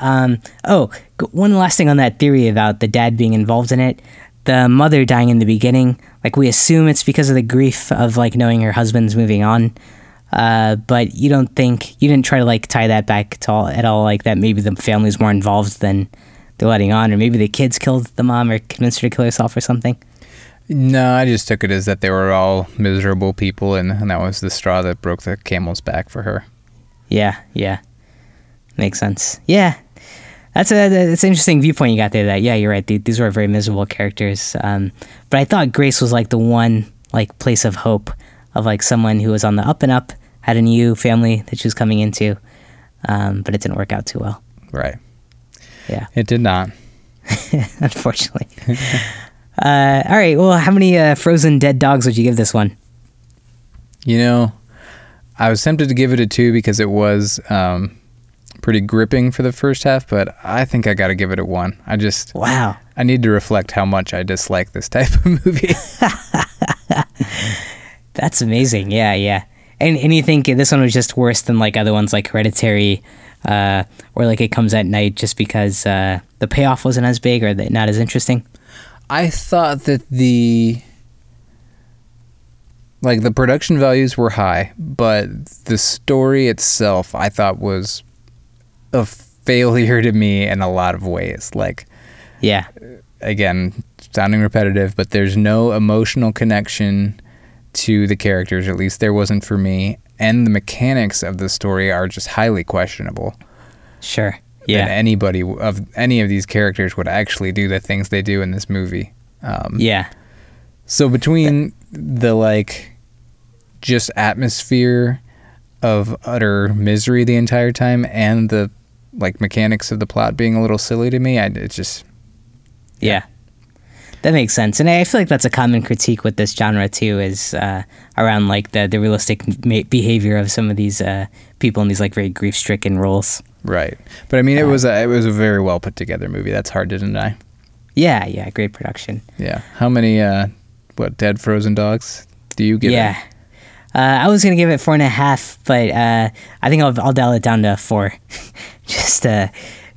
Um, 0.00 0.40
oh, 0.66 0.90
one 1.30 1.54
last 1.54 1.76
thing 1.76 1.88
on 1.88 1.98
that 1.98 2.18
theory 2.18 2.48
about 2.48 2.80
the 2.80 2.88
dad 2.88 3.16
being 3.16 3.34
involved 3.34 3.72
in 3.72 3.80
it. 3.80 4.00
The 4.44 4.68
mother 4.68 5.04
dying 5.04 5.28
in 5.28 5.38
the 5.38 5.44
beginning, 5.44 6.00
like 6.24 6.36
we 6.36 6.48
assume 6.48 6.88
it's 6.88 7.04
because 7.04 7.28
of 7.28 7.36
the 7.36 7.42
grief 7.42 7.92
of 7.92 8.16
like 8.16 8.34
knowing 8.34 8.62
her 8.62 8.72
husband's 8.72 9.14
moving 9.14 9.42
on. 9.44 9.74
Uh, 10.32 10.76
but 10.76 11.14
you 11.14 11.28
don't 11.28 11.54
think 11.56 12.00
you 12.00 12.08
didn't 12.08 12.24
try 12.24 12.38
to 12.38 12.44
like 12.44 12.66
tie 12.66 12.86
that 12.86 13.06
back 13.06 13.36
to 13.38 13.52
all 13.52 13.68
at 13.68 13.84
all, 13.84 14.02
like 14.04 14.22
that 14.22 14.38
maybe 14.38 14.60
the 14.60 14.74
family's 14.76 15.20
more 15.20 15.30
involved 15.30 15.80
than 15.80 16.08
they're 16.56 16.68
letting 16.68 16.92
on, 16.92 17.12
or 17.12 17.16
maybe 17.16 17.36
the 17.36 17.48
kids 17.48 17.78
killed 17.78 18.06
the 18.16 18.22
mom 18.22 18.50
or 18.50 18.58
convinced 18.58 19.00
her 19.00 19.08
to 19.08 19.16
kill 19.16 19.24
herself 19.24 19.56
or 19.56 19.60
something. 19.60 19.96
No, 20.68 21.14
I 21.14 21.24
just 21.24 21.48
took 21.48 21.64
it 21.64 21.72
as 21.72 21.86
that 21.86 22.00
they 22.00 22.10
were 22.10 22.30
all 22.30 22.68
miserable 22.78 23.32
people, 23.32 23.74
and, 23.74 23.90
and 23.90 24.10
that 24.10 24.20
was 24.20 24.40
the 24.40 24.50
straw 24.50 24.82
that 24.82 25.02
broke 25.02 25.22
the 25.22 25.36
camel's 25.36 25.80
back 25.80 26.08
for 26.08 26.22
her. 26.22 26.44
Yeah, 27.08 27.40
yeah, 27.54 27.80
makes 28.76 29.00
sense. 29.00 29.40
Yeah, 29.46 29.76
that's 30.54 30.72
a 30.72 30.88
that's 30.88 31.22
an 31.22 31.28
interesting 31.28 31.60
viewpoint 31.60 31.92
you 31.92 31.96
got 31.96 32.12
there. 32.12 32.26
That 32.26 32.42
yeah, 32.42 32.54
you're 32.54 32.70
right. 32.70 32.86
These 32.86 33.20
were 33.20 33.30
very 33.30 33.46
miserable 33.46 33.86
characters. 33.86 34.56
Um, 34.62 34.92
but 35.28 35.40
I 35.40 35.44
thought 35.44 35.72
Grace 35.72 36.00
was 36.00 36.12
like 36.12 36.30
the 36.30 36.38
one 36.38 36.90
like 37.12 37.38
place 37.38 37.64
of 37.64 37.74
hope 37.76 38.10
of 38.54 38.66
like 38.66 38.82
someone 38.82 39.20
who 39.20 39.30
was 39.30 39.44
on 39.44 39.56
the 39.56 39.62
up 39.62 39.82
and 39.82 39.92
up, 39.92 40.12
had 40.40 40.56
a 40.56 40.62
new 40.62 40.94
family 40.94 41.42
that 41.46 41.58
she 41.58 41.66
was 41.66 41.74
coming 41.74 42.00
into, 42.00 42.36
um, 43.08 43.42
but 43.42 43.54
it 43.54 43.60
didn't 43.60 43.76
work 43.76 43.92
out 43.92 44.06
too 44.06 44.18
well. 44.18 44.42
Right. 44.72 44.96
Yeah, 45.88 46.06
It 46.14 46.26
did 46.26 46.40
not. 46.40 46.70
unfortunately. 47.80 48.46
uh, 49.62 50.02
all 50.08 50.16
right. 50.16 50.36
Well, 50.36 50.56
how 50.56 50.70
many 50.70 50.96
uh, 50.96 51.14
frozen 51.16 51.58
dead 51.58 51.78
dogs 51.78 52.06
would 52.06 52.16
you 52.16 52.24
give 52.24 52.36
this 52.36 52.54
one? 52.54 52.76
You 54.04 54.18
know, 54.18 54.52
I 55.38 55.50
was 55.50 55.62
tempted 55.62 55.88
to 55.88 55.94
give 55.94 56.12
it 56.12 56.20
a 56.20 56.26
two 56.26 56.52
because 56.52 56.80
it 56.80 56.90
was 56.90 57.40
um, 57.50 57.98
pretty 58.60 58.80
gripping 58.80 59.30
for 59.30 59.42
the 59.42 59.52
first 59.52 59.84
half, 59.84 60.08
but 60.08 60.36
I 60.44 60.64
think 60.64 60.86
I 60.86 60.94
got 60.94 61.08
to 61.08 61.14
give 61.14 61.30
it 61.30 61.38
a 61.38 61.44
one. 61.44 61.80
I 61.86 61.96
just 61.96 62.34
Wow. 62.34 62.76
I 62.96 63.02
need 63.02 63.22
to 63.22 63.30
reflect 63.30 63.70
how 63.72 63.84
much 63.84 64.12
I 64.12 64.22
dislike 64.22 64.72
this 64.72 64.88
type 64.88 65.12
of 65.14 65.24
movie. 65.44 65.74
That's 68.14 68.42
amazing. 68.42 68.90
Yeah, 68.90 69.14
yeah. 69.14 69.44
And 69.80 69.96
and 69.96 70.14
you 70.14 70.22
think 70.22 70.46
this 70.46 70.72
one 70.72 70.82
was 70.82 70.92
just 70.92 71.16
worse 71.16 71.42
than 71.42 71.58
like 71.58 71.76
other 71.76 71.92
ones 71.92 72.12
like 72.12 72.28
Hereditary, 72.28 73.02
uh, 73.46 73.84
or 74.14 74.26
like 74.26 74.40
It 74.40 74.48
Comes 74.48 74.74
at 74.74 74.84
Night, 74.84 75.14
just 75.14 75.38
because 75.38 75.86
uh, 75.86 76.20
the 76.38 76.46
payoff 76.46 76.84
wasn't 76.84 77.06
as 77.06 77.18
big 77.18 77.42
or 77.42 77.54
that 77.54 77.70
not 77.70 77.88
as 77.88 77.98
interesting. 77.98 78.46
I 79.08 79.30
thought 79.30 79.84
that 79.84 80.08
the 80.10 80.82
like 83.02 83.22
the 83.22 83.30
production 83.30 83.78
values 83.78 84.16
were 84.18 84.30
high, 84.30 84.72
but 84.78 85.46
the 85.64 85.78
story 85.78 86.48
itself 86.48 87.14
I 87.14 87.30
thought 87.30 87.58
was 87.58 88.02
a 88.92 89.06
failure 89.06 90.02
to 90.02 90.12
me 90.12 90.46
in 90.46 90.60
a 90.60 90.70
lot 90.70 90.94
of 90.94 91.06
ways. 91.06 91.50
Like 91.54 91.86
Yeah, 92.40 92.66
again, 93.20 93.82
sounding 94.12 94.40
repetitive, 94.40 94.96
but 94.96 95.10
there's 95.10 95.36
no 95.36 95.72
emotional 95.72 96.32
connection 96.32 97.20
to 97.72 98.06
the 98.06 98.16
characters, 98.16 98.66
at 98.68 98.76
least 98.76 98.98
there 99.00 99.12
wasn't 99.12 99.44
for 99.44 99.56
me, 99.56 99.98
and 100.18 100.44
the 100.46 100.50
mechanics 100.50 101.22
of 101.22 101.38
the 101.38 101.48
story 101.48 101.92
are 101.92 102.08
just 102.08 102.26
highly 102.28 102.64
questionable. 102.64 103.34
sure. 104.00 104.32
that 104.60 104.68
Yeah, 104.68 104.86
anybody 104.86 105.42
of 105.42 105.80
any 105.96 106.20
of 106.20 106.28
these 106.28 106.46
characters 106.46 106.96
would 106.96 107.08
actually 107.08 107.52
do 107.52 107.68
the 107.68 107.80
things 107.80 108.08
they 108.08 108.22
do 108.22 108.42
in 108.42 108.50
this 108.50 108.68
movie. 108.68 109.12
Um, 109.42 109.76
yeah, 109.78 110.10
So 110.86 111.08
between 111.08 111.72
the 111.92 112.34
like 112.34 112.92
just 113.80 114.10
atmosphere 114.16 115.20
of 115.82 116.14
utter 116.26 116.74
misery 116.74 117.24
the 117.24 117.36
entire 117.36 117.72
time 117.72 118.04
and 118.10 118.50
the 118.50 118.70
like 119.12 119.40
mechanics 119.40 119.90
of 119.90 120.00
the 120.00 120.06
plot 120.06 120.36
being 120.36 120.54
a 120.54 120.62
little 120.62 120.78
silly 120.78 121.10
to 121.10 121.18
me, 121.18 121.38
I 121.38 121.46
it 121.46 121.70
just 121.70 122.04
yeah. 123.00 123.24
That 124.22 124.34
makes 124.34 124.52
sense, 124.52 124.80
and 124.80 124.90
I 124.90 125.02
feel 125.04 125.22
like 125.22 125.28
that's 125.28 125.46
a 125.46 125.50
common 125.50 125.80
critique 125.80 126.24
with 126.24 126.36
this 126.36 126.52
genre 126.52 126.90
too, 126.90 127.18
is 127.20 127.54
uh, 127.54 127.84
around 128.18 128.48
like 128.48 128.72
the 128.72 128.86
the 128.86 129.00
realistic 129.00 129.64
ma- 129.64 129.80
behavior 129.88 130.36
of 130.36 130.50
some 130.50 130.68
of 130.70 130.76
these 130.76 131.00
uh, 131.00 131.24
people 131.58 131.80
in 131.82 131.88
these 131.88 132.00
like 132.00 132.14
very 132.14 132.28
grief 132.28 132.54
stricken 132.54 132.98
roles. 132.98 133.42
right. 133.64 133.96
But 134.28 134.38
I 134.38 134.42
mean, 134.42 134.58
it 134.58 134.64
was 134.64 134.84
a, 134.84 135.02
it 135.02 135.06
was 135.06 135.24
a 135.24 135.32
very 135.32 135.62
well 135.62 135.80
put 135.80 135.96
together 135.96 136.28
movie. 136.28 136.50
That's 136.50 136.68
hard 136.68 136.90
to 136.90 136.98
deny. 136.98 137.34
Yeah, 137.94 138.26
yeah, 138.26 138.50
great 138.50 138.74
production. 138.74 139.22
Yeah. 139.38 139.62
How 139.76 139.88
many 139.88 140.20
uh 140.20 140.48
what 140.96 141.16
dead 141.16 141.40
frozen 141.40 141.74
dogs 141.74 142.26
do 142.56 142.64
you 142.64 142.76
give? 142.78 142.90
it? 142.92 142.96
yeah. 142.96 143.22
Uh, 143.94 143.98
I 144.24 144.28
was 144.28 144.44
gonna 144.44 144.54
give 144.54 144.68
it 144.68 144.78
four 144.78 144.92
and 144.94 145.02
a 145.02 145.08
half, 145.08 145.58
but 145.64 145.90
uh, 145.90 146.28
I 146.62 146.68
think 146.68 146.82
I'll, 146.82 147.00
I'll 147.00 147.12
dial 147.14 147.32
it 147.32 147.42
down 147.42 147.62
to 147.62 147.76
four, 147.76 148.12
just 148.90 149.26
uh, 149.26 149.48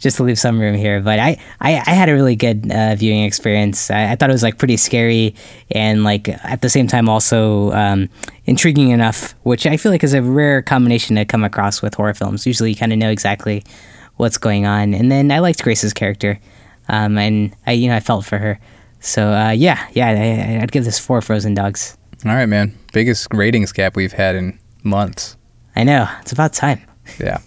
just 0.04 0.18
to 0.18 0.24
leave 0.24 0.38
some 0.38 0.60
room 0.60 0.76
here. 0.76 1.02
But 1.02 1.18
I, 1.18 1.38
I, 1.62 1.76
I 1.76 1.92
had 1.92 2.10
a 2.10 2.14
really 2.14 2.36
good 2.36 2.70
uh, 2.72 2.96
viewing 2.96 3.24
experience. 3.24 3.90
I, 3.90 4.12
I 4.12 4.16
thought 4.16 4.30
it 4.30 4.34
was 4.34 4.44
like 4.44 4.58
pretty 4.58 4.78
scary 4.78 5.34
and 5.72 6.04
like 6.04 6.30
at 6.30 6.62
the 6.62 6.70
same 6.70 6.88
time 6.88 7.10
also 7.10 7.72
um, 7.72 8.10
intriguing 8.46 8.90
enough, 8.90 9.34
which 9.44 9.66
I 9.66 9.78
feel 9.78 9.92
like 9.92 10.04
is 10.04 10.14
a 10.14 10.22
rare 10.22 10.62
combination 10.62 11.16
to 11.16 11.26
come 11.26 11.44
across 11.44 11.82
with 11.82 11.96
horror 11.96 12.14
films. 12.14 12.46
Usually, 12.46 12.70
you 12.70 12.76
kind 12.76 12.92
of 12.92 13.00
know 13.00 13.10
exactly 13.10 13.64
what's 14.18 14.38
going 14.38 14.66
on. 14.66 14.94
And 14.94 15.12
then 15.12 15.32
I 15.32 15.40
liked 15.40 15.64
Grace's 15.64 15.94
character, 15.94 16.40
um, 16.90 17.18
and 17.18 17.56
I 17.66 17.72
you 17.72 17.88
know 17.88 17.96
I 17.96 18.02
felt 18.02 18.26
for 18.26 18.38
her. 18.38 18.60
So 19.00 19.32
uh, 19.32 19.52
yeah, 19.52 19.88
yeah, 19.94 20.10
I, 20.10 20.62
I'd 20.62 20.72
give 20.72 20.86
this 20.86 21.00
four 21.00 21.22
frozen 21.22 21.54
dogs. 21.54 21.98
All 22.26 22.32
right, 22.32 22.46
man. 22.46 22.78
Biggest 22.94 23.28
ratings 23.34 23.72
gap 23.72 23.96
we've 23.96 24.14
had 24.14 24.36
in 24.36 24.60
months. 24.84 25.36
I 25.76 25.84
know 25.84 26.08
it's 26.22 26.32
about 26.32 26.54
time. 26.54 26.82
Yeah. 27.20 27.40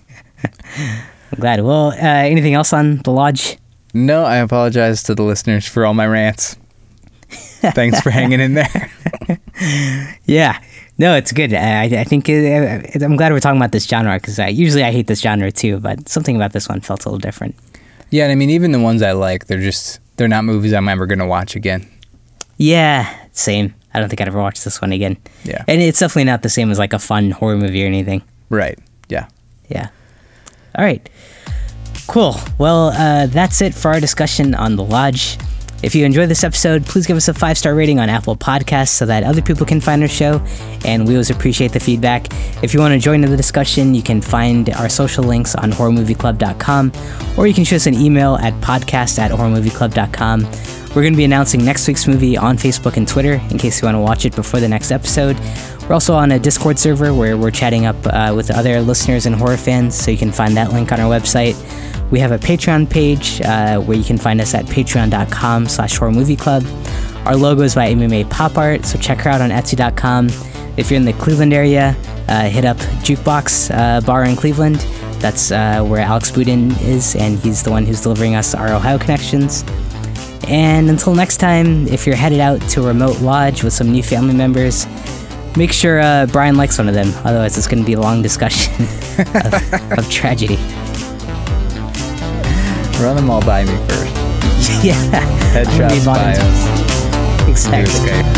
I'm 1.33 1.41
glad. 1.41 1.63
Well, 1.63 1.89
uh, 1.89 1.97
anything 1.97 2.55
else 2.55 2.73
on 2.73 2.99
the 2.99 3.11
lodge? 3.11 3.59
No, 3.95 4.25
I 4.25 4.37
apologize 4.37 5.03
to 5.05 5.15
the 5.15 5.23
listeners 5.23 5.67
for 5.67 5.87
all 5.87 5.95
my 5.95 6.07
rants. 6.07 6.57
Thanks 7.29 8.01
for 8.01 8.11
hanging 8.11 8.41
in 8.41 8.55
there. 8.55 8.91
Yeah. 10.27 10.61
No, 10.99 11.15
it's 11.17 11.33
good. 11.33 11.53
I, 11.53 11.85
I 11.85 12.05
think 12.05 12.29
uh, 12.29 12.33
I'm 13.05 13.17
glad 13.17 13.33
we're 13.33 13.41
talking 13.41 13.59
about 13.59 13.73
this 13.73 13.87
genre 13.87 14.15
because 14.19 14.39
I, 14.39 14.49
usually 14.49 14.83
I 14.85 14.93
hate 14.93 15.07
this 15.07 15.21
genre 15.21 15.51
too, 15.51 15.79
but 15.79 16.09
something 16.09 16.37
about 16.37 16.53
this 16.53 16.69
one 16.69 16.81
felt 16.81 17.05
a 17.05 17.09
little 17.09 17.19
different. 17.19 17.55
Yeah, 18.11 18.25
and 18.25 18.33
I 18.33 18.35
mean, 18.35 18.51
even 18.51 18.73
the 18.73 18.79
ones 18.81 19.03
I 19.03 19.13
like, 19.13 19.47
they're 19.47 19.61
just 19.61 20.01
they're 20.17 20.29
not 20.29 20.45
movies 20.45 20.73
I'm 20.73 20.89
ever 20.89 21.07
gonna 21.07 21.27
watch 21.27 21.57
again. 21.57 21.89
Yeah, 22.57 23.13
same. 23.33 23.75
I 23.93 23.99
don't 23.99 24.09
think 24.09 24.21
I'd 24.21 24.29
ever 24.29 24.41
watch 24.41 24.63
this 24.65 24.81
one 24.81 24.93
again. 24.93 25.17
Yeah. 25.45 25.65
And 25.67 25.81
it's 25.83 25.99
definitely 26.01 26.25
not 26.25 26.43
the 26.43 26.49
same 26.49 26.71
as 26.71 26.79
like 26.79 26.93
a 26.93 26.99
fun 26.99 27.31
horror 27.31 27.57
movie 27.57 27.83
or 27.83 27.87
anything. 27.87 28.23
Right. 28.49 28.79
Yeah. 29.09 29.29
Yeah. 29.69 29.89
All 30.77 30.85
right. 30.85 31.07
Cool. 32.09 32.37
Well, 32.59 32.89
uh, 32.89 33.27
that's 33.27 33.61
it 33.61 33.75
for 33.75 33.91
our 33.91 34.01
discussion 34.01 34.55
on 34.55 34.77
The 34.77 34.85
Lodge. 34.85 35.39
If 35.83 35.95
you 35.95 36.05
enjoyed 36.07 36.31
this 36.31 36.43
episode, 36.43 36.87
please 36.87 37.07
give 37.07 37.17
us 37.17 37.29
a 37.29 37.35
five 37.35 37.59
star 37.59 37.75
rating 37.75 38.01
on 38.01 38.09
Apple 38.09 38.35
Podcasts 38.37 38.89
so 38.89 39.07
that 39.07 39.25
other 39.25 39.43
people 39.43 39.67
can 39.67 39.81
find 39.81 40.03
our 40.03 40.09
show, 40.09 40.41
and 40.85 41.07
we 41.07 41.15
always 41.15 41.31
appreciate 41.31 41.73
the 41.73 41.81
feedback. 41.81 42.27
If 42.63 42.73
you 42.73 42.81
want 42.81 42.95
to 42.95 42.99
join 42.99 43.23
in 43.23 43.31
the 43.31 43.37
discussion, 43.37 43.95
you 43.95 44.03
can 44.03 44.21
find 44.23 44.71
our 44.71 44.89
social 44.89 45.23
links 45.25 45.55
on 45.55 45.71
horrormovieclub.com, 45.73 46.93
or 47.37 47.47
you 47.47 47.55
can 47.55 47.65
shoot 47.65 47.77
us 47.77 47.87
an 47.87 47.95
email 47.95 48.37
at 48.37 48.55
podcast 48.55 49.19
at 49.19 49.31
horrormovieclub.com. 49.31 50.43
We're 50.97 51.03
going 51.03 51.13
to 51.13 51.19
be 51.19 51.25
announcing 51.25 51.63
next 51.63 51.87
week's 51.87 52.07
movie 52.07 52.39
on 52.39 52.57
Facebook 52.57 52.97
and 52.97 53.07
Twitter 53.07 53.35
in 53.51 53.59
case 53.59 53.83
you 53.83 53.87
want 53.87 53.97
to 53.97 54.01
watch 54.01 54.25
it 54.25 54.35
before 54.35 54.61
the 54.61 54.69
next 54.69 54.91
episode. 54.91 55.37
We're 55.89 55.95
also 55.95 56.15
on 56.15 56.33
a 56.33 56.39
Discord 56.41 56.81
server 56.81 57.15
where 57.15 57.37
we're 57.37 57.53
chatting 57.53 57.87
up 57.87 57.97
uh, 58.07 58.33
with 58.35 58.51
other 58.51 58.81
listeners 58.81 59.25
and 59.25 59.37
horror 59.37 59.57
fans, 59.57 59.95
so 59.95 60.11
you 60.11 60.19
can 60.19 60.33
find 60.33 60.57
that 60.57 60.73
link 60.73 60.91
on 60.91 60.99
our 60.99 61.09
website. 61.09 61.55
We 62.11 62.19
have 62.19 62.33
a 62.33 62.39
Patreon 62.39 62.91
page 62.91 63.41
uh, 63.43 63.79
where 63.81 63.97
you 63.97 64.03
can 64.03 64.19
find 64.19 64.41
us 64.41 64.53
at 64.53 64.65
patreon.com 64.67 65.69
slash 65.69 65.97
horror 65.97 66.11
movie 66.11 66.35
club. 66.35 66.65
Our 67.25 67.37
logo 67.37 67.63
is 67.63 67.77
by 67.77 67.93
MMA 67.93 68.29
Pop 68.31 68.59
Art, 68.59 68.85
so 68.85 68.99
check 68.99 69.19
her 69.21 69.31
out 69.31 69.41
on 69.41 69.51
etsy.com. 69.51 70.29
If 70.77 70.91
you're 70.91 70.99
in 70.99 71.05
the 71.05 71.13
Cleveland 71.13 71.53
area, 71.53 71.97
uh, 72.27 72.49
hit 72.49 72.65
up 72.65 72.79
Jukebox 73.07 73.71
uh, 73.73 74.01
Bar 74.01 74.25
in 74.25 74.35
Cleveland. 74.35 74.77
That's 75.21 75.53
uh, 75.53 75.85
where 75.85 76.01
Alex 76.01 76.33
Boudin 76.33 76.73
is, 76.81 77.15
and 77.15 77.39
he's 77.39 77.63
the 77.63 77.71
one 77.71 77.87
who's 77.87 78.03
delivering 78.03 78.35
us 78.35 78.57
our 78.57 78.75
Ohio 78.75 78.99
connections. 78.99 79.65
And 80.49 80.91
until 80.91 81.15
next 81.15 81.37
time, 81.37 81.87
if 81.87 82.07
you're 82.07 82.17
headed 82.17 82.41
out 82.41 82.61
to 82.71 82.83
a 82.83 82.87
remote 82.89 83.21
lodge 83.21 83.63
with 83.63 83.73
some 83.73 83.93
new 83.93 84.03
family 84.03 84.35
members, 84.35 84.87
make 85.57 85.73
sure 85.73 86.01
uh, 86.01 86.27
Brian 86.27 86.57
likes 86.57 86.79
one 86.79 86.89
of 86.89 86.95
them. 86.95 87.13
Otherwise, 87.25 87.57
it's 87.57 87.67
going 87.67 87.83
to 87.83 87.87
be 87.87 87.95
a 87.95 88.01
long 88.01 88.23
discussion 88.23 88.73
of, 89.19 89.99
of 89.99 90.11
tragedy. 90.11 90.57
Run 93.03 93.17
them 93.17 93.31
all 93.31 93.45
by 93.45 93.65
me 93.65 93.77
first. 93.89 94.15
yeah. 94.85 94.95
Headshots, 95.53 96.05
bios. 96.05 97.49
Exactly. 97.49 98.37